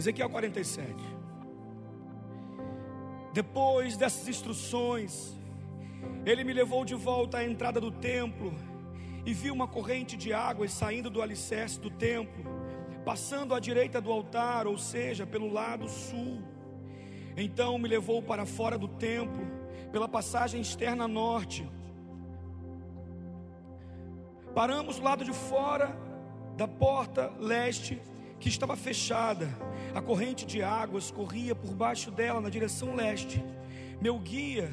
Ezequiel 0.00 0.30
47. 0.30 0.94
Depois 3.34 3.98
dessas 3.98 4.26
instruções, 4.28 5.38
ele 6.24 6.42
me 6.42 6.54
levou 6.54 6.86
de 6.86 6.94
volta 6.94 7.36
à 7.36 7.44
entrada 7.44 7.78
do 7.78 7.90
templo 7.90 8.54
e 9.26 9.34
vi 9.34 9.50
uma 9.50 9.68
corrente 9.68 10.16
de 10.16 10.32
águas 10.32 10.72
saindo 10.72 11.10
do 11.10 11.20
alicerce 11.20 11.78
do 11.78 11.90
templo, 11.90 12.42
passando 13.04 13.54
à 13.54 13.60
direita 13.60 14.00
do 14.00 14.10
altar, 14.10 14.66
ou 14.66 14.78
seja, 14.78 15.26
pelo 15.26 15.52
lado 15.52 15.86
sul. 15.86 16.42
Então 17.36 17.78
me 17.78 17.86
levou 17.86 18.22
para 18.22 18.46
fora 18.46 18.78
do 18.78 18.88
templo, 18.88 19.46
pela 19.92 20.08
passagem 20.08 20.62
externa 20.62 21.06
norte. 21.06 21.68
Paramos 24.54 24.96
do 24.96 25.04
lado 25.04 25.26
de 25.26 25.32
fora 25.34 25.94
da 26.56 26.66
porta 26.66 27.32
leste, 27.38 28.00
que 28.40 28.48
estava 28.48 28.74
fechada. 28.74 29.48
A 29.94 30.00
corrente 30.00 30.46
de 30.46 30.62
águas 30.62 31.10
corria 31.10 31.54
por 31.54 31.72
baixo 31.72 32.10
dela 32.10 32.40
na 32.40 32.48
direção 32.48 32.94
leste. 32.94 33.44
Meu 34.00 34.18
guia 34.18 34.72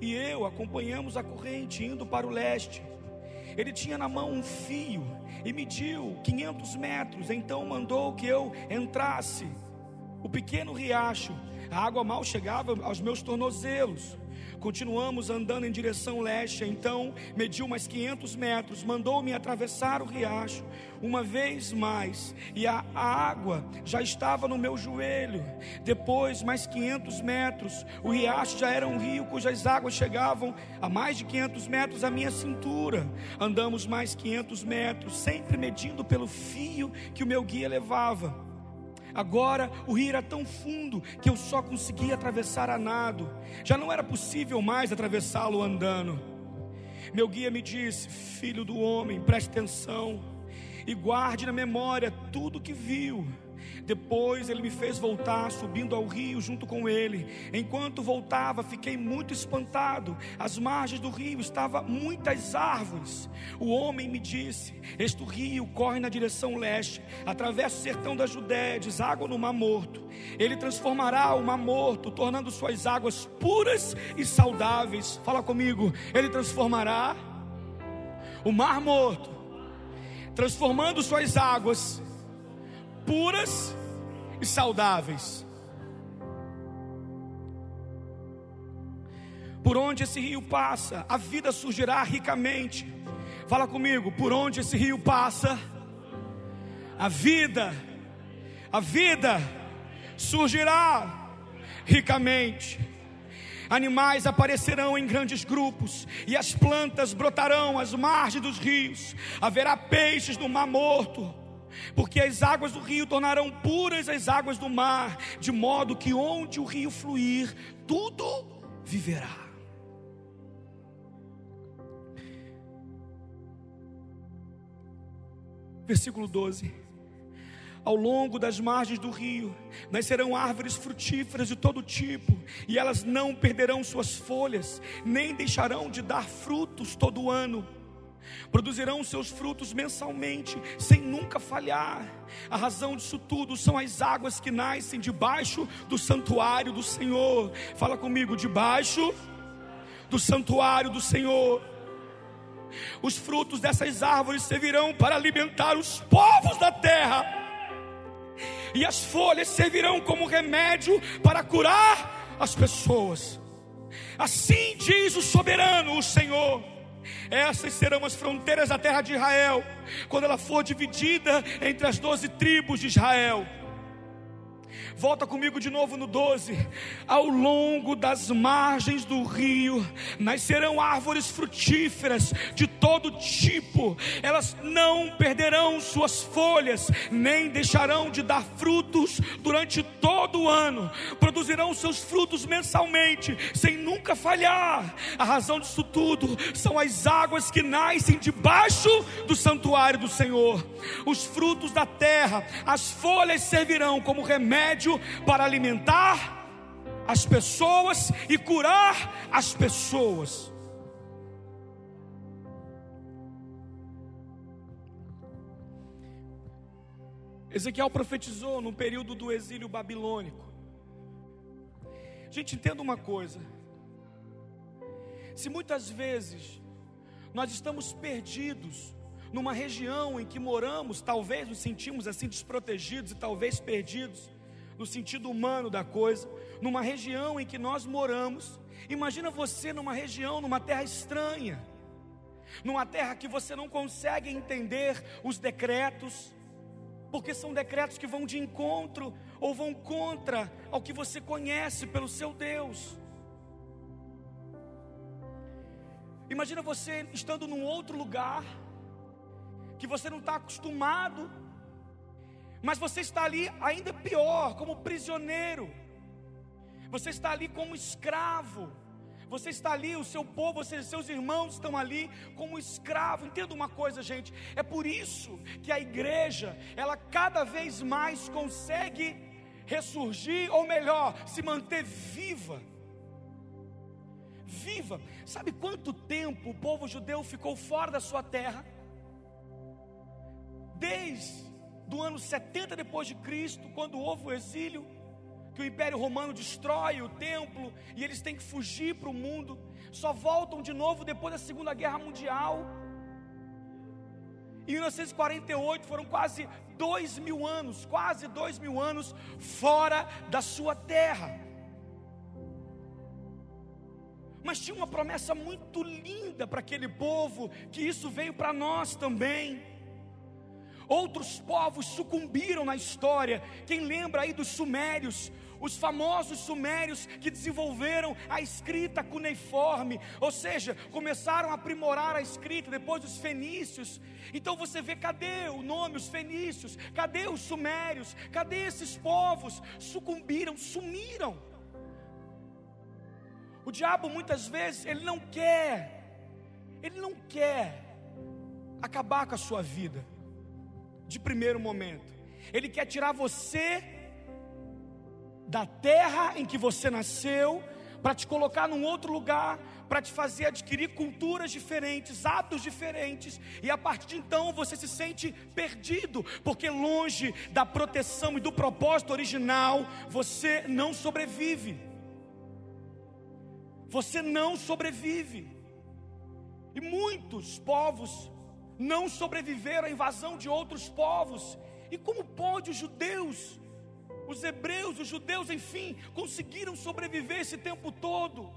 e 0.00 0.14
eu 0.14 0.46
acompanhamos 0.46 1.16
a 1.16 1.22
corrente 1.22 1.84
indo 1.84 2.06
para 2.06 2.26
o 2.26 2.30
leste. 2.30 2.82
Ele 3.56 3.72
tinha 3.72 3.98
na 3.98 4.08
mão 4.08 4.30
um 4.30 4.42
fio 4.42 5.04
e 5.44 5.52
mediu 5.52 6.16
500 6.22 6.76
metros. 6.76 7.28
Então 7.28 7.66
mandou 7.66 8.14
que 8.14 8.26
eu 8.26 8.52
entrasse. 8.70 9.46
O 10.22 10.28
pequeno 10.28 10.72
riacho, 10.72 11.32
a 11.70 11.84
água 11.84 12.04
mal 12.04 12.22
chegava 12.22 12.80
aos 12.84 13.00
meus 13.00 13.20
tornozelos. 13.20 14.16
Continuamos 14.60 15.30
andando 15.30 15.64
em 15.64 15.70
direção 15.70 16.20
leste. 16.20 16.64
Então 16.64 17.14
mediu 17.36 17.68
mais 17.68 17.86
500 17.86 18.36
metros, 18.36 18.84
mandou-me 18.84 19.32
atravessar 19.32 20.02
o 20.02 20.04
riacho 20.04 20.64
uma 21.00 21.22
vez 21.22 21.72
mais, 21.72 22.34
e 22.54 22.66
a, 22.66 22.84
água 22.94 23.64
já 23.84 24.02
estava 24.02 24.48
no 24.48 24.58
meu 24.58 24.76
joelho. 24.76 25.44
Depois, 25.84 26.42
mais 26.42 26.66
500 26.66 27.20
metros, 27.20 27.86
o 28.02 28.10
riacho 28.10 28.58
já 28.58 28.70
era 28.70 28.86
um 28.86 28.98
rio 28.98 29.24
cujas 29.26 29.66
águas 29.66 29.94
chegavam 29.94 30.54
a 30.80 30.88
mais 30.88 31.16
de 31.16 31.24
500 31.24 31.68
metros 31.68 32.04
à 32.04 32.10
minha 32.10 32.30
cintura. 32.30 33.08
Andamos 33.38 33.86
mais 33.86 34.14
500 34.14 34.64
metros, 34.64 35.16
sempre 35.16 35.56
medindo 35.56 36.04
pelo 36.04 36.26
fio 36.26 36.90
que 37.14 37.22
o 37.22 37.26
meu 37.26 37.42
guia 37.42 37.68
levava. 37.68 38.47
Agora 39.18 39.68
o 39.84 39.94
rio 39.94 40.10
era 40.10 40.22
tão 40.22 40.46
fundo 40.46 41.00
que 41.20 41.28
eu 41.28 41.36
só 41.36 41.60
conseguia 41.60 42.14
atravessar 42.14 42.70
a 42.70 42.78
nado. 42.78 43.28
Já 43.64 43.76
não 43.76 43.90
era 43.90 44.04
possível 44.04 44.62
mais 44.62 44.92
atravessá-lo 44.92 45.60
andando. 45.60 46.22
Meu 47.12 47.26
guia 47.26 47.50
me 47.50 47.60
disse: 47.60 48.08
Filho 48.08 48.64
do 48.64 48.78
homem, 48.78 49.20
preste 49.20 49.50
atenção 49.50 50.22
e 50.86 50.94
guarde 50.94 51.46
na 51.46 51.52
memória 51.52 52.12
tudo 52.30 52.60
que 52.60 52.72
viu 52.72 53.26
depois 53.84 54.48
ele 54.48 54.60
me 54.60 54.70
fez 54.70 54.98
voltar, 54.98 55.50
subindo 55.50 55.94
ao 55.94 56.06
rio 56.06 56.40
junto 56.40 56.66
com 56.66 56.88
ele. 56.88 57.26
Enquanto 57.52 58.02
voltava, 58.02 58.62
fiquei 58.62 58.96
muito 58.96 59.32
espantado. 59.32 60.16
Às 60.38 60.58
margens 60.58 61.00
do 61.00 61.08
rio 61.08 61.40
estavam 61.40 61.84
muitas 61.84 62.54
árvores. 62.54 63.30
O 63.58 63.70
homem 63.70 64.08
me 64.08 64.18
disse: 64.18 64.74
Este 64.98 65.24
rio 65.24 65.66
corre 65.68 66.00
na 66.00 66.08
direção 66.08 66.56
leste, 66.56 67.02
atravessa 67.24 67.78
o 67.78 67.82
sertão 67.82 68.16
da 68.16 68.26
Judéia, 68.26 68.78
deságua 68.80 69.26
no 69.26 69.38
Mar 69.38 69.52
Morto. 69.52 70.06
Ele 70.38 70.56
transformará 70.56 71.34
o 71.34 71.42
Mar 71.42 71.58
Morto, 71.58 72.10
tornando 72.10 72.50
suas 72.50 72.86
águas 72.86 73.26
puras 73.40 73.96
e 74.16 74.24
saudáveis. 74.24 75.20
Fala 75.24 75.42
comigo. 75.42 75.92
Ele 76.12 76.28
transformará 76.28 77.16
o 78.44 78.52
Mar 78.52 78.80
Morto, 78.80 79.30
transformando 80.34 81.02
suas 81.02 81.36
águas 81.36 82.02
puras 83.08 83.74
e 84.38 84.44
saudáveis. 84.44 85.46
Por 89.64 89.78
onde 89.78 90.02
esse 90.02 90.20
rio 90.20 90.42
passa, 90.42 91.06
a 91.08 91.16
vida 91.16 91.50
surgirá 91.50 92.02
ricamente. 92.02 92.86
Fala 93.48 93.66
comigo, 93.66 94.12
por 94.12 94.30
onde 94.30 94.60
esse 94.60 94.76
rio 94.76 94.98
passa, 94.98 95.58
a 96.98 97.08
vida, 97.08 97.74
a 98.70 98.78
vida 98.78 99.40
surgirá 100.18 101.30
ricamente. 101.86 102.78
Animais 103.70 104.26
aparecerão 104.26 104.98
em 104.98 105.06
grandes 105.06 105.44
grupos, 105.44 106.06
e 106.26 106.36
as 106.36 106.54
plantas 106.54 107.14
brotarão 107.14 107.78
às 107.78 107.94
margens 107.94 108.42
dos 108.42 108.58
rios. 108.58 109.16
Haverá 109.40 109.78
peixes 109.78 110.36
no 110.36 110.48
mar 110.48 110.66
morto 110.66 111.47
porque 111.94 112.20
as 112.20 112.42
águas 112.42 112.72
do 112.72 112.80
rio 112.80 113.06
tornarão 113.06 113.50
puras 113.50 114.08
as 114.08 114.28
águas 114.28 114.58
do 114.58 114.68
mar, 114.68 115.18
de 115.40 115.52
modo 115.52 115.96
que 115.96 116.12
onde 116.14 116.60
o 116.60 116.64
rio 116.64 116.90
fluir, 116.90 117.54
tudo 117.86 118.46
viverá. 118.84 119.48
Versículo 125.86 126.28
12. 126.28 126.88
Ao 127.82 127.96
longo 127.96 128.38
das 128.38 128.60
margens 128.60 128.98
do 128.98 129.10
rio 129.10 129.56
nascerão 129.90 130.36
árvores 130.36 130.74
frutíferas 130.74 131.48
de 131.48 131.56
todo 131.56 131.82
tipo, 131.82 132.36
e 132.68 132.78
elas 132.78 133.02
não 133.02 133.34
perderão 133.34 133.82
suas 133.82 134.14
folhas, 134.14 134.82
nem 135.06 135.34
deixarão 135.34 135.90
de 135.90 136.02
dar 136.02 136.24
frutos 136.24 136.94
todo 136.94 137.30
ano 137.30 137.66
produzirão 138.50 139.02
seus 139.02 139.28
frutos 139.28 139.72
mensalmente, 139.72 140.60
sem 140.78 141.00
nunca 141.00 141.38
falhar. 141.38 142.06
A 142.50 142.56
razão 142.56 142.96
disso 142.96 143.18
tudo 143.18 143.56
são 143.56 143.76
as 143.76 144.00
águas 144.02 144.40
que 144.40 144.50
nascem 144.50 145.00
debaixo 145.00 145.68
do 145.88 145.98
santuário 145.98 146.72
do 146.72 146.82
Senhor. 146.82 147.52
Fala 147.76 147.96
comigo, 147.96 148.36
debaixo 148.36 149.14
do 150.08 150.18
santuário 150.18 150.90
do 150.90 151.00
Senhor. 151.00 151.62
Os 153.00 153.16
frutos 153.16 153.60
dessas 153.60 154.02
árvores 154.02 154.42
servirão 154.42 154.94
para 154.94 155.16
alimentar 155.16 155.76
os 155.76 156.00
povos 156.00 156.58
da 156.58 156.70
terra, 156.70 157.24
e 158.74 158.84
as 158.84 159.04
folhas 159.04 159.48
servirão 159.48 160.00
como 160.00 160.26
remédio 160.26 161.00
para 161.22 161.42
curar 161.42 162.36
as 162.38 162.54
pessoas. 162.54 163.40
Assim 164.18 164.76
diz 164.76 165.16
o 165.16 165.22
soberano, 165.22 165.96
o 165.96 166.02
Senhor. 166.02 166.77
Essas 167.30 167.72
serão 167.72 168.04
as 168.04 168.14
fronteiras 168.14 168.68
da 168.68 168.78
terra 168.78 169.00
de 169.00 169.14
Israel, 169.14 169.64
quando 170.08 170.24
ela 170.24 170.38
for 170.38 170.62
dividida 170.62 171.44
entre 171.60 171.86
as 171.86 171.98
doze 171.98 172.28
tribos 172.28 172.80
de 172.80 172.88
Israel. 172.88 173.46
Volta 174.98 175.28
comigo 175.28 175.60
de 175.60 175.70
novo 175.70 175.96
no 175.96 176.08
12. 176.08 176.58
Ao 177.06 177.28
longo 177.28 177.94
das 177.94 178.28
margens 178.30 179.04
do 179.04 179.22
rio 179.22 179.86
nascerão 180.18 180.80
árvores 180.80 181.30
frutíferas 181.30 182.32
de 182.56 182.66
todo 182.66 183.12
tipo. 183.12 183.96
Elas 184.24 184.56
não 184.60 185.08
perderão 185.12 185.80
suas 185.80 186.24
folhas, 186.24 186.90
nem 187.12 187.48
deixarão 187.48 188.10
de 188.10 188.24
dar 188.24 188.42
frutos 188.42 189.20
durante 189.38 189.84
todo 189.84 190.40
o 190.40 190.48
ano. 190.48 190.90
Produzirão 191.20 191.72
seus 191.74 192.02
frutos 192.02 192.44
mensalmente, 192.44 193.38
sem 193.54 193.76
nunca 193.76 194.16
falhar. 194.16 194.96
A 195.16 195.22
razão 195.22 195.60
disso 195.60 195.84
tudo 195.84 196.36
são 196.52 196.76
as 196.76 197.06
águas 197.06 197.52
que 197.52 197.62
nascem 197.62 198.18
debaixo 198.18 198.90
do 199.28 199.36
santuário 199.36 200.00
do 200.00 200.08
Senhor. 200.08 200.66
Os 201.06 201.24
frutos 201.24 201.70
da 201.70 201.86
terra, 201.86 202.44
as 202.66 202.90
folhas 202.90 203.42
servirão 203.42 204.00
como 204.00 204.22
remédio 204.22 204.87
para 205.26 205.44
alimentar 205.44 206.38
as 207.06 207.26
pessoas 207.26 208.12
e 208.28 208.38
curar 208.38 209.28
as 209.32 209.54
pessoas. 209.54 210.52
Ezequiel 217.50 217.90
profetizou 217.90 218.60
no 218.60 218.72
período 218.72 219.14
do 219.14 219.32
exílio 219.32 219.68
babilônico. 219.68 220.46
Gente, 222.30 222.54
entenda 222.54 222.82
uma 222.82 222.96
coisa. 222.96 223.40
Se 225.34 225.48
muitas 225.48 225.88
vezes 225.88 226.60
nós 227.32 227.50
estamos 227.50 227.92
perdidos 227.92 228.94
numa 229.32 229.52
região 229.52 230.20
em 230.20 230.26
que 230.26 230.38
moramos, 230.38 231.00
talvez 231.00 231.48
nos 231.48 231.58
sentimos 231.58 232.06
assim 232.06 232.28
desprotegidos 232.28 233.12
e 233.12 233.14
talvez 233.14 233.60
perdidos, 233.60 234.30
no 234.78 234.86
sentido 234.86 235.28
humano 235.28 235.68
da 235.68 235.82
coisa, 235.82 236.30
numa 236.62 236.80
região 236.80 237.40
em 237.40 237.44
que 237.44 237.58
nós 237.58 237.84
moramos. 237.84 238.60
Imagina 238.88 239.30
você 239.30 239.72
numa 239.72 239.92
região, 239.92 240.40
numa 240.40 240.60
terra 240.60 240.84
estranha, 240.84 241.60
numa 242.62 242.86
terra 242.86 243.16
que 243.16 243.26
você 243.26 243.56
não 243.56 243.68
consegue 243.68 244.30
entender 244.30 245.04
os 245.24 245.38
decretos, 245.38 246.32
porque 247.10 247.34
são 247.34 247.52
decretos 247.52 247.98
que 247.98 248.06
vão 248.06 248.24
de 248.24 248.38
encontro 248.38 249.12
ou 249.40 249.52
vão 249.52 249.74
contra 249.74 250.50
ao 250.70 250.80
que 250.80 250.92
você 250.92 251.20
conhece 251.20 251.86
pelo 251.86 252.08
seu 252.08 252.32
Deus. 252.32 252.96
Imagina 256.30 256.62
você 256.62 257.08
estando 257.12 257.48
num 257.48 257.64
outro 257.64 257.96
lugar 257.96 258.44
que 259.78 259.86
você 259.86 260.10
não 260.10 260.18
está 260.18 260.36
acostumado 260.36 261.30
Mas 262.62 262.78
você 262.78 263.00
está 263.00 263.24
ali 263.24 263.50
ainda 263.60 263.92
pior, 263.92 264.54
como 264.56 264.76
prisioneiro. 264.76 265.70
Você 266.90 267.10
está 267.10 267.30
ali 267.30 267.48
como 267.48 267.74
escravo. 267.74 268.72
Você 269.28 269.50
está 269.50 269.72
ali, 269.72 269.94
o 269.94 270.04
seu 270.04 270.24
povo, 270.24 270.64
você, 270.64 270.82
seus 270.82 271.08
irmãos 271.08 271.54
estão 271.54 271.76
ali 271.76 272.10
como 272.34 272.58
escravo. 272.58 273.26
Entenda 273.26 273.52
uma 273.54 273.68
coisa, 273.68 274.02
gente. 274.02 274.32
É 274.56 274.62
por 274.62 274.86
isso 274.86 275.38
que 275.62 275.70
a 275.70 275.78
igreja, 275.78 276.56
ela 276.76 276.96
cada 276.96 277.44
vez 277.44 277.82
mais 277.82 278.28
consegue 278.30 279.16
ressurgir, 279.66 280.52
ou 280.52 280.66
melhor, 280.66 281.14
se 281.26 281.42
manter 281.42 281.84
viva. 281.84 282.60
Viva. 284.46 284.98
Sabe 285.26 285.52
quanto 285.52 285.92
tempo 285.92 286.50
o 286.50 286.54
povo 286.54 286.88
judeu 286.88 287.22
ficou 287.22 287.54
fora 287.54 287.90
da 287.90 288.00
sua 288.00 288.22
terra? 288.22 288.64
Desde 290.76 291.47
do 291.88 292.02
ano 292.02 292.18
70 292.18 292.76
depois 292.76 293.08
de 293.08 293.14
Cristo, 293.14 293.68
quando 293.74 293.98
houve 293.98 294.26
o 294.26 294.32
exílio, 294.32 294.86
que 295.54 295.62
o 295.62 295.64
Império 295.64 295.98
Romano 295.98 296.32
destrói 296.32 297.02
o 297.02 297.08
templo 297.08 297.72
e 297.96 298.04
eles 298.04 298.20
têm 298.20 298.36
que 298.36 298.42
fugir 298.42 298.94
para 298.94 299.08
o 299.08 299.14
mundo, 299.14 299.58
só 299.90 300.12
voltam 300.12 300.62
de 300.62 300.72
novo 300.72 301.04
depois 301.04 301.32
da 301.32 301.38
Segunda 301.38 301.74
Guerra 301.74 301.98
Mundial. 301.98 302.54
Em 304.68 304.72
1948 304.72 305.86
foram 305.86 306.04
quase 306.04 306.46
dois 306.76 307.18
mil 307.18 307.46
anos, 307.46 307.86
quase 307.86 308.28
dois 308.28 308.58
mil 308.58 308.78
anos 308.78 309.14
fora 309.38 310.06
da 310.30 310.42
sua 310.42 310.74
terra. 310.76 311.40
Mas 314.44 314.60
tinha 314.60 314.76
uma 314.76 314.86
promessa 314.86 315.34
muito 315.34 315.82
linda 315.82 316.46
para 316.46 316.60
aquele 316.60 316.88
povo, 316.88 317.50
que 317.72 317.82
isso 317.82 318.08
veio 318.08 318.32
para 318.32 318.52
nós 318.52 318.94
também. 318.94 319.60
Outros 320.88 321.38
povos 321.40 321.86
sucumbiram 321.86 322.64
na 322.64 322.74
história. 322.74 323.42
Quem 323.66 323.80
lembra 323.80 324.22
aí 324.22 324.32
dos 324.32 324.48
sumérios? 324.48 325.30
os 325.60 325.76
famosos 325.76 326.38
sumérios 326.38 327.06
que 327.20 327.30
desenvolveram 327.30 328.16
a 328.28 328.40
escrita 328.40 329.02
cuneiforme, 329.02 330.00
ou 330.20 330.30
seja, 330.30 330.76
começaram 330.92 331.50
a 331.50 331.54
aprimorar 331.54 332.14
a 332.16 332.22
escrita 332.22 332.70
depois 332.70 333.02
dos 333.02 333.18
fenícios. 333.18 334.00
Então 334.32 334.56
você 334.56 334.80
vê, 334.80 334.94
cadê 334.94 335.48
o 335.48 335.62
nome, 335.62 335.96
os 335.96 336.08
fenícios? 336.08 336.76
Cadê 336.94 337.28
os 337.28 337.40
sumérios? 337.40 338.14
Cadê 338.30 338.66
esses 338.66 338.96
povos? 338.96 339.62
Sucumbiram, 339.78 340.56
sumiram. 340.56 341.36
O 343.64 343.72
diabo 343.72 344.08
muitas 344.08 344.46
vezes, 344.48 344.86
ele 344.86 345.04
não 345.04 345.18
quer, 345.18 346.04
ele 346.82 347.00
não 347.00 347.14
quer 347.28 347.84
acabar 348.80 349.26
com 349.26 349.34
a 349.34 349.38
sua 349.38 349.60
vida 349.60 350.06
de 351.08 351.18
primeiro 351.18 351.58
momento. 351.58 352.06
Ele 352.52 352.68
quer 352.68 352.86
tirar 352.86 353.12
você 353.12 353.82
da 355.48 355.64
terra 355.66 356.38
em 356.38 356.44
que 356.44 356.58
você 356.58 356.90
nasceu, 356.90 357.62
para 358.02 358.14
te 358.14 358.26
colocar 358.26 358.68
num 358.68 358.84
outro 358.84 359.12
lugar, 359.12 359.58
para 359.88 360.00
te 360.00 360.12
fazer 360.12 360.46
adquirir 360.46 360.94
culturas 360.94 361.50
diferentes, 361.50 362.24
hábitos 362.24 362.62
diferentes, 362.62 363.40
e 363.62 363.70
a 363.70 363.78
partir 363.78 364.06
de 364.06 364.16
então 364.18 364.52
você 364.52 364.76
se 364.76 364.86
sente 364.86 365.32
perdido, 365.54 366.24
porque 366.44 366.68
longe 366.68 367.34
da 367.50 367.64
proteção 367.66 368.36
e 368.36 368.40
do 368.40 368.52
propósito 368.52 369.12
original, 369.12 369.86
você 370.08 370.64
não 370.68 370.92
sobrevive. 370.94 371.80
Você 373.88 374.20
não 374.20 374.56
sobrevive. 374.56 375.50
E 376.74 376.80
muitos 376.80 377.58
povos 377.58 378.30
não 378.78 379.08
sobreviveram 379.08 379.88
à 379.88 379.90
invasão 379.90 380.36
de 380.38 380.48
outros 380.48 380.88
povos. 380.88 381.58
E 381.90 381.98
como 381.98 382.24
pode 382.24 382.70
os 382.70 382.76
judeus 382.76 383.58
os 384.28 384.44
hebreus, 384.44 385.00
os 385.00 385.08
judeus, 385.08 385.48
enfim, 385.48 385.96
conseguiram 386.14 386.76
sobreviver 386.76 387.40
esse 387.40 387.56
tempo 387.56 387.90
todo. 387.90 388.52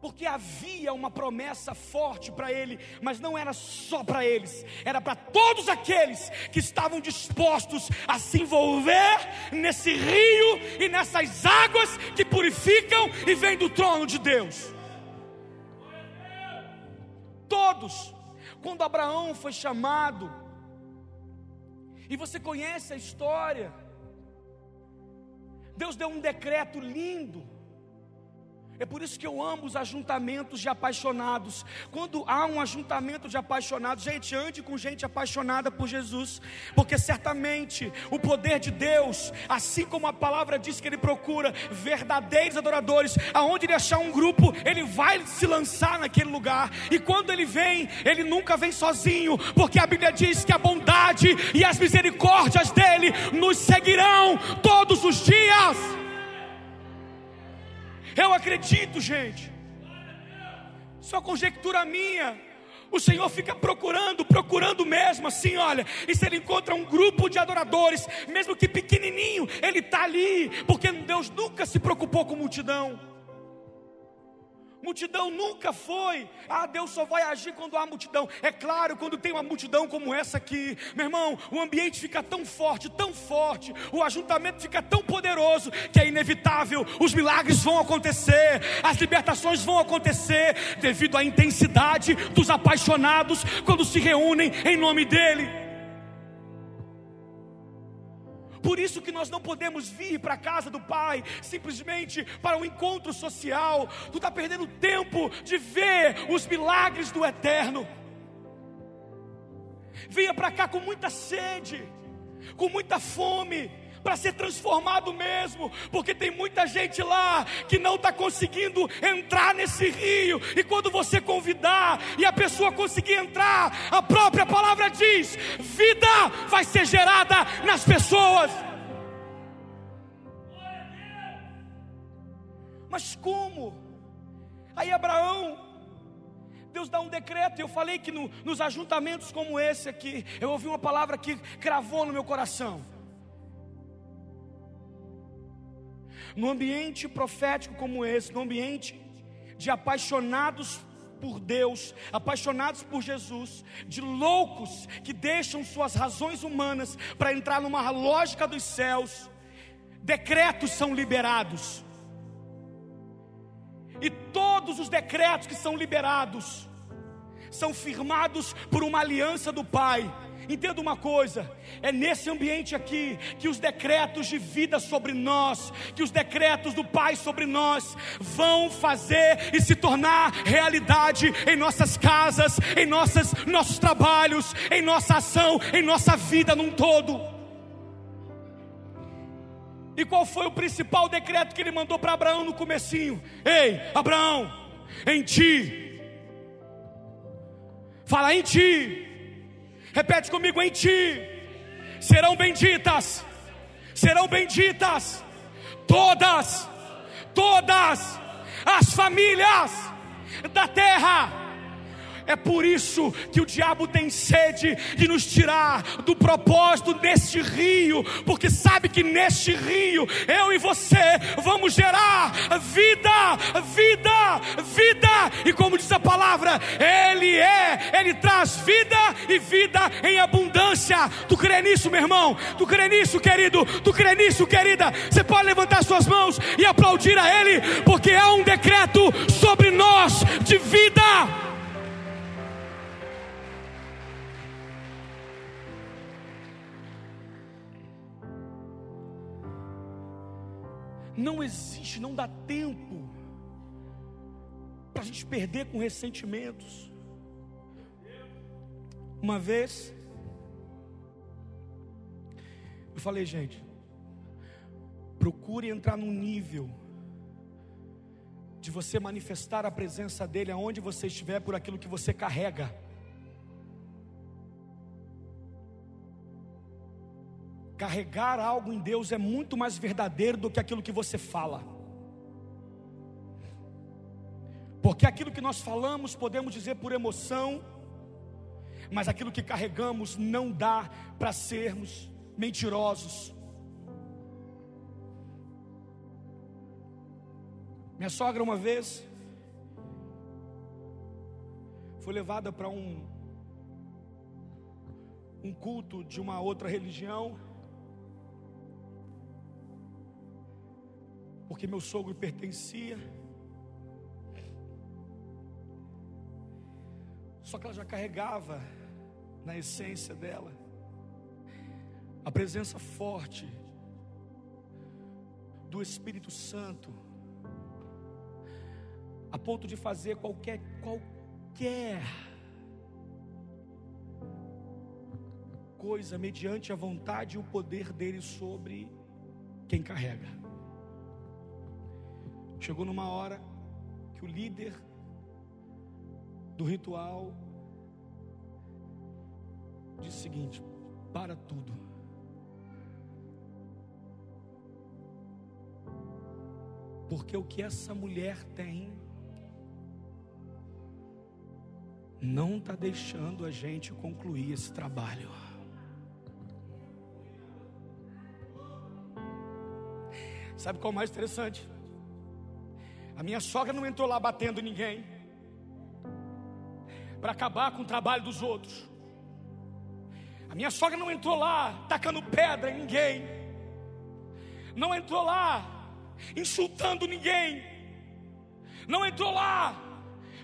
Porque 0.00 0.26
havia 0.26 0.92
uma 0.92 1.10
promessa 1.10 1.74
forte 1.74 2.30
para 2.30 2.52
ele, 2.52 2.78
mas 3.00 3.20
não 3.20 3.38
era 3.38 3.52
só 3.52 4.02
para 4.02 4.24
eles, 4.24 4.64
era 4.84 5.00
para 5.00 5.14
todos 5.14 5.68
aqueles 5.68 6.28
que 6.52 6.58
estavam 6.58 7.00
dispostos 7.00 7.88
a 8.06 8.18
se 8.18 8.42
envolver 8.42 9.18
nesse 9.52 9.92
rio 9.92 10.60
e 10.80 10.88
nessas 10.88 11.46
águas 11.46 11.96
que 12.16 12.24
purificam 12.24 13.08
e 13.26 13.34
vêm 13.34 13.56
do 13.56 13.70
trono 13.70 14.06
de 14.06 14.18
Deus. 14.18 14.72
Todos, 17.48 18.14
quando 18.62 18.82
Abraão 18.82 19.34
foi 19.34 19.52
chamado, 19.52 20.30
e 22.08 22.16
você 22.16 22.40
conhece 22.40 22.92
a 22.92 22.96
história. 22.96 23.72
Deus 25.76 25.94
deu 25.94 26.08
um 26.08 26.20
decreto 26.20 26.80
lindo 26.80 27.57
é 28.80 28.86
por 28.86 29.02
isso 29.02 29.18
que 29.18 29.26
eu 29.26 29.42
amo 29.42 29.66
os 29.66 29.74
ajuntamentos 29.74 30.60
de 30.60 30.68
apaixonados. 30.68 31.64
Quando 31.90 32.22
há 32.26 32.46
um 32.46 32.60
ajuntamento 32.60 33.28
de 33.28 33.36
apaixonados, 33.36 34.04
gente, 34.04 34.34
ande 34.36 34.62
com 34.62 34.78
gente 34.78 35.04
apaixonada 35.04 35.70
por 35.70 35.88
Jesus, 35.88 36.40
porque 36.76 36.96
certamente 36.96 37.92
o 38.10 38.18
poder 38.18 38.60
de 38.60 38.70
Deus, 38.70 39.32
assim 39.48 39.84
como 39.84 40.06
a 40.06 40.12
palavra 40.12 40.58
diz 40.58 40.80
que 40.80 40.86
Ele 40.86 40.96
procura 40.96 41.52
verdadeiros 41.70 42.56
adoradores, 42.56 43.16
aonde 43.34 43.66
Ele 43.66 43.74
achar 43.74 43.98
um 43.98 44.12
grupo, 44.12 44.54
Ele 44.64 44.84
vai 44.84 45.26
se 45.26 45.46
lançar 45.46 45.98
naquele 45.98 46.30
lugar. 46.30 46.70
E 46.90 47.00
quando 47.00 47.32
Ele 47.32 47.44
vem, 47.44 47.88
Ele 48.04 48.22
nunca 48.22 48.56
vem 48.56 48.70
sozinho, 48.70 49.36
porque 49.54 49.80
a 49.80 49.86
Bíblia 49.86 50.12
diz 50.12 50.44
que 50.44 50.52
a 50.52 50.58
bondade 50.58 51.28
e 51.52 51.64
as 51.64 51.78
misericórdias 51.78 52.70
dele 52.70 53.12
nos 53.32 53.58
seguirão 53.58 54.38
todos 54.62 55.04
os 55.04 55.24
dias. 55.24 55.76
Eu 58.20 58.32
acredito, 58.32 59.00
gente. 59.00 59.52
Só 61.00 61.20
conjectura 61.20 61.84
minha. 61.84 62.36
O 62.90 62.98
Senhor 62.98 63.28
fica 63.28 63.54
procurando, 63.54 64.24
procurando 64.24 64.84
mesmo, 64.84 65.28
assim, 65.28 65.56
olha. 65.56 65.86
E 66.08 66.16
se 66.16 66.26
ele 66.26 66.38
encontra 66.38 66.74
um 66.74 66.84
grupo 66.84 67.28
de 67.28 67.38
adoradores, 67.38 68.06
mesmo 68.26 68.56
que 68.56 68.66
pequenininho, 68.66 69.46
ele 69.62 69.80
está 69.80 70.02
ali, 70.02 70.50
porque 70.66 70.90
Deus 70.90 71.30
nunca 71.30 71.64
se 71.64 71.78
preocupou 71.78 72.24
com 72.24 72.34
multidão. 72.34 73.17
Multidão 74.82 75.30
nunca 75.30 75.72
foi. 75.72 76.28
Ah, 76.48 76.66
Deus 76.66 76.90
só 76.90 77.04
vai 77.04 77.22
agir 77.22 77.52
quando 77.52 77.76
há 77.76 77.84
multidão. 77.84 78.28
É 78.40 78.52
claro, 78.52 78.96
quando 78.96 79.18
tem 79.18 79.32
uma 79.32 79.42
multidão 79.42 79.88
como 79.88 80.14
essa 80.14 80.38
aqui, 80.38 80.78
meu 80.94 81.06
irmão, 81.06 81.36
o 81.50 81.60
ambiente 81.60 82.00
fica 82.00 82.22
tão 82.22 82.46
forte, 82.46 82.88
tão 82.88 83.12
forte, 83.12 83.74
o 83.92 84.02
ajuntamento 84.02 84.62
fica 84.62 84.80
tão 84.80 85.02
poderoso 85.02 85.70
que 85.92 85.98
é 85.98 86.06
inevitável. 86.06 86.86
Os 87.00 87.12
milagres 87.12 87.62
vão 87.62 87.78
acontecer, 87.78 88.62
as 88.82 88.96
libertações 88.98 89.64
vão 89.64 89.78
acontecer, 89.78 90.54
devido 90.80 91.16
à 91.16 91.24
intensidade 91.24 92.14
dos 92.14 92.48
apaixonados 92.48 93.42
quando 93.64 93.84
se 93.84 93.98
reúnem 93.98 94.52
em 94.64 94.76
nome 94.76 95.04
dEle. 95.04 95.57
Por 98.68 98.78
isso 98.78 99.00
que 99.00 99.10
nós 99.10 99.30
não 99.30 99.40
podemos 99.40 99.88
vir 99.88 100.20
para 100.20 100.34
a 100.34 100.36
casa 100.36 100.68
do 100.68 100.78
Pai 100.78 101.24
simplesmente 101.40 102.22
para 102.42 102.58
um 102.58 102.66
encontro 102.66 103.14
social. 103.14 103.88
Tu 104.12 104.18
está 104.18 104.30
perdendo 104.30 104.66
tempo 104.66 105.30
de 105.42 105.56
ver 105.56 106.26
os 106.28 106.46
milagres 106.46 107.10
do 107.10 107.24
Eterno. 107.24 107.88
Venha 110.10 110.34
para 110.34 110.50
cá 110.50 110.68
com 110.68 110.80
muita 110.80 111.08
sede, 111.08 111.82
com 112.58 112.68
muita 112.68 113.00
fome 113.00 113.70
para 114.08 114.16
ser 114.16 114.32
transformado 114.32 115.12
mesmo, 115.12 115.70
porque 115.92 116.14
tem 116.14 116.30
muita 116.30 116.66
gente 116.66 117.02
lá 117.02 117.44
que 117.68 117.78
não 117.78 117.96
está 117.96 118.10
conseguindo 118.10 118.88
entrar 119.02 119.54
nesse 119.54 119.90
rio, 119.90 120.40
e 120.56 120.64
quando 120.64 120.90
você 120.90 121.20
convidar 121.20 122.00
e 122.16 122.24
a 122.24 122.32
pessoa 122.32 122.72
conseguir 122.72 123.16
entrar, 123.16 123.70
a 123.90 124.00
própria 124.00 124.46
palavra 124.46 124.88
diz: 124.88 125.36
vida 125.58 126.06
vai 126.48 126.64
ser 126.64 126.86
gerada 126.86 127.36
nas 127.66 127.84
pessoas. 127.84 128.50
Mas 132.88 133.14
como? 133.14 133.76
Aí 134.74 134.90
Abraão 134.90 135.68
Deus 136.72 136.88
dá 136.88 136.98
um 136.98 137.08
decreto. 137.08 137.60
Eu 137.60 137.68
falei 137.68 137.98
que 137.98 138.10
no, 138.10 138.30
nos 138.42 138.58
ajuntamentos 138.62 139.30
como 139.30 139.60
esse 139.60 139.86
aqui, 139.86 140.24
eu 140.40 140.48
ouvi 140.50 140.66
uma 140.66 140.78
palavra 140.78 141.18
que 141.18 141.36
cravou 141.60 142.06
no 142.06 142.12
meu 142.14 142.24
coração. 142.24 142.96
No 146.38 146.48
ambiente 146.50 147.08
profético 147.08 147.74
como 147.74 148.04
esse, 148.04 148.32
no 148.32 148.42
ambiente 148.42 148.88
de 149.56 149.70
apaixonados 149.70 150.80
por 151.20 151.40
Deus, 151.40 151.92
apaixonados 152.12 152.84
por 152.84 153.02
Jesus, 153.02 153.64
de 153.88 154.00
loucos 154.00 154.86
que 155.02 155.12
deixam 155.12 155.64
suas 155.64 155.96
razões 155.96 156.44
humanas 156.44 156.96
para 157.18 157.32
entrar 157.32 157.60
numa 157.60 157.90
lógica 157.90 158.46
dos 158.46 158.62
céus, 158.62 159.28
decretos 160.00 160.70
são 160.70 160.94
liberados. 160.94 161.84
E 164.00 164.08
todos 164.08 164.78
os 164.78 164.88
decretos 164.88 165.48
que 165.48 165.56
são 165.56 165.76
liberados 165.76 166.68
são 167.50 167.74
firmados 167.74 168.52
por 168.70 168.84
uma 168.84 169.00
aliança 169.00 169.50
do 169.50 169.64
Pai 169.64 170.08
Entenda 170.48 170.80
uma 170.80 170.96
coisa: 170.96 171.50
é 171.82 171.92
nesse 171.92 172.30
ambiente 172.30 172.74
aqui 172.74 173.18
que 173.38 173.48
os 173.48 173.58
decretos 173.58 174.26
de 174.26 174.38
vida 174.38 174.80
sobre 174.80 175.12
nós, 175.12 175.72
que 175.94 176.02
os 176.02 176.10
decretos 176.10 176.72
do 176.72 176.82
Pai 176.82 177.16
sobre 177.16 177.44
nós, 177.44 177.96
vão 178.18 178.70
fazer 178.70 179.50
e 179.52 179.60
se 179.60 179.74
tornar 179.76 180.32
realidade 180.46 181.32
em 181.46 181.56
nossas 181.56 181.98
casas, 181.98 182.58
em 182.76 182.86
nossas, 182.86 183.32
nossos 183.44 183.78
trabalhos, 183.78 184.54
em 184.70 184.80
nossa 184.80 185.16
ação, 185.18 185.60
em 185.74 185.82
nossa 185.82 186.16
vida 186.16 186.56
num 186.56 186.70
todo. 186.70 187.36
E 189.96 190.04
qual 190.04 190.24
foi 190.24 190.46
o 190.46 190.52
principal 190.52 191.08
decreto 191.08 191.54
que 191.54 191.60
ele 191.60 191.72
mandou 191.72 191.98
para 191.98 192.12
Abraão 192.12 192.44
no 192.44 192.54
comecinho? 192.54 193.20
Ei, 193.44 193.80
Abraão, 193.94 194.50
em 195.06 195.22
ti. 195.22 196.00
Fala 198.06 198.32
em 198.32 198.40
ti 198.40 199.07
Repete 199.92 200.30
comigo 200.30 200.60
em 200.60 200.70
ti. 200.70 201.20
Serão 202.00 202.36
benditas. 202.36 203.24
Serão 203.94 204.28
benditas 204.28 205.24
todas, 205.88 206.68
todas 207.34 208.20
as 208.64 208.92
famílias 208.94 209.72
da 210.52 210.68
terra 210.68 211.47
é 212.28 212.36
por 212.36 212.64
isso 212.64 213.10
que 213.32 213.40
o 213.40 213.46
diabo 213.46 213.88
tem 213.88 214.10
sede 214.10 214.76
de 214.96 215.08
nos 215.08 215.24
tirar 215.24 215.82
do 216.04 216.14
propósito 216.14 216.92
deste 216.94 217.40
rio, 217.40 218.04
porque 218.24 218.50
sabe 218.50 218.88
que 218.88 219.02
neste 219.02 219.54
rio 219.54 220.06
eu 220.28 220.52
e 220.52 220.58
você 220.58 220.98
vamos 221.42 221.72
gerar 221.72 222.30
vida, 222.60 223.36
vida, 223.74 224.40
vida. 224.62 225.08
E 225.46 225.52
como 225.54 225.78
diz 225.78 225.90
a 225.90 225.98
palavra, 225.98 226.60
Ele 226.78 227.34
é, 227.34 227.90
Ele 227.98 228.14
traz 228.14 228.56
vida 228.56 228.96
e 229.28 229.38
vida 229.38 229.80
em 230.04 230.18
abundância. 230.18 231.08
Tu 231.28 231.36
crê 231.36 231.62
nisso, 231.62 231.90
meu 231.90 232.02
irmão? 232.02 232.36
Tu 232.58 232.66
crê 232.66 232.88
nisso, 232.88 233.18
querido? 233.18 233.64
Tu 233.64 233.92
crê 233.92 234.14
nisso, 234.14 234.46
querida? 234.46 234.92
Você 235.10 235.24
pode 235.24 235.46
levantar 235.46 235.82
suas 235.82 236.06
mãos 236.06 236.38
e 236.58 236.66
aplaudir 236.66 237.18
a 237.18 237.40
Ele, 237.40 237.82
porque 237.84 238.12
há 238.12 238.32
um 238.34 238.42
decreto 238.42 239.00
sobre 239.30 239.70
nós 239.70 240.22
de 240.42 240.58
vida. 240.58 241.47
Não 251.18 251.42
existe, 251.42 252.00
não 252.00 252.14
dá 252.14 252.28
tempo 252.28 253.08
para 254.92 255.02
a 255.02 255.04
gente 255.04 255.26
perder 255.26 255.66
com 255.66 255.78
ressentimentos. 255.78 256.92
Uma 259.20 259.38
vez, 259.38 259.92
eu 262.94 263.00
falei, 263.00 263.26
gente, 263.26 263.62
procure 265.18 265.68
entrar 265.68 265.96
num 265.96 266.12
nível 266.12 266.70
de 268.60 268.70
você 268.70 269.00
manifestar 269.00 269.66
a 269.66 269.70
presença 269.70 270.26
dEle 270.26 270.52
aonde 270.52 270.80
você 270.80 271.08
estiver 271.08 271.40
por 271.40 271.54
aquilo 271.54 271.78
que 271.78 271.88
você 271.88 272.14
carrega. 272.14 272.72
Carregar 277.78 278.40
algo 278.40 278.72
em 278.72 278.78
Deus 278.78 279.12
é 279.12 279.18
muito 279.18 279.56
mais 279.56 279.78
verdadeiro 279.78 280.36
do 280.36 280.50
que 280.50 280.60
aquilo 280.60 280.82
que 280.82 280.92
você 280.92 281.16
fala. 281.16 281.62
Porque 284.82 285.06
aquilo 285.06 285.30
que 285.30 285.40
nós 285.40 285.60
falamos 285.60 286.14
podemos 286.14 286.52
dizer 286.52 286.74
por 286.74 286.92
emoção, 286.92 287.62
mas 288.90 289.06
aquilo 289.06 289.30
que 289.30 289.42
carregamos 289.42 290.16
não 290.16 290.50
dá 290.50 290.90
para 291.18 291.32
sermos 291.32 292.10
mentirosos. 292.36 293.34
Minha 297.98 298.10
sogra, 298.10 298.42
uma 298.42 298.56
vez, 298.56 299.04
foi 302.00 302.12
levada 302.12 302.52
para 302.52 302.68
um, 302.68 303.04
um 305.42 305.52
culto 305.52 306.04
de 306.04 306.20
uma 306.20 306.40
outra 306.40 306.68
religião. 306.68 307.36
Porque 311.48 311.66
meu 311.66 311.80
sogro 311.80 312.14
pertencia. 312.14 312.98
Só 317.42 317.58
que 317.58 317.64
ela 317.66 317.74
já 317.74 317.84
carregava 317.84 318.60
na 319.44 319.56
essência 319.56 320.14
dela 320.14 320.52
a 322.24 322.30
presença 322.30 322.78
forte 322.78 323.48
do 325.70 325.80
Espírito 325.80 326.30
Santo, 326.30 326.92
a 329.32 329.38
ponto 329.38 329.66
de 329.66 329.76
fazer 329.76 330.16
qualquer 330.16 330.60
qualquer 330.82 332.02
coisa 335.78 336.18
mediante 336.18 336.72
a 336.72 336.76
vontade 336.76 337.36
e 337.36 337.38
o 337.38 337.42
poder 337.44 337.92
dele 337.92 338.20
sobre 338.20 338.88
quem 339.66 339.82
carrega. 339.82 340.37
Chegou 342.60 342.84
numa 342.84 343.08
hora 343.08 343.40
que 344.14 344.24
o 344.24 344.28
líder 344.28 344.74
do 346.56 346.64
ritual 346.64 347.32
disse 350.00 350.18
o 350.18 350.22
seguinte: 350.22 350.62
para 351.12 351.36
tudo. 351.36 351.72
Porque 357.08 357.36
o 357.36 357.44
que 357.44 357.62
essa 357.62 357.94
mulher 357.94 358.44
tem 358.54 358.92
não 362.20 362.58
está 362.58 362.74
deixando 362.74 363.46
a 363.46 363.50
gente 363.50 363.92
concluir 363.92 364.52
esse 364.52 364.72
trabalho. 364.72 365.30
Sabe 370.56 370.80
qual 370.80 370.90
é 370.90 370.92
o 370.92 370.96
mais 370.96 371.08
interessante? 371.08 371.68
A 373.18 373.22
minha 373.24 373.40
sogra 373.40 373.72
não 373.72 373.84
entrou 373.84 374.06
lá 374.06 374.20
batendo 374.20 374.62
ninguém 374.62 375.04
para 377.20 377.32
acabar 377.32 377.72
com 377.72 377.82
o 377.82 377.84
trabalho 377.84 378.22
dos 378.22 378.42
outros. 378.42 378.88
A 380.48 380.54
minha 380.54 380.70
sogra 380.70 380.96
não 380.96 381.10
entrou 381.10 381.34
lá 381.34 381.84
tacando 381.88 382.22
pedra 382.22 382.70
em 382.70 382.78
ninguém. 382.78 383.24
Não 384.76 384.94
entrou 384.94 385.24
lá 385.24 385.66
insultando 386.36 387.08
ninguém. 387.08 387.64
Não 388.86 389.04
entrou 389.04 389.32
lá 389.32 389.74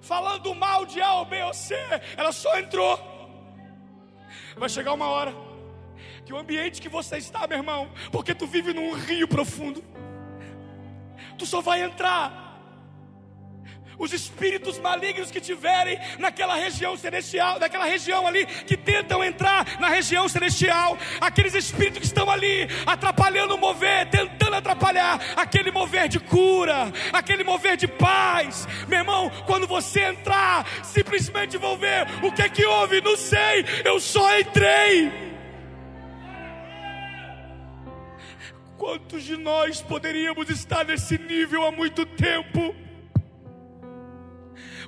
falando 0.02 0.52
mal 0.52 0.84
de 0.84 1.00
A 1.00 1.14
ou 1.14 1.26
B 1.26 1.44
ou 1.44 1.54
C. 1.54 1.76
Ela 2.16 2.32
só 2.32 2.58
entrou. 2.58 2.98
Vai 4.56 4.68
chegar 4.68 4.94
uma 4.94 5.06
hora 5.06 5.32
que 6.26 6.32
o 6.32 6.36
ambiente 6.36 6.82
que 6.82 6.88
você 6.88 7.18
está, 7.18 7.46
meu 7.46 7.58
irmão, 7.58 7.88
porque 8.10 8.34
tu 8.34 8.48
vive 8.48 8.72
num 8.72 8.94
rio 8.94 9.28
profundo, 9.28 9.84
tu 11.38 11.46
só 11.46 11.60
vai 11.60 11.80
entrar 11.80 12.43
os 13.98 14.12
espíritos 14.12 14.78
malignos 14.78 15.30
que 15.30 15.40
tiverem 15.40 15.98
naquela 16.18 16.54
região 16.56 16.96
celestial, 16.96 17.58
naquela 17.58 17.84
região 17.84 18.26
ali, 18.26 18.46
que 18.46 18.76
tentam 18.76 19.22
entrar 19.22 19.78
na 19.80 19.88
região 19.88 20.28
celestial, 20.28 20.98
aqueles 21.20 21.54
espíritos 21.54 21.98
que 21.98 22.06
estão 22.06 22.30
ali 22.30 22.68
atrapalhando 22.86 23.54
o 23.54 23.58
mover, 23.58 24.08
tentando 24.10 24.56
atrapalhar 24.56 25.20
aquele 25.36 25.70
mover 25.70 26.08
de 26.08 26.18
cura, 26.18 26.92
aquele 27.12 27.44
mover 27.44 27.76
de 27.76 27.86
paz. 27.86 28.66
Meu 28.88 28.98
irmão, 28.98 29.30
quando 29.46 29.66
você 29.66 30.02
entrar, 30.02 30.66
simplesmente 30.82 31.56
vão 31.56 31.76
ver 31.76 32.06
o 32.22 32.32
que 32.32 32.42
é 32.42 32.48
que 32.48 32.64
houve, 32.64 33.00
não 33.00 33.16
sei, 33.16 33.64
eu 33.84 34.00
só 34.00 34.38
entrei. 34.38 35.12
Quantos 38.76 39.22
de 39.24 39.36
nós 39.36 39.80
poderíamos 39.80 40.50
estar 40.50 40.84
nesse 40.84 41.16
nível 41.16 41.66
há 41.66 41.70
muito 41.70 42.04
tempo? 42.04 42.83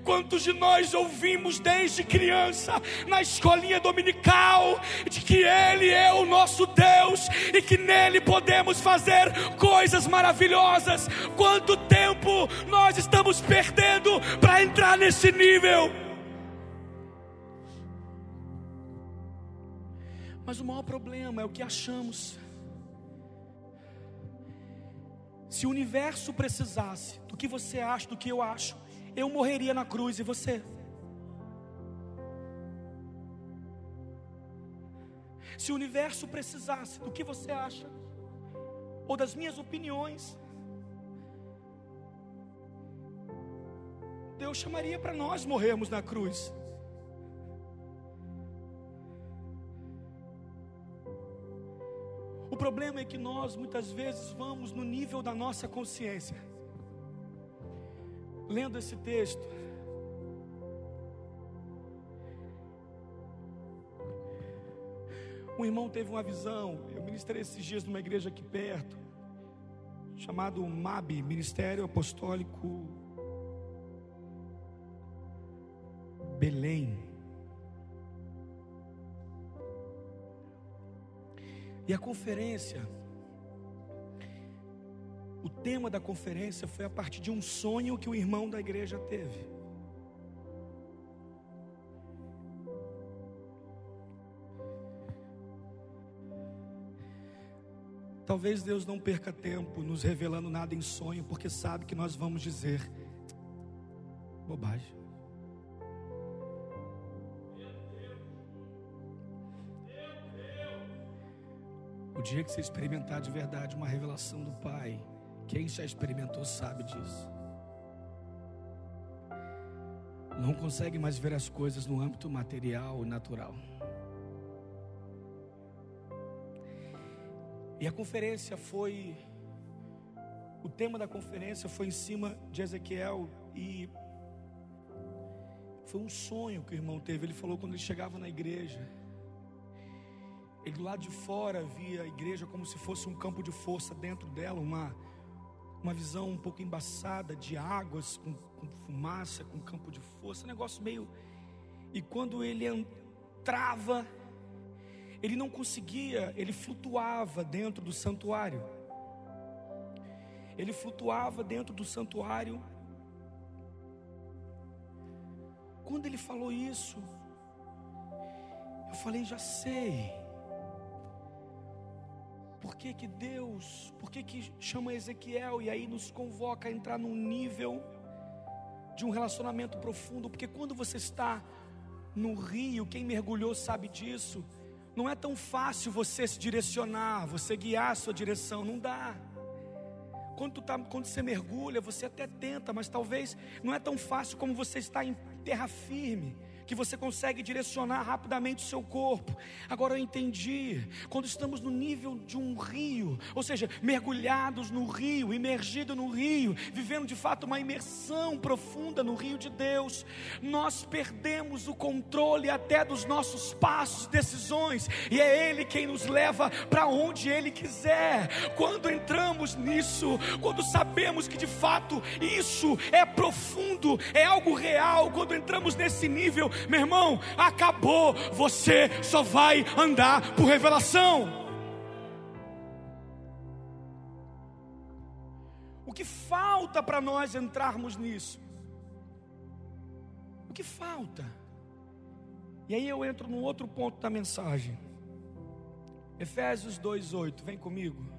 Quantos 0.07 0.45
de 0.45 0.53
nós 0.53 0.95
ouvimos 0.95 1.59
desde 1.59 2.05
criança, 2.05 2.81
na 3.09 3.21
escolinha 3.21 3.81
dominical, 3.81 4.81
de 5.11 5.21
que 5.21 5.43
Ele 5.43 5.91
é 5.91 6.13
o 6.13 6.25
nosso 6.25 6.65
Deus 6.65 7.27
e 7.53 7.61
que 7.61 7.77
nele 7.77 8.21
podemos 8.21 8.81
fazer 8.81 9.33
coisas 9.57 10.07
maravilhosas? 10.07 11.09
Quanto 11.37 11.77
tempo 11.89 12.47
nós 12.69 12.97
estamos 12.97 13.41
perdendo 13.41 14.21
para 14.41 14.63
entrar 14.63 14.97
nesse 14.97 15.33
nível? 15.33 15.91
Mas 20.45 20.61
o 20.61 20.65
maior 20.65 20.85
problema 20.85 21.43
é 21.43 21.45
o 21.45 21.49
que 21.49 21.65
achamos. 21.65 22.39
Se 25.51 25.67
o 25.67 25.71
universo 25.71 26.33
precisasse 26.33 27.19
do 27.27 27.37
que 27.37 27.49
você 27.49 27.81
acha, 27.81 28.07
do 28.07 28.17
que 28.17 28.29
eu 28.29 28.41
acho, 28.41 28.86
eu 29.17 29.29
morreria 29.29 29.73
na 29.73 29.85
cruz 29.85 30.19
e 30.19 30.23
você? 30.23 30.63
Se 35.59 35.73
o 35.73 35.75
universo 35.75 36.29
precisasse 36.29 37.01
do 37.01 37.11
que 37.11 37.25
você 37.25 37.51
acha, 37.51 37.89
ou 39.09 39.17
das 39.17 39.35
minhas 39.35 39.59
opiniões, 39.59 40.39
Deus 44.37 44.59
chamaria 44.59 44.99
para 44.99 45.15
nós 45.15 45.47
morrermos 45.47 45.89
na 45.89 46.03
cruz. 46.03 46.53
O 52.51 52.57
problema 52.57 53.01
é 53.01 53.05
que 53.05 53.19
nós 53.19 53.57
muitas 53.57 53.91
vezes 53.91 54.33
vamos 54.33 54.73
no 54.73 54.85
nível 54.85 55.23
da 55.23 55.35
nossa 55.35 55.67
consciência. 55.67 56.37
Lendo 58.49 58.79
esse 58.79 58.97
texto, 58.97 59.43
um 65.59 65.65
irmão 65.65 65.89
teve 65.89 66.11
uma 66.11 66.23
visão. 66.23 66.81
Eu 66.95 67.03
ministrei 67.03 67.43
esses 67.43 67.65
dias 67.65 67.83
numa 67.85 67.99
igreja 67.99 68.29
aqui 68.29 68.43
perto, 68.43 68.97
chamado 70.17 70.65
MAB, 70.67 71.23
Ministério 71.23 71.85
Apostólico 71.85 72.87
Belém. 76.39 76.99
E 81.89 81.95
a 81.95 81.99
conferência, 81.99 82.87
o 85.47 85.49
tema 85.49 85.89
da 85.89 86.01
conferência 86.01 86.67
foi 86.67 86.85
a 86.85 86.91
partir 86.91 87.21
de 87.21 87.31
um 87.31 87.41
sonho 87.41 87.97
que 87.97 88.09
o 88.09 88.15
irmão 88.15 88.51
da 88.51 88.59
igreja 88.59 88.99
teve. 88.99 89.47
Talvez 98.27 98.65
Deus 98.65 98.85
não 98.85 98.99
perca 98.99 99.33
tempo 99.33 99.83
nos 99.83 100.03
revelando 100.03 100.51
nada 100.51 100.75
em 100.75 100.81
sonho, 100.83 101.23
porque 101.23 101.49
sabe 101.49 101.85
que 101.85 101.95
nós 101.95 102.17
vamos 102.17 102.43
dizer 102.43 102.81
bobagem. 104.49 104.97
O 112.17 112.23
dia 112.23 112.43
que 112.43 112.51
você 112.51 112.61
experimentar 112.61 113.21
de 113.21 113.31
verdade 113.31 113.77
uma 113.77 113.87
revelação 113.87 114.43
do 114.43 114.51
Pai, 114.55 115.01
quem 115.47 115.69
já 115.69 115.85
experimentou 115.85 116.45
sabe 116.45 116.83
disso. 116.85 117.29
Não 120.41 120.53
consegue 120.53 120.99
mais 120.99 121.17
ver 121.17 121.33
as 121.33 121.49
coisas 121.49 121.87
no 121.87 122.01
âmbito 122.01 122.29
material 122.29 123.05
e 123.05 123.09
natural. 123.09 123.55
E 127.81 127.87
a 127.87 127.93
conferência 127.93 128.57
foi. 128.57 129.17
O 130.63 130.69
tema 130.69 130.99
da 130.99 131.07
conferência 131.07 131.69
foi 131.69 131.87
em 131.87 131.91
cima 131.91 132.37
de 132.51 132.61
Ezequiel 132.61 133.29
e 133.55 133.89
foi 135.87 136.01
um 136.01 136.09
sonho 136.09 136.63
que 136.63 136.73
o 136.73 136.75
irmão 136.75 136.99
teve. 136.99 137.27
Ele 137.27 137.33
falou 137.33 137.57
quando 137.57 137.73
ele 137.73 137.83
chegava 137.83 138.19
na 138.19 138.29
igreja. 138.29 138.87
Ele 140.65 140.77
do 140.77 140.83
lado 140.83 141.01
de 141.01 141.11
fora 141.11 141.65
via 141.65 142.03
a 142.03 142.07
igreja 142.07 142.45
como 142.45 142.67
se 142.67 142.77
fosse 142.77 143.09
um 143.09 143.15
campo 143.15 143.43
de 143.43 143.53
força 143.53 143.95
dentro 143.95 144.27
dela, 144.31 144.59
uma, 144.59 144.95
uma 145.87 145.95
visão 145.95 146.29
um 146.31 146.37
pouco 146.37 146.61
embaçada 146.61 147.37
de 147.37 147.57
águas 147.57 148.17
com, 148.17 148.35
com 148.35 148.67
fumaça, 148.67 149.45
com 149.45 149.61
campo 149.61 149.89
de 149.89 150.01
força, 150.01 150.45
negócio 150.45 150.83
meio. 150.83 151.09
E 151.95 152.03
quando 152.03 152.43
ele 152.43 152.67
entrava, 152.67 154.05
ele 155.23 155.37
não 155.37 155.49
conseguia, 155.49 156.35
ele 156.37 156.53
flutuava 156.53 157.45
dentro 157.45 157.85
do 157.85 157.93
santuário. 157.93 158.61
Ele 160.59 160.73
flutuava 160.73 161.45
dentro 161.45 161.73
do 161.73 161.85
santuário. 161.85 162.61
Quando 165.85 166.07
ele 166.07 166.19
falou 166.19 166.51
isso, 166.51 166.97
eu 168.89 168.95
falei, 168.97 169.25
já 169.25 169.39
sei. 169.39 170.13
Por 172.67 172.75
que, 172.75 172.93
que 172.93 173.07
Deus, 173.07 173.95
por 173.97 174.11
que, 174.11 174.25
que 174.25 174.53
chama 174.59 174.93
Ezequiel 174.93 175.63
e 175.63 175.71
aí 175.71 175.87
nos 175.87 176.11
convoca 176.11 176.69
a 176.69 176.73
entrar 176.73 176.99
num 176.99 177.15
nível 177.15 177.81
de 178.97 179.05
um 179.05 179.11
relacionamento 179.11 179.79
profundo? 179.79 180.29
Porque 180.29 180.49
quando 180.49 180.75
você 180.75 180.97
está 180.97 181.45
no 182.13 182.35
rio, 182.35 182.85
quem 182.85 183.05
mergulhou 183.05 183.55
sabe 183.55 183.87
disso, 183.87 184.45
não 184.97 185.09
é 185.09 185.15
tão 185.15 185.37
fácil 185.37 185.93
você 185.93 186.27
se 186.27 186.41
direcionar, 186.41 187.25
você 187.25 187.57
guiar 187.57 187.93
a 187.93 187.95
sua 187.95 188.13
direção, 188.13 188.65
não 188.65 188.81
dá. 188.81 189.15
Quando, 190.37 190.61
tá, 190.61 190.77
quando 190.77 191.05
você 191.05 191.23
mergulha, 191.23 191.81
você 191.81 192.07
até 192.07 192.27
tenta, 192.27 192.73
mas 192.73 192.89
talvez 192.89 193.37
não 193.63 193.73
é 193.73 193.79
tão 193.79 193.97
fácil 193.97 194.37
como 194.39 194.53
você 194.53 194.81
está 194.81 195.05
em 195.05 195.15
terra 195.45 195.69
firme 195.69 196.37
que 196.67 196.75
você 196.75 196.97
consegue 196.97 197.43
direcionar 197.43 198.03
rapidamente 198.03 198.65
o 198.65 198.69
seu 198.69 198.83
corpo. 198.83 199.37
Agora 199.69 199.95
eu 199.95 199.99
entendi, 199.99 200.87
quando 201.09 201.27
estamos 201.27 201.61
no 201.61 201.71
nível 201.71 202.19
de 202.27 202.37
um 202.37 202.57
rio, 202.57 203.19
ou 203.35 203.43
seja, 203.43 203.69
mergulhados 203.81 204.71
no 204.71 204.87
rio, 204.87 205.33
imergido 205.33 205.95
no 205.95 206.09
rio, 206.09 206.55
vivendo 206.73 207.07
de 207.07 207.15
fato 207.15 207.45
uma 207.45 207.61
imersão 207.61 208.37
profunda 208.37 209.03
no 209.05 209.15
rio 209.15 209.39
de 209.39 209.49
Deus, 209.49 210.05
nós 210.43 210.85
perdemos 210.85 211.69
o 211.69 211.75
controle 211.75 212.51
até 212.51 212.85
dos 212.85 213.05
nossos 213.05 213.55
passos, 213.55 214.07
decisões, 214.09 214.89
e 215.11 215.21
é 215.21 215.51
Ele 215.51 215.65
quem 215.65 215.87
nos 215.87 216.07
leva 216.07 216.51
para 216.69 216.87
onde 216.87 217.29
Ele 217.29 217.51
quiser. 217.51 218.55
Quando 218.57 218.91
entramos 218.91 219.55
nisso, 219.55 220.19
quando 220.41 220.63
sabemos 220.63 221.29
que 221.29 221.37
de 221.37 221.47
fato 221.47 222.03
isso 222.21 222.79
é 222.91 223.05
profundo, 223.05 223.99
é 224.13 224.25
algo 224.25 224.55
real, 224.55 225.11
quando 225.11 225.35
entramos 225.35 225.77
nesse 225.77 226.09
nível, 226.09 226.51
meu 226.69 226.81
irmão, 226.81 227.21
acabou. 227.37 228.15
Você 228.33 228.89
só 229.03 229.23
vai 229.23 229.65
andar 229.77 230.35
por 230.35 230.45
revelação. 230.47 231.47
O 235.87 235.93
que 235.93 236.05
falta 236.05 236.83
para 236.83 237.01
nós 237.01 237.35
entrarmos 237.35 237.97
nisso? 237.97 238.41
O 240.49 240.53
que 240.53 240.63
falta? 240.63 241.25
E 242.69 242.75
aí 242.75 242.89
eu 242.89 243.05
entro 243.05 243.29
num 243.29 243.43
outro 243.43 243.69
ponto 243.69 244.01
da 244.01 244.11
mensagem. 244.11 244.79
Efésios 246.19 246.79
2:8, 246.79 247.45
vem 247.45 247.57
comigo. 247.57 248.16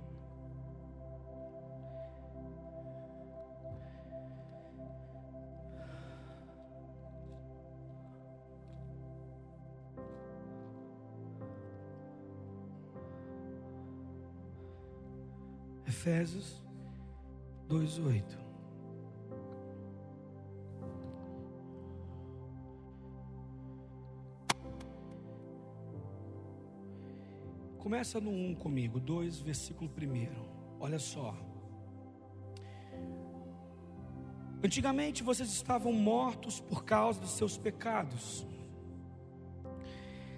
Efésios 16.08 16.64
2:8. 17.68 18.38
Começa 27.78 28.22
no 28.22 28.32
1 28.32 28.56
comigo, 28.56 29.02
2, 29.02 29.42
versículo 29.42 29.90
1. 29.90 30.80
Olha 30.80 30.98
só. 30.98 31.36
Antigamente 34.64 35.24
vocês 35.24 35.50
estavam 35.50 35.92
mortos 35.92 36.62
por 36.62 36.86
causa 36.86 37.20
dos 37.20 37.32
seus 37.32 37.58
pecados 37.58 38.48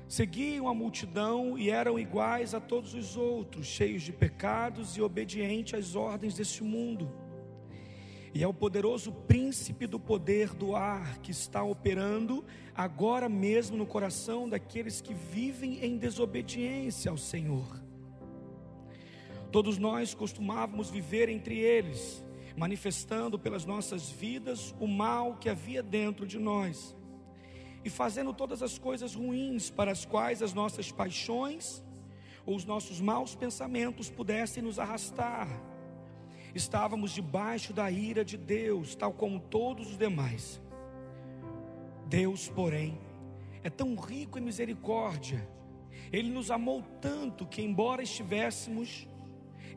seguiam 0.10 0.67
a 0.67 0.74
multidão 0.74 1.56
e 1.56 1.69
eram 1.69 2.00
iguais 2.00 2.56
a 2.56 2.60
todos 2.60 2.95
os 2.95 3.15
outros, 3.15 3.67
cheios 3.67 4.02
de 4.02 4.12
pecados 4.12 4.98
e 4.98 5.02
obedientes 5.02 5.76
às 5.76 5.95
ordens 5.95 6.34
deste 6.34 6.63
mundo. 6.63 7.13
E 8.34 8.43
é 8.43 8.48
o 8.48 8.54
poderoso 8.54 9.12
príncipe 9.12 9.86
do 9.86 10.00
poder 10.00 10.54
do 10.56 10.76
ar 10.76 11.19
que 11.19 11.30
está 11.30 11.63
operando 11.63 12.43
agora 12.74 13.30
mesmo 13.30 13.78
no 13.78 13.86
coração 13.86 14.50
daqueles 14.50 15.00
que 15.00 15.13
vivem 15.13 15.86
em 15.86 15.95
desobediência 15.95 17.12
ao 17.12 17.17
Senhor. 17.17 17.80
Todos 19.52 19.78
nós 19.78 20.15
costumávamos 20.15 20.89
viver 20.89 21.30
entre 21.30 21.60
eles, 21.60 22.24
manifestando 22.58 23.38
pelas 23.38 23.63
nossas 23.63 24.10
vidas 24.10 24.74
o 24.80 24.88
mal 24.88 25.36
que 25.36 25.50
havia 25.50 25.84
dentro 25.84 26.26
de 26.26 26.39
nós 26.39 26.98
e 27.84 27.89
fazendo 27.89 28.34
todas 28.34 28.62
as 28.62 28.78
coisas 28.78 29.15
ruins 29.15 29.70
para 29.70 29.92
as 29.92 30.06
quais 30.06 30.42
as 30.42 30.54
nossas 30.54 30.92
paixões 30.92 31.84
ou 32.46 32.56
os 32.56 32.65
nossos 32.65 33.00
maus 33.00 33.36
pensamentos 33.36 34.10
pudessem 34.10 34.63
nos 34.63 34.80
arrastar. 34.80 35.48
Estávamos 36.54 37.12
debaixo 37.12 37.74
da 37.74 37.89
ira 37.92 38.26
de 38.26 38.38
Deus, 38.38 38.96
tal 38.96 39.13
como 39.13 39.39
todos 39.39 39.92
os 39.92 39.98
demais. 39.98 40.62
Deus, 42.08 42.50
porém, 42.50 43.00
é 43.63 43.70
tão 43.70 43.96
rico 43.96 44.39
em 44.39 44.42
misericórdia 44.42 45.48
Ele 46.12 46.32
nos 46.32 46.50
amou 46.50 46.82
tanto 47.00 47.46
que, 47.46 47.62
embora 47.62 48.02
estivéssemos 48.02 49.08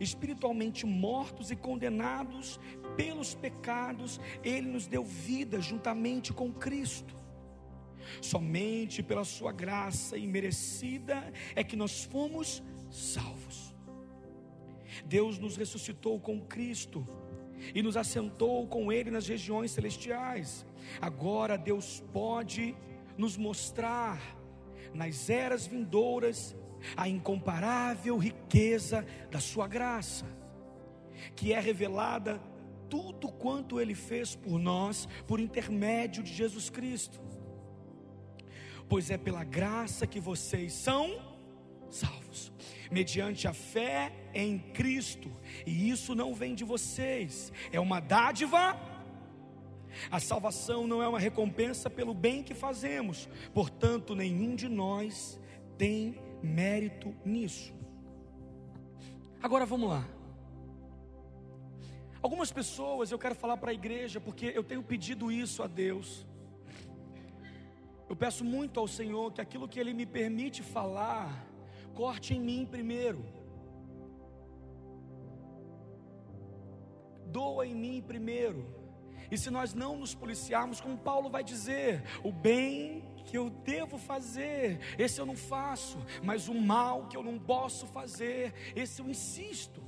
espiritualmente 0.01 0.87
mortos 0.87 1.51
e 1.51 1.57
condenados 1.57 2.59
pelos 2.97 3.35
pecados, 3.35 4.19
Ele 4.43 4.69
nos 4.69 4.87
deu 4.87 5.05
vida 5.05 5.61
juntamente 5.61 6.33
com 6.33 6.51
Cristo. 6.53 7.22
Somente 8.21 9.03
pela 9.03 9.25
Sua 9.25 9.53
graça 9.53 10.17
imerecida 10.17 11.33
é 11.55 11.62
que 11.62 11.77
nós 11.77 12.05
fomos 12.05 12.62
salvos. 12.91 13.75
Deus 15.05 15.38
nos 15.38 15.57
ressuscitou 15.57 16.21
com 16.21 16.41
Cristo 16.41 17.07
e 17.75 17.83
nos 17.83 17.97
assentou 17.97 18.67
com 18.67 18.93
Ele 18.93 19.11
nas 19.11 19.27
regiões 19.27 19.71
celestiais. 19.71 20.67
Agora 21.01 21.57
Deus 21.57 22.03
pode 22.12 22.75
nos 23.17 23.37
mostrar 23.37 24.21
nas 24.93 25.31
eras 25.31 25.67
vindouras 25.67 26.57
a 26.97 27.09
incomparável 27.09 28.19
riqueza 28.19 29.07
da 29.31 29.41
Sua 29.41 29.69
graça, 29.69 30.27
que 31.35 31.53
é 31.53 31.61
revelada 31.61 32.41
tudo 32.88 33.29
quanto 33.29 33.81
Ele 33.81 33.95
fez 33.95 34.35
por 34.35 34.59
nós 34.59 35.09
por 35.27 35.41
intermédio 35.41 36.23
de 36.23 36.33
Jesus 36.33 36.69
Cristo. 36.69 37.21
Pois 38.88 39.11
é 39.11 39.16
pela 39.16 39.45
graça 39.45 40.07
que 40.07 40.21
vocês 40.21 40.73
são 40.73 41.33
salvos, 41.90 42.53
mediante 42.90 43.47
a 43.47 43.53
fé 43.53 44.12
em 44.35 44.59
Cristo, 44.59 45.31
e 45.66 45.90
isso 45.90 46.14
não 46.14 46.35
vem 46.35 46.55
de 46.55 46.64
vocês, 46.64 47.53
é 47.71 47.79
uma 47.79 48.01
dádiva. 48.01 48.77
A 50.11 50.18
salvação 50.18 50.87
não 50.87 51.03
é 51.03 51.09
uma 51.09 51.18
recompensa 51.18 51.90
pelo 51.90 52.14
bem 52.14 52.42
que 52.42 52.55
fazemos, 52.55 53.29
portanto, 53.53 54.14
nenhum 54.14 54.57
de 54.57 54.68
nós 54.68 55.38
tem 55.77 56.18
mérito 56.42 57.14
nisso. 57.25 57.75
Agora 59.42 59.66
vamos 59.66 59.90
lá. 59.90 60.09
Algumas 62.23 62.53
pessoas 62.53 63.11
eu 63.11 63.18
quero 63.18 63.35
falar 63.35 63.57
para 63.57 63.73
a 63.73 63.75
igreja, 63.75 64.21
porque 64.21 64.53
eu 64.55 64.62
tenho 64.62 64.83
pedido 64.83 65.31
isso 65.31 65.62
a 65.62 65.66
Deus. 65.66 66.25
Eu 68.12 68.16
peço 68.16 68.44
muito 68.44 68.79
ao 68.79 68.87
Senhor 68.87 69.33
que 69.33 69.40
aquilo 69.40 69.66
que 69.66 69.81
Ele 69.81 69.94
me 69.94 70.05
permite 70.05 70.62
falar, 70.62 71.46
corte 71.94 72.35
em 72.35 72.40
mim 72.48 72.66
primeiro. 72.70 73.25
Doa 77.25 77.66
em 77.66 77.75
mim 77.75 78.03
primeiro. 78.03 78.66
E 79.31 79.38
se 79.38 79.48
nós 79.51 79.72
não 79.72 79.96
nos 79.96 80.14
policiarmos, 80.14 80.79
como 80.79 80.98
Paulo 80.98 81.31
vai 81.31 81.42
dizer, 81.42 82.05
o 82.22 82.31
bem 82.31 83.03
que 83.25 83.38
eu 83.38 83.48
devo 83.48 83.96
fazer, 83.96 84.79
esse 84.98 85.18
eu 85.18 85.25
não 85.25 85.35
faço, 85.35 85.96
mas 86.22 86.48
o 86.48 86.55
mal 86.55 87.07
que 87.07 87.16
eu 87.16 87.22
não 87.22 87.38
posso 87.38 87.87
fazer, 87.87 88.53
esse 88.77 89.01
eu 89.01 89.09
insisto. 89.09 89.83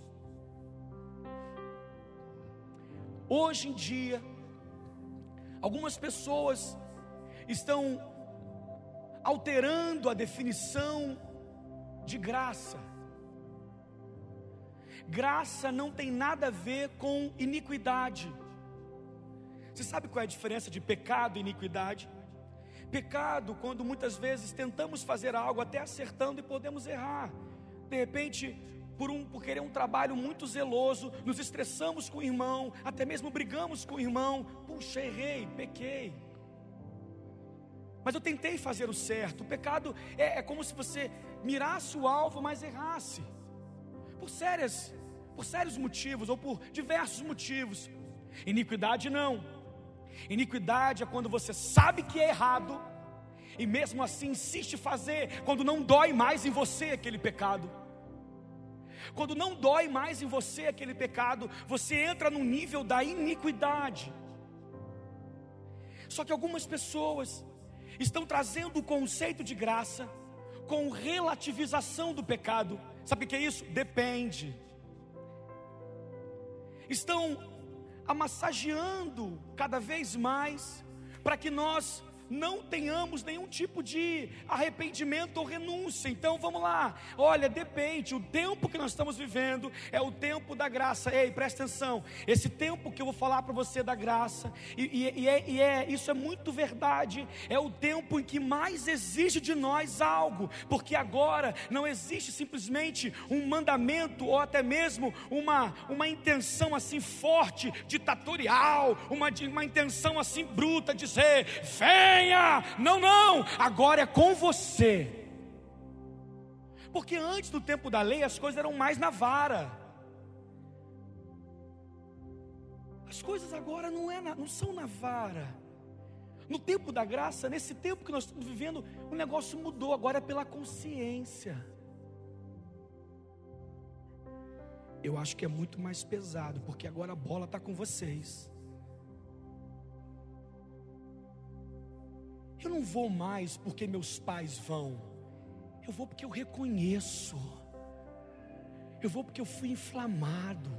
Hoje 3.28 3.68
em 3.68 3.74
dia, 3.74 4.22
algumas 5.60 5.98
pessoas 5.98 6.74
estão 7.46 8.13
alterando 9.24 10.10
a 10.10 10.14
definição 10.14 11.18
de 12.04 12.18
graça. 12.18 12.78
Graça 15.08 15.72
não 15.72 15.90
tem 15.90 16.10
nada 16.10 16.48
a 16.48 16.50
ver 16.50 16.90
com 16.90 17.32
iniquidade. 17.38 18.32
Você 19.74 19.82
sabe 19.82 20.08
qual 20.08 20.20
é 20.20 20.24
a 20.24 20.28
diferença 20.28 20.70
de 20.70 20.80
pecado 20.80 21.36
e 21.36 21.40
iniquidade? 21.40 22.08
Pecado, 22.90 23.56
quando 23.60 23.84
muitas 23.84 24.16
vezes 24.16 24.52
tentamos 24.52 25.02
fazer 25.02 25.34
algo 25.34 25.60
até 25.60 25.78
acertando 25.78 26.40
e 26.40 26.42
podemos 26.42 26.86
errar. 26.86 27.32
De 27.88 27.96
repente, 27.96 28.56
por, 28.96 29.10
um, 29.10 29.24
por 29.24 29.42
querer 29.42 29.60
um 29.60 29.70
trabalho 29.70 30.14
muito 30.14 30.46
zeloso, 30.46 31.10
nos 31.24 31.38
estressamos 31.38 32.08
com 32.08 32.18
o 32.18 32.22
irmão, 32.22 32.72
até 32.84 33.04
mesmo 33.04 33.30
brigamos 33.30 33.84
com 33.84 33.96
o 33.96 34.00
irmão. 34.00 34.44
Puxa, 34.66 35.00
errei, 35.00 35.48
pequei. 35.56 36.14
Mas 38.04 38.14
eu 38.14 38.20
tentei 38.20 38.56
fazer 38.58 38.88
o 38.88 38.94
certo. 38.94 39.42
O 39.42 39.50
pecado 39.54 39.94
é, 40.18 40.38
é 40.38 40.42
como 40.42 40.62
se 40.62 40.74
você 40.74 41.10
mirasse 41.42 41.96
o 41.96 42.06
alvo, 42.06 42.42
mas 42.42 42.62
errasse. 42.62 43.22
Por 44.20 44.28
sérias, 44.28 44.94
por 45.36 45.44
sérios 45.44 45.76
motivos 45.76 46.28
ou 46.28 46.36
por 46.36 46.60
diversos 46.70 47.22
motivos. 47.22 47.90
Iniquidade 48.46 49.08
não. 49.10 49.32
Iniquidade 50.28 51.02
é 51.02 51.06
quando 51.06 51.28
você 51.28 51.52
sabe 51.52 52.02
que 52.02 52.20
é 52.20 52.28
errado 52.28 52.80
e 53.58 53.66
mesmo 53.66 54.02
assim 54.02 54.30
insiste 54.30 54.76
fazer, 54.76 55.42
quando 55.42 55.62
não 55.64 55.80
dói 55.80 56.12
mais 56.12 56.44
em 56.44 56.50
você 56.50 56.90
aquele 56.90 57.18
pecado. 57.18 57.70
Quando 59.14 59.34
não 59.34 59.54
dói 59.54 59.86
mais 59.88 60.22
em 60.22 60.26
você 60.26 60.66
aquele 60.66 60.94
pecado, 60.94 61.50
você 61.66 61.94
entra 61.96 62.30
no 62.30 62.42
nível 62.42 62.82
da 62.82 63.02
iniquidade. 63.04 64.12
Só 66.08 66.24
que 66.24 66.32
algumas 66.32 66.66
pessoas 66.66 67.44
estão 67.98 68.26
trazendo 68.26 68.78
o 68.78 68.82
conceito 68.82 69.44
de 69.44 69.54
graça 69.54 70.08
com 70.66 70.90
relativização 70.90 72.14
do 72.14 72.22
pecado. 72.22 72.80
Sabe 73.04 73.24
o 73.24 73.28
que 73.28 73.36
é 73.36 73.40
isso? 73.40 73.64
Depende. 73.66 74.54
Estão 76.88 77.38
amassageando 78.06 79.40
cada 79.56 79.80
vez 79.80 80.14
mais, 80.14 80.84
para 81.22 81.36
que 81.36 81.50
nós 81.50 82.02
não 82.34 82.62
tenhamos 82.62 83.22
nenhum 83.22 83.46
tipo 83.46 83.82
de 83.82 84.28
arrependimento 84.48 85.38
ou 85.38 85.44
renúncia. 85.44 86.08
Então 86.08 86.36
vamos 86.38 86.60
lá, 86.60 86.94
olha, 87.16 87.48
depende. 87.48 88.14
O 88.14 88.20
tempo 88.20 88.68
que 88.68 88.76
nós 88.76 88.90
estamos 88.90 89.16
vivendo 89.16 89.72
é 89.92 90.00
o 90.00 90.10
tempo 90.10 90.54
da 90.54 90.68
graça. 90.68 91.14
Ei, 91.14 91.30
presta 91.30 91.62
atenção. 91.62 92.02
Esse 92.26 92.48
tempo 92.48 92.90
que 92.90 93.00
eu 93.00 93.06
vou 93.06 93.14
falar 93.14 93.42
para 93.42 93.52
você 93.52 93.82
da 93.82 93.94
graça, 93.94 94.52
e, 94.76 94.82
e, 94.84 95.20
e, 95.20 95.28
é, 95.28 95.44
e 95.46 95.60
é, 95.60 95.86
isso 95.88 96.10
é 96.10 96.14
muito 96.14 96.52
verdade. 96.52 97.26
É 97.48 97.58
o 97.58 97.70
tempo 97.70 98.18
em 98.18 98.24
que 98.24 98.40
mais 98.40 98.88
exige 98.88 99.40
de 99.40 99.54
nós 99.54 100.00
algo, 100.00 100.50
porque 100.68 100.96
agora 100.96 101.54
não 101.70 101.86
existe 101.86 102.32
simplesmente 102.32 103.12
um 103.30 103.46
mandamento 103.46 104.26
ou 104.26 104.38
até 104.38 104.62
mesmo 104.62 105.14
uma, 105.30 105.74
uma 105.88 106.08
intenção 106.08 106.74
assim 106.74 107.00
forte, 107.00 107.72
ditatorial, 107.86 108.98
uma, 109.08 109.28
uma 109.48 109.64
intenção 109.64 110.18
assim 110.18 110.44
bruta, 110.44 110.94
dizer: 110.94 111.46
vem 111.78 112.23
venha. 112.24 112.64
Não, 112.78 112.98
não, 112.98 113.44
agora 113.58 114.02
é 114.02 114.06
com 114.06 114.34
você. 114.34 115.28
Porque 116.92 117.16
antes 117.16 117.50
do 117.50 117.60
tempo 117.60 117.90
da 117.90 118.02
lei 118.02 118.22
as 118.22 118.38
coisas 118.38 118.58
eram 118.58 118.72
mais 118.72 118.96
na 118.98 119.10
vara. 119.10 119.70
As 123.08 123.20
coisas 123.22 123.52
agora 123.52 123.90
não, 123.90 124.10
é 124.10 124.20
na, 124.20 124.34
não 124.34 124.48
são 124.48 124.72
na 124.72 124.86
vara. 124.86 125.54
No 126.48 126.58
tempo 126.58 126.92
da 126.92 127.04
graça, 127.04 127.48
nesse 127.48 127.74
tempo 127.74 128.04
que 128.04 128.12
nós 128.12 128.24
estamos 128.24 128.46
vivendo, 128.46 128.84
o 129.10 129.14
negócio 129.14 129.58
mudou, 129.58 129.92
agora 129.92 130.18
é 130.18 130.20
pela 130.20 130.44
consciência. 130.44 131.64
Eu 135.02 135.18
acho 135.18 135.36
que 135.36 135.44
é 135.44 135.48
muito 135.48 135.80
mais 135.80 136.02
pesado, 136.02 136.60
porque 136.60 136.86
agora 136.86 137.12
a 137.12 137.16
bola 137.16 137.44
está 137.44 137.58
com 137.60 137.74
vocês. 137.74 138.50
Eu 142.64 142.70
não 142.70 142.82
vou 142.82 143.10
mais 143.10 143.56
porque 143.56 143.86
meus 143.86 144.18
pais 144.18 144.58
vão. 144.58 144.98
Eu 145.86 145.92
vou 145.92 146.06
porque 146.06 146.24
eu 146.24 146.30
reconheço. 146.30 147.36
Eu 149.02 149.10
vou 149.10 149.22
porque 149.22 149.40
eu 149.40 149.44
fui 149.44 149.68
inflamado. 149.68 150.72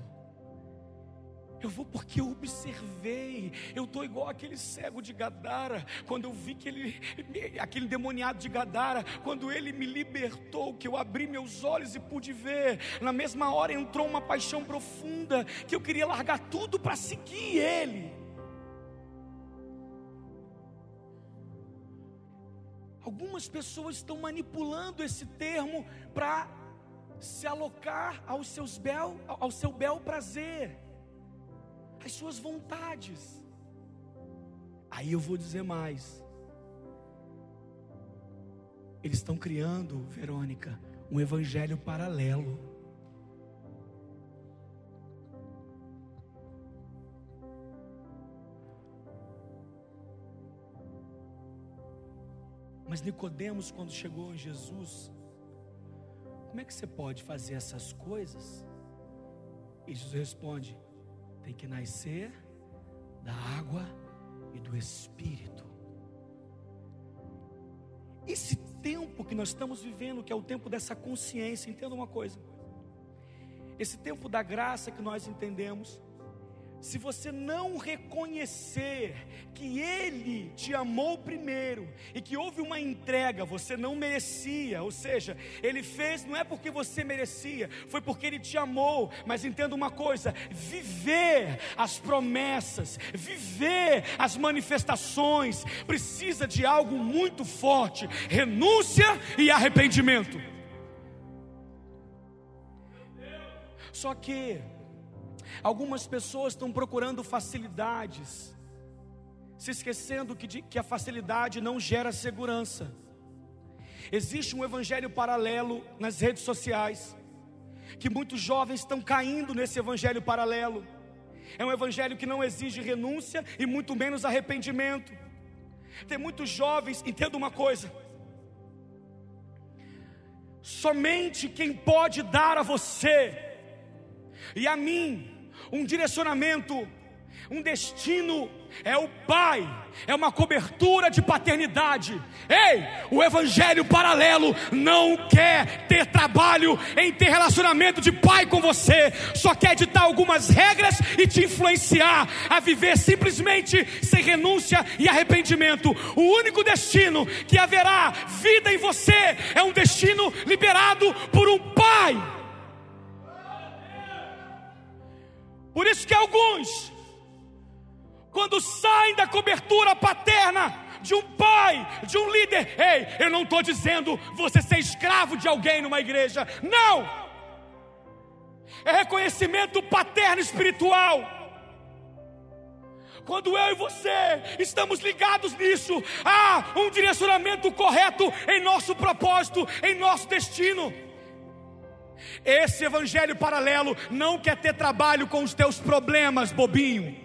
Eu 1.62 1.70
vou 1.70 1.86
porque 1.86 2.20
eu 2.20 2.32
observei. 2.32 3.52
Eu 3.76 3.86
estou 3.86 4.04
igual 4.04 4.30
aquele 4.30 4.58
cego 4.58 5.02
de 5.02 5.14
Gadara. 5.14 5.86
Quando 6.08 6.26
eu 6.26 6.34
vi 6.34 6.56
que 6.56 6.68
ele, 6.68 7.02
aquele 7.60 7.88
demoniado 7.88 8.38
de 8.38 8.50
Gadara, 8.50 9.04
quando 9.24 9.52
ele 9.52 9.72
me 9.72 9.86
libertou, 9.86 10.74
que 10.74 10.88
eu 10.88 10.98
abri 10.98 11.28
meus 11.28 11.64
olhos 11.64 11.96
e 11.96 12.00
pude 12.00 12.34
ver. 12.34 12.80
Na 13.00 13.14
mesma 13.14 13.54
hora 13.54 13.74
entrou 13.74 14.08
uma 14.08 14.22
paixão 14.22 14.64
profunda 14.64 15.46
que 15.68 15.76
eu 15.76 15.82
queria 15.82 16.08
largar 16.08 16.40
tudo 16.40 16.80
para 16.80 16.96
seguir 16.96 17.58
ele. 17.58 18.15
Algumas 23.06 23.48
pessoas 23.48 23.98
estão 23.98 24.18
manipulando 24.18 25.04
esse 25.04 25.28
termo 25.28 25.86
para 26.12 26.50
se 27.20 27.46
alocar 27.46 28.24
aos 28.26 28.48
seus 28.48 28.80
bel, 28.80 29.16
ao 29.28 29.52
seu 29.52 29.72
bel 29.72 30.00
prazer, 30.00 30.80
às 32.04 32.12
suas 32.12 32.40
vontades. 32.40 33.42
Aí 34.90 35.12
eu 35.12 35.20
vou 35.20 35.38
dizer 35.38 35.64
mais. 35.64 36.24
Eles 39.04 39.20
estão 39.20 39.38
criando, 39.38 40.04
Verônica, 40.08 40.80
um 41.12 41.20
evangelho 41.20 41.78
paralelo. 41.78 42.75
Mas 52.88 53.02
Nicodemos, 53.02 53.72
quando 53.72 53.92
chegou 53.92 54.34
em 54.34 54.38
Jesus, 54.38 55.12
como 56.50 56.62
é 56.62 56.64
que 56.64 56.74
você 56.74 56.88
pode 56.88 57.24
fazer 57.24 57.56
essas 57.56 57.92
coisas? 57.94 58.66
E 59.88 59.94
Jesus 59.94 60.14
responde: 60.14 60.78
tem 61.44 61.54
que 61.54 61.68
nascer 61.68 62.32
da 63.24 63.34
água 63.34 63.84
e 64.54 64.60
do 64.60 64.76
Espírito. 64.78 65.66
Esse 68.28 68.56
tempo 68.56 69.24
que 69.24 69.36
nós 69.36 69.50
estamos 69.50 69.82
vivendo, 69.82 70.24
que 70.24 70.32
é 70.32 70.36
o 70.36 70.42
tempo 70.42 70.70
dessa 70.70 70.96
consciência, 70.96 71.70
entenda 71.70 71.94
uma 71.94 72.08
coisa. 72.08 72.40
Esse 73.78 73.98
tempo 73.98 74.30
da 74.30 74.42
graça 74.42 74.92
que 74.92 75.02
nós 75.02 75.28
entendemos, 75.28 76.00
se 76.86 77.00
você 77.00 77.32
não 77.32 77.78
reconhecer 77.78 79.16
que 79.56 79.80
Ele 79.80 80.52
te 80.56 80.72
amou 80.76 81.18
primeiro 81.18 81.90
e 82.14 82.22
que 82.22 82.38
houve 82.38 82.62
uma 82.62 82.80
entrega, 82.80 83.44
você 83.44 83.76
não 83.76 83.96
merecia, 83.96 84.84
ou 84.84 84.92
seja, 84.92 85.36
Ele 85.64 85.82
fez 85.82 86.24
não 86.24 86.38
é 86.38 86.44
porque 86.44 86.70
você 86.70 87.04
merecia, 87.04 87.72
foi 87.88 88.02
porque 88.02 88.28
Ele 88.28 88.38
te 88.38 88.56
amou. 88.56 89.12
Mas 89.26 89.44
entenda 89.44 89.74
uma 89.74 89.90
coisa: 89.90 90.32
viver 90.52 91.60
as 91.76 91.98
promessas, 91.98 93.00
viver 93.16 94.04
as 94.20 94.38
manifestações, 94.38 95.64
precisa 95.88 96.46
de 96.46 96.68
algo 96.68 97.00
muito 97.00 97.44
forte: 97.44 98.06
renúncia 98.30 99.08
e 99.40 99.50
arrependimento. 99.50 100.40
Só 103.92 104.14
que 104.14 104.62
Algumas 105.70 106.06
pessoas 106.06 106.54
estão 106.54 106.72
procurando 106.72 107.24
facilidades, 107.24 108.56
se 109.58 109.72
esquecendo 109.72 110.36
que, 110.36 110.46
de, 110.46 110.62
que 110.62 110.78
a 110.78 110.84
facilidade 110.84 111.60
não 111.60 111.80
gera 111.80 112.12
segurança. 112.12 112.94
Existe 114.12 114.56
um 114.56 114.64
evangelho 114.64 115.10
paralelo 115.10 115.84
nas 115.98 116.20
redes 116.20 116.44
sociais, 116.44 117.18
que 117.98 118.12
muitos 118.12 118.40
jovens 118.40 118.82
estão 118.82 119.02
caindo 119.02 119.56
nesse 119.56 119.80
evangelho 119.80 120.22
paralelo. 120.22 120.86
É 121.58 121.66
um 121.66 121.72
evangelho 121.72 122.16
que 122.16 122.28
não 122.28 122.44
exige 122.44 122.80
renúncia 122.80 123.44
e 123.58 123.66
muito 123.66 123.96
menos 123.96 124.24
arrependimento. 124.24 125.12
Tem 126.08 126.20
muitos 126.20 126.48
jovens, 126.48 127.04
entenda 127.04 127.36
uma 127.36 127.50
coisa: 127.50 127.92
somente 130.62 131.50
quem 131.50 131.74
pode 131.74 132.22
dar 132.22 132.56
a 132.60 132.62
você 132.62 133.58
e 134.56 134.68
a 134.68 134.78
mim 134.78 135.35
um 135.72 135.84
direcionamento, 135.86 136.88
um 137.50 137.62
destino, 137.62 138.50
é 138.84 138.98
o 138.98 139.08
Pai, 139.28 139.68
é 140.08 140.14
uma 140.14 140.32
cobertura 140.32 141.10
de 141.10 141.22
paternidade. 141.22 142.20
Ei, 142.50 142.84
o 143.10 143.24
Evangelho 143.24 143.86
paralelo 143.86 144.56
não 144.72 145.16
quer 145.30 145.88
ter 145.88 146.06
trabalho 146.08 146.78
em 146.98 147.12
ter 147.12 147.30
relacionamento 147.30 148.02
de 148.02 148.12
pai 148.12 148.46
com 148.46 148.60
você, 148.60 149.14
só 149.36 149.56
quer 149.56 149.76
ditar 149.76 150.04
algumas 150.04 150.50
regras 150.50 151.00
e 151.18 151.28
te 151.28 151.46
influenciar 151.46 152.28
a 152.50 152.60
viver 152.60 152.98
simplesmente 152.98 153.86
sem 154.04 154.22
renúncia 154.22 154.86
e 155.00 155.08
arrependimento. 155.08 155.96
O 156.16 156.22
único 156.22 156.64
destino 156.64 157.26
que 157.26 157.58
haverá 157.58 158.12
vida 158.42 158.74
em 158.74 158.78
você 158.78 159.38
é 159.54 159.64
um 159.64 159.72
destino 159.72 160.34
liberado 160.46 161.14
por 161.32 161.48
um 161.48 161.60
Pai. 161.76 162.35
Por 165.76 165.86
isso 165.86 166.08
que 166.08 166.14
alguns, 166.14 166.90
quando 168.32 168.62
saem 168.62 169.14
da 169.14 169.28
cobertura 169.28 169.94
paterna 169.94 170.74
de 171.02 171.14
um 171.14 171.22
pai, 171.34 171.86
de 172.04 172.18
um 172.18 172.30
líder, 172.32 172.80
ei, 172.80 173.26
eu 173.26 173.30
não 173.30 173.44
estou 173.44 173.62
dizendo 173.62 174.18
você 174.36 174.62
ser 174.62 174.80
escravo 174.80 175.36
de 175.36 175.50
alguém 175.50 175.82
numa 175.82 176.00
igreja, 176.00 176.48
não, 176.64 177.06
é 178.86 178.92
reconhecimento 179.00 179.84
paterno 179.84 180.42
espiritual. 180.42 181.20
Quando 183.26 183.58
eu 183.58 183.72
e 183.74 183.76
você 183.76 184.56
estamos 184.60 185.02
ligados 185.02 185.52
nisso, 185.58 186.02
há 186.24 186.72
um 186.78 186.90
direcionamento 186.90 187.70
correto 187.74 188.32
em 188.48 188.62
nosso 188.62 188.96
propósito, 188.96 189.68
em 189.84 189.96
nosso 189.96 190.26
destino. 190.30 190.94
Esse 192.44 192.86
evangelho 192.86 193.36
paralelo 193.36 193.96
não 194.10 194.40
quer 194.40 194.58
ter 194.58 194.74
trabalho 194.74 195.28
com 195.28 195.44
os 195.44 195.54
teus 195.54 195.80
problemas, 195.80 196.52
bobinho. 196.52 197.16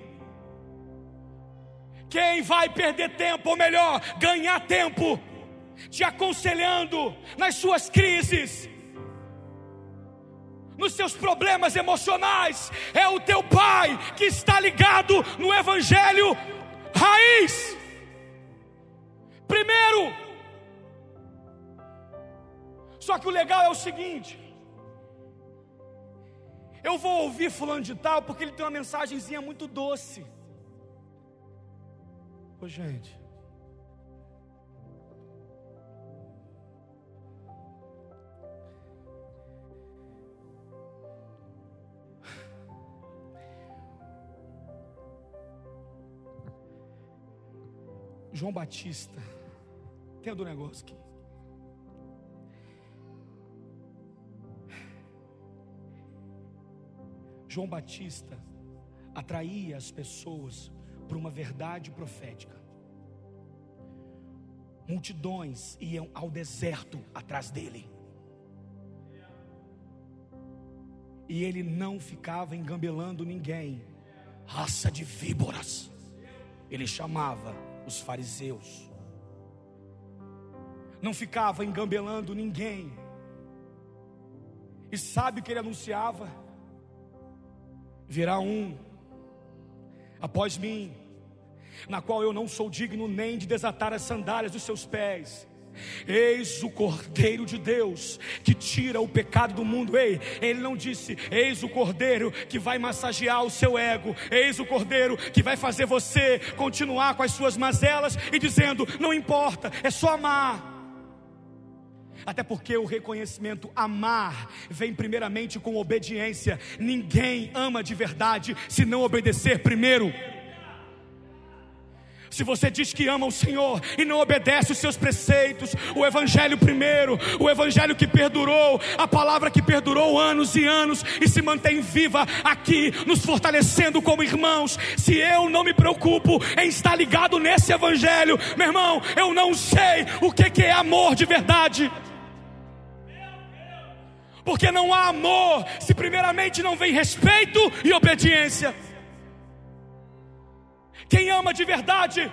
Quem 2.08 2.42
vai 2.42 2.68
perder 2.68 3.10
tempo, 3.10 3.50
ou 3.50 3.56
melhor, 3.56 4.00
ganhar 4.18 4.60
tempo, 4.66 5.20
te 5.88 6.02
aconselhando 6.02 7.16
nas 7.38 7.54
suas 7.54 7.88
crises, 7.88 8.68
nos 10.76 10.94
seus 10.94 11.12
problemas 11.12 11.76
emocionais, 11.76 12.72
é 12.94 13.06
o 13.06 13.20
teu 13.20 13.42
pai 13.44 13.98
que 14.16 14.24
está 14.24 14.58
ligado 14.58 15.22
no 15.38 15.54
evangelho 15.54 16.36
raiz. 16.94 17.76
Primeiro, 19.46 20.12
só 22.98 23.18
que 23.18 23.28
o 23.28 23.30
legal 23.30 23.62
é 23.62 23.68
o 23.68 23.74
seguinte: 23.74 24.38
eu 26.82 26.98
vou 26.98 27.24
ouvir 27.24 27.50
fulano 27.50 27.82
de 27.82 27.94
tal 27.94 28.22
porque 28.22 28.44
ele 28.44 28.52
tem 28.52 28.64
uma 28.64 28.70
mensagenzinha 28.70 29.40
muito 29.40 29.66
doce. 29.66 30.24
Ô 32.60 32.68
gente. 32.68 33.18
João 48.32 48.52
Batista. 48.52 49.20
Tem 50.22 50.34
do 50.34 50.44
negócio 50.44 50.84
aqui. 50.84 51.09
João 57.50 57.66
Batista 57.66 58.38
atraía 59.12 59.76
as 59.76 59.90
pessoas 59.90 60.70
para 61.08 61.18
uma 61.18 61.30
verdade 61.30 61.90
profética. 61.90 62.54
Multidões 64.86 65.76
iam 65.80 66.08
ao 66.14 66.30
deserto 66.30 67.04
atrás 67.12 67.50
dele. 67.50 67.90
E 71.28 71.42
ele 71.42 71.64
não 71.64 71.98
ficava 71.98 72.54
engambelando 72.54 73.24
ninguém, 73.24 73.82
raça 74.46 74.88
de 74.88 75.02
víboras. 75.02 75.90
Ele 76.70 76.86
chamava 76.86 77.52
os 77.84 77.98
fariseus. 77.98 78.88
Não 81.02 81.12
ficava 81.12 81.64
engambelando 81.64 82.32
ninguém. 82.32 82.92
E 84.92 84.96
sabe 84.96 85.40
o 85.40 85.42
que 85.42 85.50
ele 85.50 85.58
anunciava? 85.58 86.39
Virá 88.10 88.40
um 88.40 88.76
após 90.20 90.58
mim, 90.58 90.92
na 91.88 92.02
qual 92.02 92.22
eu 92.24 92.32
não 92.32 92.48
sou 92.48 92.68
digno 92.68 93.06
nem 93.06 93.38
de 93.38 93.46
desatar 93.46 93.92
as 93.92 94.02
sandálias 94.02 94.50
dos 94.50 94.64
seus 94.64 94.84
pés. 94.84 95.48
Eis 96.06 96.60
o 96.64 96.68
Cordeiro 96.68 97.46
de 97.46 97.56
Deus 97.56 98.18
que 98.42 98.52
tira 98.52 99.00
o 99.00 99.06
pecado 99.08 99.54
do 99.54 99.64
mundo. 99.64 99.96
Ei, 99.96 100.20
ele 100.42 100.60
não 100.60 100.76
disse: 100.76 101.16
Eis 101.30 101.62
o 101.62 101.68
Cordeiro 101.68 102.32
que 102.32 102.58
vai 102.58 102.76
massagear 102.76 103.44
o 103.44 103.50
seu 103.50 103.78
ego. 103.78 104.14
Eis 104.28 104.58
o 104.58 104.66
Cordeiro 104.66 105.16
que 105.16 105.44
vai 105.44 105.56
fazer 105.56 105.86
você 105.86 106.40
continuar 106.56 107.14
com 107.14 107.22
as 107.22 107.30
suas 107.30 107.56
mazelas 107.56 108.18
e 108.32 108.38
dizendo: 108.40 108.86
Não 108.98 109.14
importa, 109.14 109.70
é 109.84 109.90
só 109.90 110.14
amar. 110.14 110.69
Até 112.24 112.42
porque 112.42 112.76
o 112.76 112.84
reconhecimento 112.84 113.70
amar 113.74 114.50
vem 114.68 114.94
primeiramente 114.94 115.58
com 115.58 115.76
obediência. 115.76 116.58
Ninguém 116.78 117.50
ama 117.54 117.82
de 117.82 117.94
verdade 117.94 118.56
se 118.68 118.84
não 118.84 119.02
obedecer 119.02 119.60
primeiro. 119.60 120.12
Se 122.30 122.44
você 122.44 122.70
diz 122.70 122.92
que 122.92 123.08
ama 123.08 123.26
o 123.26 123.32
Senhor 123.32 123.82
e 123.98 124.04
não 124.04 124.20
obedece 124.20 124.70
os 124.70 124.78
seus 124.78 124.96
preceitos, 124.96 125.74
o 125.96 126.06
Evangelho 126.06 126.56
primeiro, 126.56 127.18
o 127.40 127.50
Evangelho 127.50 127.96
que 127.96 128.06
perdurou, 128.06 128.80
a 128.96 129.08
palavra 129.08 129.50
que 129.50 129.60
perdurou 129.60 130.18
anos 130.18 130.54
e 130.54 130.64
anos 130.64 131.04
e 131.20 131.28
se 131.28 131.42
mantém 131.42 131.80
viva 131.80 132.24
aqui, 132.44 132.94
nos 133.04 133.24
fortalecendo 133.24 134.00
como 134.00 134.22
irmãos. 134.22 134.78
Se 134.96 135.16
eu 135.16 135.50
não 135.50 135.64
me 135.64 135.74
preocupo 135.74 136.40
em 136.56 136.68
estar 136.68 136.94
ligado 136.94 137.40
nesse 137.40 137.72
Evangelho, 137.72 138.38
meu 138.56 138.68
irmão, 138.68 139.02
eu 139.16 139.34
não 139.34 139.52
sei 139.52 140.06
o 140.20 140.32
que 140.32 140.62
é 140.62 140.70
amor 140.70 141.16
de 141.16 141.26
verdade 141.26 141.90
porque 144.44 144.70
não 144.70 144.92
há 144.92 145.08
amor 145.08 145.64
se 145.80 145.94
primeiramente 145.94 146.62
não 146.62 146.76
vem 146.76 146.92
respeito 146.92 147.60
e 147.84 147.92
obediência. 147.92 148.74
Quem 151.08 151.30
ama 151.30 151.52
de 151.52 151.64
verdade, 151.64 152.30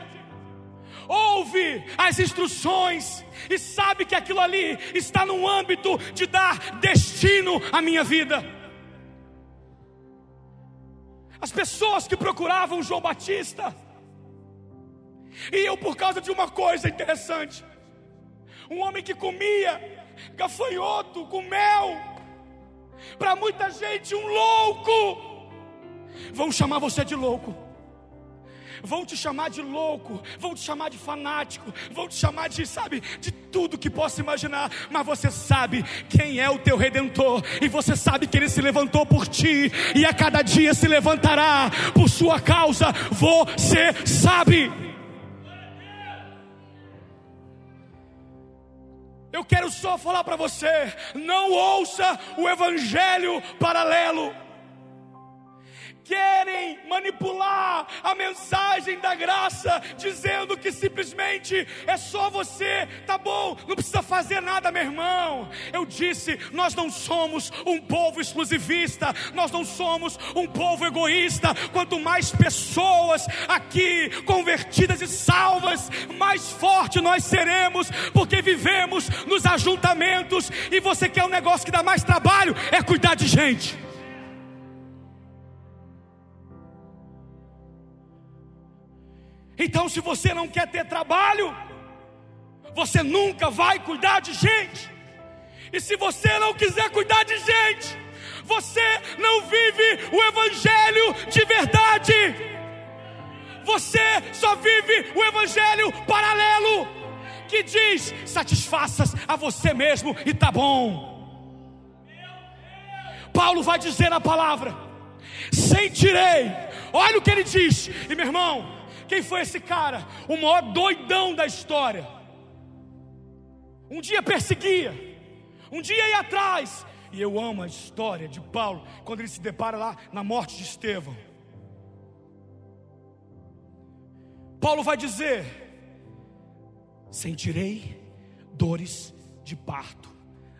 ouve 1.07 1.83
as 1.97 2.19
instruções 2.19 3.25
e 3.49 3.57
sabe 3.57 4.05
que 4.05 4.13
aquilo 4.13 4.39
ali 4.39 4.77
está 4.93 5.25
no 5.25 5.47
âmbito 5.47 5.97
de 6.13 6.27
dar 6.27 6.79
destino 6.79 7.61
à 7.71 7.81
minha 7.81 8.03
vida. 8.03 8.43
As 11.39 11.51
pessoas 11.51 12.07
que 12.07 12.17
procuravam 12.17 12.83
João 12.83 13.01
Batista 13.01 13.75
iam 15.51 15.77
por 15.77 15.95
causa 15.95 16.19
de 16.19 16.31
uma 16.31 16.47
coisa 16.47 16.87
interessante: 16.87 17.63
um 18.69 18.81
homem 18.81 19.03
que 19.03 19.13
comia 19.13 19.96
gafanhoto 20.35 21.25
com 21.25 21.41
mel, 21.41 21.97
para 23.17 23.35
muita 23.35 23.69
gente, 23.69 24.13
um 24.15 24.27
louco. 24.27 25.49
Vão 26.33 26.51
chamar 26.51 26.79
você 26.79 27.05
de 27.05 27.15
louco. 27.15 27.67
Vão 28.83 29.05
te 29.05 29.17
chamar 29.17 29.49
de 29.49 29.61
louco, 29.61 30.21
vão 30.39 30.53
te 30.53 30.61
chamar 30.61 30.89
de 30.89 30.97
fanático, 30.97 31.73
vão 31.91 32.07
te 32.07 32.15
chamar 32.15 32.47
de, 32.47 32.65
sabe, 32.65 33.01
de 33.19 33.31
tudo 33.31 33.77
que 33.77 33.89
possa 33.89 34.21
imaginar, 34.21 34.71
mas 34.91 35.05
você 35.05 35.31
sabe 35.31 35.83
quem 36.07 36.39
é 36.39 36.49
o 36.49 36.59
teu 36.59 36.77
redentor, 36.77 37.43
e 37.61 37.67
você 37.67 37.95
sabe 37.95 38.27
que 38.27 38.37
ele 38.37 38.47
se 38.47 38.61
levantou 38.61 39.05
por 39.05 39.27
ti, 39.27 39.71
e 39.95 40.05
a 40.05 40.13
cada 40.13 40.41
dia 40.41 40.73
se 40.75 40.87
levantará 40.87 41.71
por 41.93 42.07
sua 42.07 42.39
causa, 42.39 42.91
você 43.11 43.93
sabe. 44.05 44.86
Quero 49.47 49.69
só 49.71 49.97
falar 49.97 50.23
para 50.23 50.35
você: 50.35 50.93
não 51.15 51.51
ouça 51.51 52.19
o 52.37 52.47
evangelho 52.47 53.41
paralelo 53.59 54.46
querem 56.07 56.79
manipular 56.87 57.87
a 58.01 58.15
mensagem 58.15 58.99
da 58.99 59.13
graça, 59.13 59.81
dizendo 59.97 60.57
que 60.57 60.71
simplesmente 60.71 61.67
é 61.85 61.97
só 61.97 62.29
você, 62.29 62.87
tá 63.05 63.17
bom, 63.17 63.57
não 63.67 63.75
precisa 63.75 64.01
fazer 64.01 64.41
nada, 64.41 64.71
meu 64.71 64.83
irmão. 64.83 65.49
Eu 65.73 65.85
disse, 65.85 66.39
nós 66.51 66.73
não 66.73 66.89
somos 66.89 67.51
um 67.65 67.79
povo 67.79 68.21
exclusivista, 68.21 69.13
nós 69.33 69.51
não 69.51 69.65
somos 69.65 70.17
um 70.35 70.47
povo 70.47 70.85
egoísta. 70.85 71.53
Quanto 71.73 71.99
mais 71.99 72.31
pessoas 72.31 73.25
aqui 73.47 74.09
convertidas 74.23 75.01
e 75.01 75.07
salvas, 75.07 75.89
mais 76.17 76.49
forte 76.51 77.01
nós 77.01 77.25
seremos, 77.25 77.89
porque 78.13 78.41
vivemos 78.41 79.09
nos 79.25 79.45
ajuntamentos. 79.45 80.49
E 80.71 80.79
você 80.79 81.09
quer 81.09 81.25
um 81.25 81.29
negócio 81.29 81.65
que 81.65 81.71
dá 81.71 81.83
mais 81.83 82.03
trabalho? 82.03 82.55
É 82.71 82.81
cuidar 82.81 83.15
de 83.15 83.27
gente. 83.27 83.86
Então, 89.57 89.89
se 89.89 89.99
você 89.99 90.33
não 90.33 90.47
quer 90.47 90.67
ter 90.67 90.85
trabalho, 90.85 91.55
você 92.75 93.01
nunca 93.01 93.49
vai 93.49 93.79
cuidar 93.79 94.19
de 94.19 94.33
gente. 94.33 94.89
E 95.73 95.79
se 95.81 95.97
você 95.97 96.37
não 96.39 96.53
quiser 96.53 96.89
cuidar 96.91 97.23
de 97.23 97.37
gente, 97.39 97.97
você 98.43 99.01
não 99.17 99.41
vive 99.41 100.07
o 100.11 100.23
Evangelho 100.23 101.13
de 101.29 101.43
verdade. 101.45 102.13
Você 103.63 103.99
só 104.31 104.55
vive 104.55 105.11
o 105.15 105.23
Evangelho 105.23 105.91
paralelo, 106.05 106.87
que 107.47 107.63
diz: 107.63 108.13
satisfaças 108.25 109.13
a 109.27 109.35
você 109.35 109.73
mesmo 109.73 110.15
e 110.25 110.33
tá 110.33 110.51
bom. 110.51 111.17
Paulo 113.33 113.61
vai 113.63 113.79
dizer 113.79 114.09
na 114.09 114.21
palavra: 114.21 114.75
sentirei. 115.51 116.51
Olha 116.93 117.17
o 117.17 117.21
que 117.21 117.29
ele 117.29 117.43
diz, 117.43 117.89
e 118.09 118.15
meu 118.15 118.25
irmão, 118.25 118.76
quem 119.07 119.23
foi 119.23 119.41
esse 119.41 119.59
cara? 119.59 120.05
O 120.27 120.35
maior 120.35 120.61
doidão 120.73 121.33
da 121.33 121.45
história. 121.45 122.07
Um 123.89 124.01
dia 124.01 124.21
perseguia, 124.21 124.93
um 125.71 125.81
dia 125.81 126.09
ia 126.09 126.19
atrás. 126.19 126.85
E 127.11 127.21
eu 127.21 127.39
amo 127.39 127.63
a 127.63 127.67
história 127.67 128.27
de 128.27 128.41
Paulo, 128.41 128.85
quando 129.05 129.21
ele 129.21 129.29
se 129.29 129.39
depara 129.39 129.77
lá 129.77 129.97
na 130.11 130.23
morte 130.23 130.57
de 130.57 130.63
Estevão. 130.63 131.15
Paulo 134.59 134.83
vai 134.83 134.97
dizer: 134.97 135.45
Sentirei 137.09 137.97
dores 138.53 139.13
de 139.43 139.55
parto, 139.55 140.09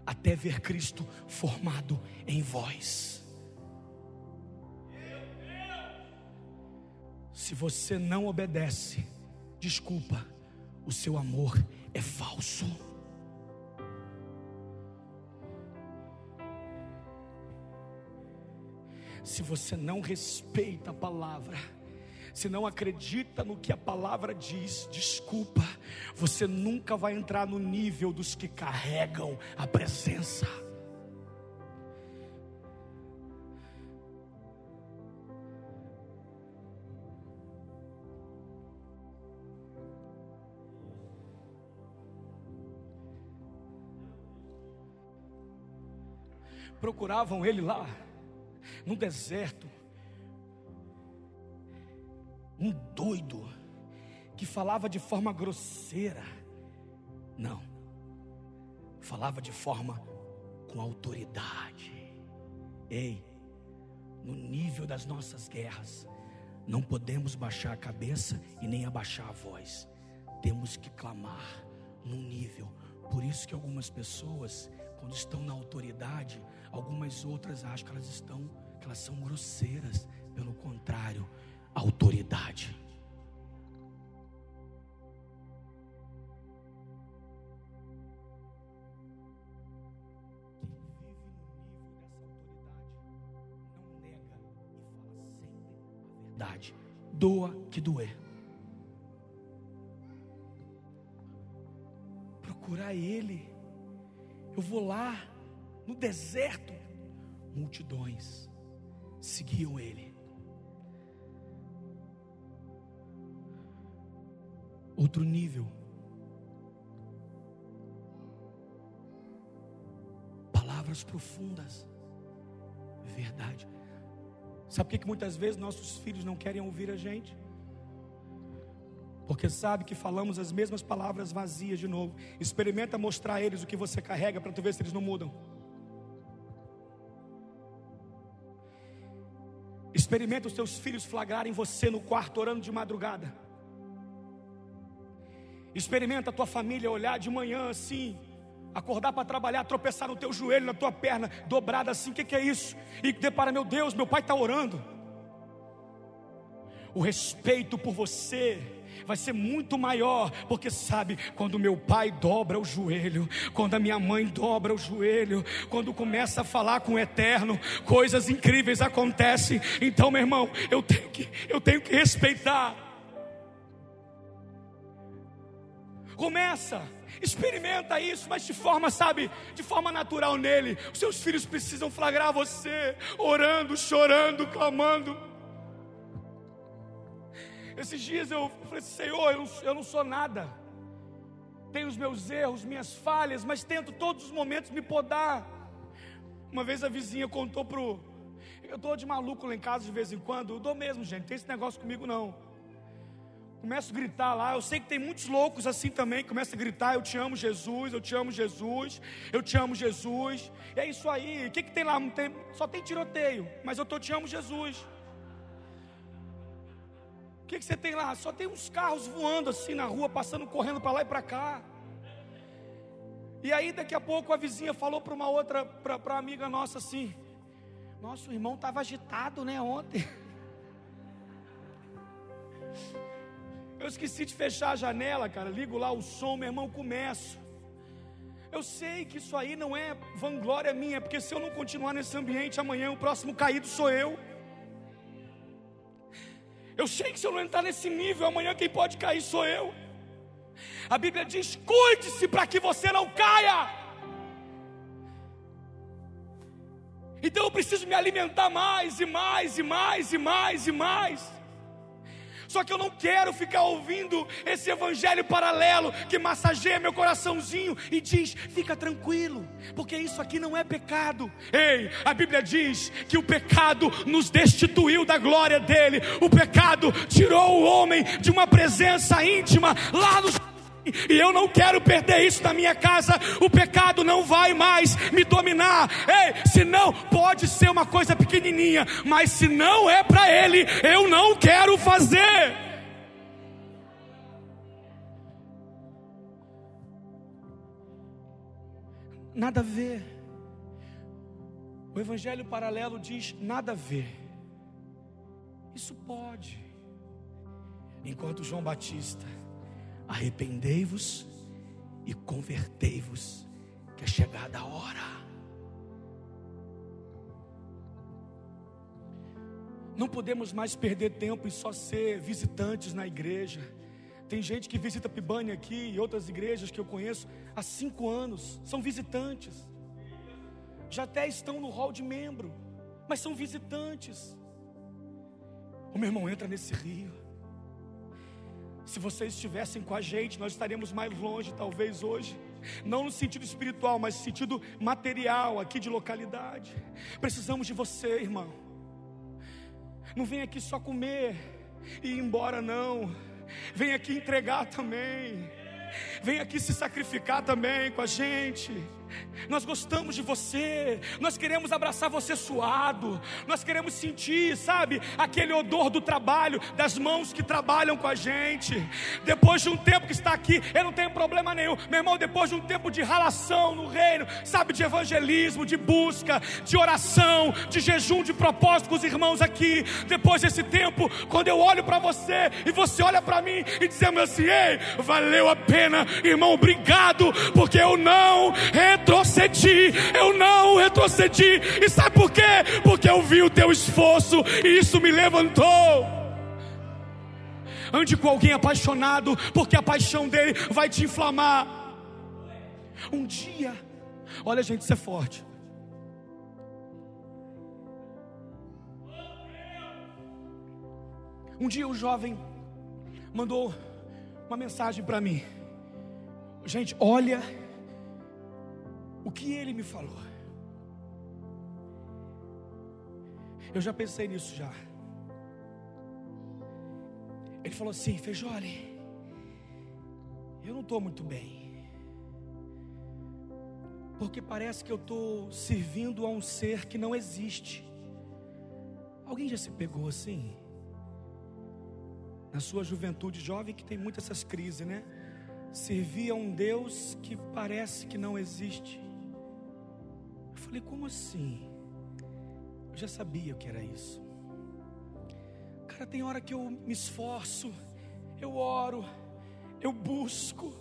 até 0.06 0.36
ver 0.36 0.62
Cristo 0.62 1.06
formado 1.28 2.00
em 2.26 2.42
vós. 2.42 3.27
Se 7.38 7.54
você 7.54 8.00
não 8.00 8.26
obedece, 8.26 9.06
desculpa, 9.60 10.26
o 10.88 10.92
seu 10.92 11.20
amor 11.20 11.56
é 11.94 12.02
falso. 12.02 12.66
Se 19.24 19.44
você 19.44 19.78
não 19.78 20.02
respeita 20.02 20.90
a 20.90 20.94
palavra, 20.96 21.60
se 22.34 22.50
não 22.50 22.66
acredita 22.66 23.44
no 23.44 23.56
que 23.56 23.72
a 23.72 23.78
palavra 23.78 24.34
diz, 24.34 24.90
desculpa, 24.92 25.64
você 26.16 26.48
nunca 26.48 26.98
vai 26.98 27.14
entrar 27.14 27.46
no 27.46 27.60
nível 27.60 28.12
dos 28.12 28.34
que 28.34 28.48
carregam 28.48 29.38
a 29.56 29.68
presença. 29.68 30.48
Procuravam 46.80 47.46
ele 47.46 47.62
lá, 47.62 47.88
no 48.86 48.96
deserto. 48.96 49.68
Um 52.60 52.72
doido 52.94 53.48
que 54.36 54.46
falava 54.46 54.90
de 54.90 55.00
forma 55.00 55.32
grosseira. 55.32 56.24
Não, 57.38 57.62
falava 59.02 59.42
de 59.42 59.52
forma 59.52 60.02
com 60.72 60.82
autoridade. 60.82 61.94
Ei, 62.90 63.24
no 64.24 64.34
nível 64.34 64.86
das 64.86 65.06
nossas 65.06 65.48
guerras, 65.48 66.08
não 66.68 66.82
podemos 66.82 67.36
baixar 67.36 67.74
a 67.74 67.78
cabeça 67.78 68.42
e 68.62 68.68
nem 68.68 68.86
abaixar 68.86 69.30
a 69.30 69.32
voz. 69.32 69.88
Temos 70.42 70.76
que 70.76 70.90
clamar 70.90 71.64
num 72.04 72.22
nível. 72.22 72.68
Por 73.10 73.24
isso 73.24 73.48
que 73.48 73.54
algumas 73.54 73.90
pessoas, 73.90 74.70
quando 75.00 75.14
estão 75.14 75.42
na 75.42 75.54
autoridade, 75.54 76.42
Algumas 76.72 77.26
outras 77.26 77.64
acham 77.64 77.86
que 77.88 77.92
elas 77.92 78.08
estão, 78.08 78.50
que 78.80 78.86
elas 78.86 79.00
são 79.00 79.16
grosseiras. 79.22 80.08
Pelo 80.36 80.54
contrário, 80.54 81.28
autoridade. 81.74 82.76
Doa 97.18 97.52
que 97.72 97.82
doer. 97.82 98.16
Procurar 102.44 102.94
Ele. 102.94 103.50
Eu 104.56 104.62
vou 104.62 104.86
lá 104.86 105.16
no 105.88 105.96
deserto, 105.96 106.74
multidões 107.56 108.50
seguiam 109.22 109.80
ele. 109.80 110.14
Outro 114.96 115.24
nível. 115.24 115.66
Palavras 120.52 121.04
profundas. 121.04 121.86
Verdade. 123.16 123.68
Sabe 124.68 124.88
por 124.88 124.92
que, 124.92 124.98
que 125.00 125.08
muitas 125.08 125.38
vezes 125.38 125.58
nossos 125.58 125.98
filhos 126.00 126.26
não 126.26 126.36
querem 126.36 126.62
ouvir 126.62 126.92
a 126.92 126.98
gente? 126.98 127.38
Porque 129.28 129.50
sabe 129.50 129.84
que 129.84 129.96
falamos 129.96 130.40
as 130.40 130.52
mesmas 130.52 130.82
palavras 130.82 131.32
vazias 131.32 131.80
de 131.80 131.88
novo. 131.88 132.16
Experimenta 132.40 132.98
mostrar 132.98 133.36
a 133.36 133.42
eles 133.42 133.64
o 133.64 133.68
que 133.68 133.76
você 133.76 134.02
carrega 134.02 134.42
para 134.42 134.52
tu 134.52 134.62
ver 134.62 134.74
se 134.74 134.82
eles 134.82 134.94
não 134.94 135.02
mudam. 135.02 135.32
Experimenta 139.94 140.48
os 140.48 140.54
teus 140.54 140.78
filhos 140.78 141.06
flagrarem 141.06 141.52
você 141.52 141.90
no 141.90 142.00
quarto 142.00 142.40
orando 142.40 142.62
de 142.62 142.72
madrugada. 142.72 143.34
Experimenta 145.74 146.30
a 146.30 146.34
tua 146.34 146.46
família 146.46 146.90
olhar 146.90 147.20
de 147.20 147.30
manhã 147.30 147.70
assim, 147.70 148.18
acordar 148.74 149.14
para 149.14 149.26
trabalhar, 149.26 149.64
tropeçar 149.64 150.08
no 150.08 150.16
teu 150.16 150.32
joelho, 150.34 150.66
na 150.66 150.74
tua 150.74 150.92
perna, 150.92 151.30
dobrada 151.48 151.92
assim, 151.92 152.12
o 152.12 152.14
que, 152.14 152.24
que 152.24 152.36
é 152.36 152.42
isso? 152.42 152.76
E 153.04 153.12
depara, 153.12 153.52
meu 153.52 153.64
Deus, 153.64 153.94
meu 153.94 154.08
pai 154.08 154.22
está 154.22 154.36
orando. 154.36 154.82
O 156.94 157.02
respeito 157.02 157.78
por 157.78 157.94
você 157.94 158.78
vai 159.08 159.16
ser 159.16 159.34
muito 159.34 159.78
maior, 159.78 160.30
porque 160.50 160.70
sabe, 160.70 161.18
quando 161.36 161.58
meu 161.58 161.78
pai 161.78 162.12
dobra 162.12 162.60
o 162.60 162.66
joelho, 162.66 163.28
quando 163.54 163.74
a 163.74 163.80
minha 163.80 163.98
mãe 163.98 164.26
dobra 164.26 164.74
o 164.74 164.78
joelho, 164.78 165.46
quando 165.70 165.94
começa 165.94 166.42
a 166.42 166.44
falar 166.44 166.82
com 166.82 166.94
o 166.94 167.00
eterno, 167.00 167.58
coisas 167.86 168.30
incríveis 168.30 168.82
acontecem. 168.82 169.62
Então, 169.82 170.12
meu 170.12 170.22
irmão, 170.22 170.50
eu 170.70 170.84
tenho 170.84 171.10
que, 171.10 171.30
eu 171.48 171.62
tenho 171.62 171.80
que 171.80 171.96
respeitar. 171.96 172.76
Começa, 176.18 176.82
experimenta 177.22 178.02
isso, 178.02 178.28
mas 178.28 178.46
de 178.46 178.54
forma, 178.54 178.90
sabe, 178.90 179.32
de 179.56 179.64
forma 179.64 179.90
natural 179.90 180.36
nele. 180.36 180.78
Os 180.92 181.00
seus 181.00 181.24
filhos 181.24 181.46
precisam 181.46 181.90
flagrar 181.90 182.34
você, 182.34 182.96
orando, 183.18 183.78
chorando, 183.78 184.48
clamando. 184.48 185.18
Esses 187.78 188.02
dias 188.02 188.32
eu 188.32 188.50
falei 188.64 188.80
assim, 188.80 188.96
Senhor, 189.04 189.32
eu 189.32 189.38
não, 189.38 189.50
eu 189.62 189.74
não 189.76 189.84
sou 189.84 190.04
nada. 190.04 190.50
Tenho 191.72 191.88
os 191.88 191.96
meus 191.96 192.30
erros, 192.30 192.66
minhas 192.66 192.96
falhas, 192.96 193.46
mas 193.46 193.64
tento 193.64 193.92
todos 193.92 194.26
os 194.26 194.32
momentos 194.32 194.72
me 194.72 194.82
podar. 194.82 195.46
Uma 196.52 196.64
vez 196.64 196.84
a 196.84 196.90
vizinha 196.90 197.28
contou 197.28 197.64
pro. 197.64 198.00
Eu 198.64 198.78
dou 198.78 198.96
de 198.96 199.06
maluco 199.06 199.46
lá 199.46 199.54
em 199.54 199.60
casa 199.60 199.86
de 199.86 199.92
vez 199.92 200.12
em 200.12 200.18
quando. 200.18 200.54
Eu 200.56 200.60
dou 200.60 200.74
mesmo, 200.74 201.04
gente. 201.04 201.26
Tem 201.26 201.36
esse 201.36 201.48
negócio 201.48 201.80
comigo 201.80 202.08
não. 202.08 202.34
Começo 203.62 203.92
a 203.92 203.96
gritar 203.96 204.34
lá. 204.34 204.54
Eu 204.54 204.62
sei 204.62 204.80
que 204.80 204.88
tem 204.88 204.98
muitos 204.98 205.28
loucos 205.28 205.68
assim 205.68 205.90
também. 205.90 206.24
Começa 206.24 206.56
a 206.56 206.60
gritar: 206.60 206.96
Eu 206.96 207.02
te 207.02 207.18
amo, 207.18 207.36
Jesus. 207.36 207.94
Eu 207.94 208.02
te 208.02 208.16
amo, 208.16 208.32
Jesus. 208.32 209.02
Eu 209.32 209.44
te 209.44 209.58
amo, 209.58 209.76
Jesus. 209.76 210.52
E 210.76 210.80
é 210.80 210.90
isso 210.90 211.10
aí. 211.10 211.48
O 211.48 211.52
que, 211.52 211.62
que 211.62 211.72
tem 211.72 211.84
lá? 211.84 212.00
Tem... 212.10 212.34
Só 212.54 212.68
tem 212.68 212.82
tiroteio. 212.82 213.48
Mas 213.64 213.78
eu 213.78 213.86
tô 213.86 214.00
te 214.00 214.12
amo, 214.14 214.26
Jesus. 214.26 214.84
O 217.48 217.50
que, 217.50 217.60
que 217.60 217.64
você 217.64 217.78
tem 217.78 217.96
lá? 217.96 218.14
Só 218.14 218.34
tem 218.34 218.46
uns 218.46 218.70
carros 218.70 219.08
voando 219.08 219.50
assim 219.52 219.74
na 219.74 219.86
rua, 219.86 220.10
passando, 220.10 220.46
correndo 220.46 220.82
para 220.82 220.92
lá 220.92 221.02
e 221.04 221.06
para 221.06 221.22
cá. 221.22 221.62
E 223.42 223.54
aí 223.54 223.72
daqui 223.72 223.96
a 223.96 224.02
pouco 224.02 224.34
a 224.34 224.36
vizinha 224.36 224.74
falou 224.74 225.00
para 225.00 225.14
uma 225.14 225.30
outra, 225.30 225.64
para 225.64 225.96
uma 225.96 226.18
amiga 226.18 226.50
nossa 226.50 226.80
assim: 226.80 227.16
Nosso 228.02 228.34
irmão 228.34 228.56
estava 228.56 228.82
agitado, 228.82 229.46
né, 229.46 229.62
ontem. 229.62 230.06
Eu 233.80 233.88
esqueci 233.88 234.26
de 234.26 234.34
fechar 234.34 234.72
a 234.72 234.76
janela, 234.76 235.30
cara. 235.30 235.50
Ligo 235.50 235.78
lá 235.78 235.90
o 235.90 236.02
som, 236.02 236.36
meu 236.36 236.50
irmão, 236.50 236.70
começo. 236.70 237.40
Eu 238.52 238.62
sei 238.62 239.06
que 239.06 239.20
isso 239.20 239.38
aí 239.38 239.56
não 239.56 239.78
é 239.78 239.96
vanglória 240.18 240.74
minha, 240.74 241.00
porque 241.00 241.22
se 241.22 241.34
eu 241.34 241.40
não 241.40 241.52
continuar 241.52 241.94
nesse 241.94 242.18
ambiente, 242.18 242.60
amanhã 242.60 242.92
o 242.92 242.98
próximo 242.98 243.34
caído 243.34 243.68
sou 243.68 243.90
eu. 243.90 244.20
Eu 246.78 246.88
sei 246.88 247.12
que 247.12 247.20
se 247.20 247.26
eu 247.26 247.32
não 247.32 247.42
entrar 247.42 247.64
nesse 247.64 247.90
nível, 247.90 248.28
amanhã 248.28 248.54
quem 248.54 248.70
pode 248.70 248.98
cair 248.98 249.22
sou 249.22 249.46
eu. 249.46 249.74
A 250.90 250.98
Bíblia 250.98 251.26
diz: 251.26 251.58
cuide-se 251.66 252.28
para 252.28 252.46
que 252.46 252.60
você 252.60 252.92
não 252.92 253.10
caia. 253.10 253.70
Então 257.22 257.46
eu 257.46 257.52
preciso 257.52 257.88
me 257.88 257.96
alimentar 257.96 258.50
mais 258.50 259.00
e 259.00 259.06
mais 259.06 259.58
e 259.58 259.64
mais 259.64 260.14
e 260.14 260.18
mais 260.18 260.68
e 260.68 260.72
mais. 260.72 261.37
Só 262.48 262.64
que 262.64 262.72
eu 262.72 262.78
não 262.78 262.90
quero 262.90 263.34
ficar 263.34 263.64
ouvindo 263.64 264.28
esse 264.46 264.70
evangelho 264.70 265.24
paralelo 265.24 265.92
que 266.10 266.18
massageia 266.18 266.80
meu 266.80 266.94
coraçãozinho 266.94 267.78
e 267.92 268.00
diz: 268.00 268.34
fica 268.34 268.76
tranquilo, 268.76 269.48
porque 269.76 269.98
isso 269.98 270.22
aqui 270.22 270.40
não 270.40 270.56
é 270.56 270.64
pecado. 270.64 271.32
Ei, 271.52 271.90
a 272.06 272.14
Bíblia 272.14 272.42
diz 272.42 272.92
que 273.08 273.18
o 273.18 273.24
pecado 273.24 273.92
nos 274.06 274.30
destituiu 274.30 275.06
da 275.06 275.18
glória 275.18 275.60
dele, 275.60 276.02
o 276.22 276.30
pecado 276.30 276.92
tirou 277.08 277.62
o 277.62 277.64
homem 277.64 278.04
de 278.20 278.32
uma 278.32 278.48
presença 278.48 279.24
íntima 279.24 279.76
lá 279.94 280.22
nos 280.22 280.38
e 281.10 281.14
eu 281.20 281.32
não 281.32 281.48
quero 281.48 281.82
perder 281.82 282.26
isso 282.26 282.44
na 282.44 282.54
minha 282.54 282.76
casa. 282.76 283.20
O 283.42 283.50
pecado 283.50 284.04
não 284.04 284.24
vai 284.24 284.54
mais 284.54 284.96
me 285.12 285.24
dominar. 285.24 285.90
Ei, 286.08 286.46
se 286.46 286.64
não, 286.64 286.94
pode 286.94 287.48
ser 287.48 287.70
uma 287.70 287.86
coisa 287.86 288.16
pequenininha, 288.16 288.86
mas 289.06 289.32
se 289.32 289.48
não 289.48 289.90
é 289.90 290.04
para 290.04 290.30
Ele, 290.30 290.66
eu 290.84 291.08
não 291.08 291.36
quero 291.36 291.78
fazer. 291.78 292.56
Nada 299.34 299.60
a 299.60 299.64
ver. 299.64 300.04
O 301.94 302.00
Evangelho 302.00 302.44
paralelo 302.46 303.00
diz: 303.00 303.36
nada 303.40 303.74
a 303.74 303.76
ver. 303.76 304.08
Isso 305.76 305.94
pode. 305.94 306.58
Enquanto 308.04 308.44
João 308.44 308.64
Batista 308.64 309.26
Arrependei-vos 310.08 311.28
e 312.06 312.14
convertei-vos, 312.14 313.46
que 313.96 314.04
é 314.04 314.08
chegada 314.08 314.60
a 314.60 314.66
hora. 314.66 315.28
Não 319.98 320.08
podemos 320.08 320.54
mais 320.54 320.76
perder 320.76 321.12
tempo 321.12 321.48
em 321.48 321.52
só 321.52 321.72
ser 321.72 322.20
visitantes 322.20 322.94
na 322.94 323.06
igreja. 323.08 323.60
Tem 324.30 324.42
gente 324.42 324.70
que 324.70 324.78
visita 324.78 325.10
Pibane 325.10 325.52
aqui 325.52 325.90
e 325.90 326.00
outras 326.00 326.30
igrejas 326.30 326.70
que 326.70 326.80
eu 326.80 326.86
conheço 326.86 327.28
há 327.56 327.64
cinco 327.64 328.08
anos, 328.08 328.62
são 328.64 328.82
visitantes. 328.82 329.68
Já 330.90 331.04
até 331.04 331.28
estão 331.28 331.60
no 331.60 331.70
hall 331.70 331.92
de 331.92 332.04
membro, 332.04 332.54
mas 333.10 333.20
são 333.20 333.36
visitantes. 333.36 334.38
O 335.94 335.98
meu 335.98 336.08
irmão 336.10 336.30
entra 336.30 336.48
nesse 336.48 336.74
rio. 336.74 337.27
Se 338.88 339.00
vocês 339.00 339.34
estivessem 339.34 339.82
com 339.82 339.94
a 339.94 340.00
gente, 340.00 340.40
nós 340.40 340.54
estaríamos 340.54 340.94
mais 340.94 341.16
longe, 341.20 341.54
talvez 341.54 342.04
hoje. 342.04 342.40
Não 342.86 343.04
no 343.04 343.12
sentido 343.12 343.44
espiritual, 343.44 344.00
mas 344.00 344.16
no 344.16 344.24
sentido 344.24 344.62
material, 344.80 345.60
aqui 345.60 345.78
de 345.78 345.90
localidade. 345.90 346.74
Precisamos 347.20 347.68
de 347.68 347.74
você, 347.74 348.22
irmão. 348.22 348.48
Não 350.16 350.24
vem 350.24 350.42
aqui 350.42 350.62
só 350.62 350.80
comer 350.80 351.36
e 352.02 352.14
ir 352.14 352.20
embora, 352.20 352.62
não. 352.62 353.14
Vem 353.76 353.94
aqui 353.94 354.14
entregar 354.14 354.66
também. 354.68 355.52
Vem 356.24 356.40
aqui 356.40 356.58
se 356.58 356.74
sacrificar 356.74 357.44
também 357.44 357.92
com 357.92 358.02
a 358.02 358.06
gente. 358.06 358.72
Nós 359.50 359.66
gostamos 359.66 360.16
de 360.16 360.22
você, 360.22 361.00
nós 361.20 361.38
queremos 361.38 361.72
abraçar 361.72 362.10
você 362.10 362.36
suado, 362.36 363.20
nós 363.46 363.64
queremos 363.64 363.94
sentir, 363.94 364.58
sabe, 364.58 365.02
aquele 365.18 365.54
odor 365.54 365.90
do 365.90 366.02
trabalho, 366.02 366.60
das 366.76 366.98
mãos 366.98 367.32
que 367.32 367.44
trabalham 367.44 367.96
com 367.96 368.08
a 368.08 368.16
gente. 368.16 368.76
Depois 369.24 369.62
de 369.62 369.70
um 369.70 369.78
tempo 369.78 370.08
que 370.08 370.12
está 370.12 370.34
aqui, 370.34 370.62
eu 370.74 370.84
não 370.84 370.92
tenho 370.92 371.12
problema 371.12 371.54
nenhum, 371.54 371.78
meu 371.90 372.00
irmão. 372.00 372.18
Depois 372.18 372.50
de 372.50 372.56
um 372.56 372.62
tempo 372.62 372.92
de 372.92 373.02
ralação 373.02 373.76
no 373.76 373.88
reino, 373.88 374.28
sabe, 374.44 374.74
de 374.74 374.84
evangelismo, 374.84 375.66
de 375.66 375.78
busca, 375.78 376.42
de 376.66 376.78
oração, 376.78 377.54
de 377.70 377.80
jejum, 377.80 378.24
de 378.24 378.34
propósito 378.34 378.90
com 378.90 378.96
os 378.96 379.04
irmãos 379.04 379.42
aqui. 379.42 379.84
Depois 380.08 380.42
desse 380.42 380.64
tempo, 380.64 381.10
quando 381.28 381.48
eu 381.48 381.60
olho 381.60 381.84
para 381.84 382.00
você 382.00 382.52
e 382.66 382.72
você 382.72 383.04
olha 383.04 383.22
para 383.22 383.42
mim 383.42 383.64
e 383.80 383.88
dizemos 383.88 384.22
assim: 384.22 384.44
Ei, 384.44 384.80
valeu 385.00 385.48
a 385.50 385.56
pena, 385.56 386.06
irmão, 386.24 386.54
obrigado, 386.54 387.32
porque 387.54 387.78
eu 387.78 387.98
não 387.98 388.54
retrocedi, 389.38 389.94
eu 390.18 390.38
não 390.38 390.78
retrocedi. 390.78 391.62
E 391.82 391.90
sabe 391.90 392.16
por 392.16 392.32
quê? 392.32 392.42
Porque 392.84 393.10
eu 393.10 393.22
vi 393.22 393.44
o 393.44 393.50
teu 393.50 393.72
esforço 393.72 394.44
e 394.64 394.80
isso 394.80 395.00
me 395.00 395.12
levantou. 395.12 395.66
Ande 397.94 398.18
com 398.18 398.28
alguém 398.28 398.52
apaixonado, 398.52 399.38
porque 399.54 399.76
a 399.76 399.82
paixão 399.82 400.28
dele 400.28 400.54
vai 400.72 400.90
te 400.90 401.06
inflamar. 401.06 401.68
Um 403.12 403.26
dia, 403.26 403.74
olha, 404.44 404.64
gente, 404.64 404.82
isso 404.82 404.92
é 404.92 404.96
forte. 404.96 405.46
Um 411.60 411.68
dia 411.68 411.88
o 411.88 411.94
jovem 411.94 412.38
mandou 413.34 413.74
uma 414.48 414.58
mensagem 414.58 415.04
para 415.04 415.20
mim. 415.20 415.42
Gente, 416.66 416.96
olha 417.00 417.42
o 419.28 419.32
que 419.32 419.52
ele 419.52 419.74
me 419.74 419.84
falou. 419.84 420.22
Eu 423.76 423.82
já 423.82 423.94
pensei 424.02 424.26
nisso 424.26 424.56
já. 424.56 424.72
Ele 427.62 427.76
falou 427.76 427.92
assim: 427.92 428.18
Feijole, 428.18 428.98
eu 430.64 430.74
não 430.74 430.80
estou 430.80 431.02
muito 431.02 431.24
bem. 431.24 431.48
Porque 434.18 434.42
parece 434.42 434.82
que 434.86 434.92
eu 434.92 434.96
estou 434.96 435.52
servindo 435.52 436.26
a 436.26 436.30
um 436.30 436.42
ser 436.42 436.86
que 436.86 436.98
não 436.98 437.14
existe. 437.14 437.86
Alguém 439.26 439.50
já 439.50 439.58
se 439.58 439.72
pegou 439.72 440.08
assim? 440.08 440.56
Na 442.54 442.62
sua 442.62 442.84
juventude 442.92 443.42
jovem 443.42 443.76
que 443.76 443.84
tem 443.84 443.98
muitas 443.98 444.24
essas 444.24 444.46
crises, 444.46 444.88
né? 444.88 445.04
Servir 445.74 446.32
a 446.32 446.36
um 446.36 446.50
Deus 446.50 447.18
que 447.22 447.36
parece 447.54 448.08
que 448.08 448.18
não 448.18 448.40
existe. 448.40 449.06
Eu 450.58 450.64
falei, 450.64 450.82
como 450.82 451.06
assim? 451.06 451.62
Eu 452.92 452.98
já 452.98 453.08
sabia 453.08 453.54
o 453.54 453.58
que 453.58 453.68
era 453.68 453.84
isso. 453.84 454.20
Cara, 455.88 456.08
tem 456.08 456.24
hora 456.24 456.42
que 456.42 456.52
eu 456.52 456.64
me 456.72 456.92
esforço, 456.92 457.72
eu 458.42 458.56
oro, 458.58 459.06
eu 459.80 459.94
busco, 459.94 460.74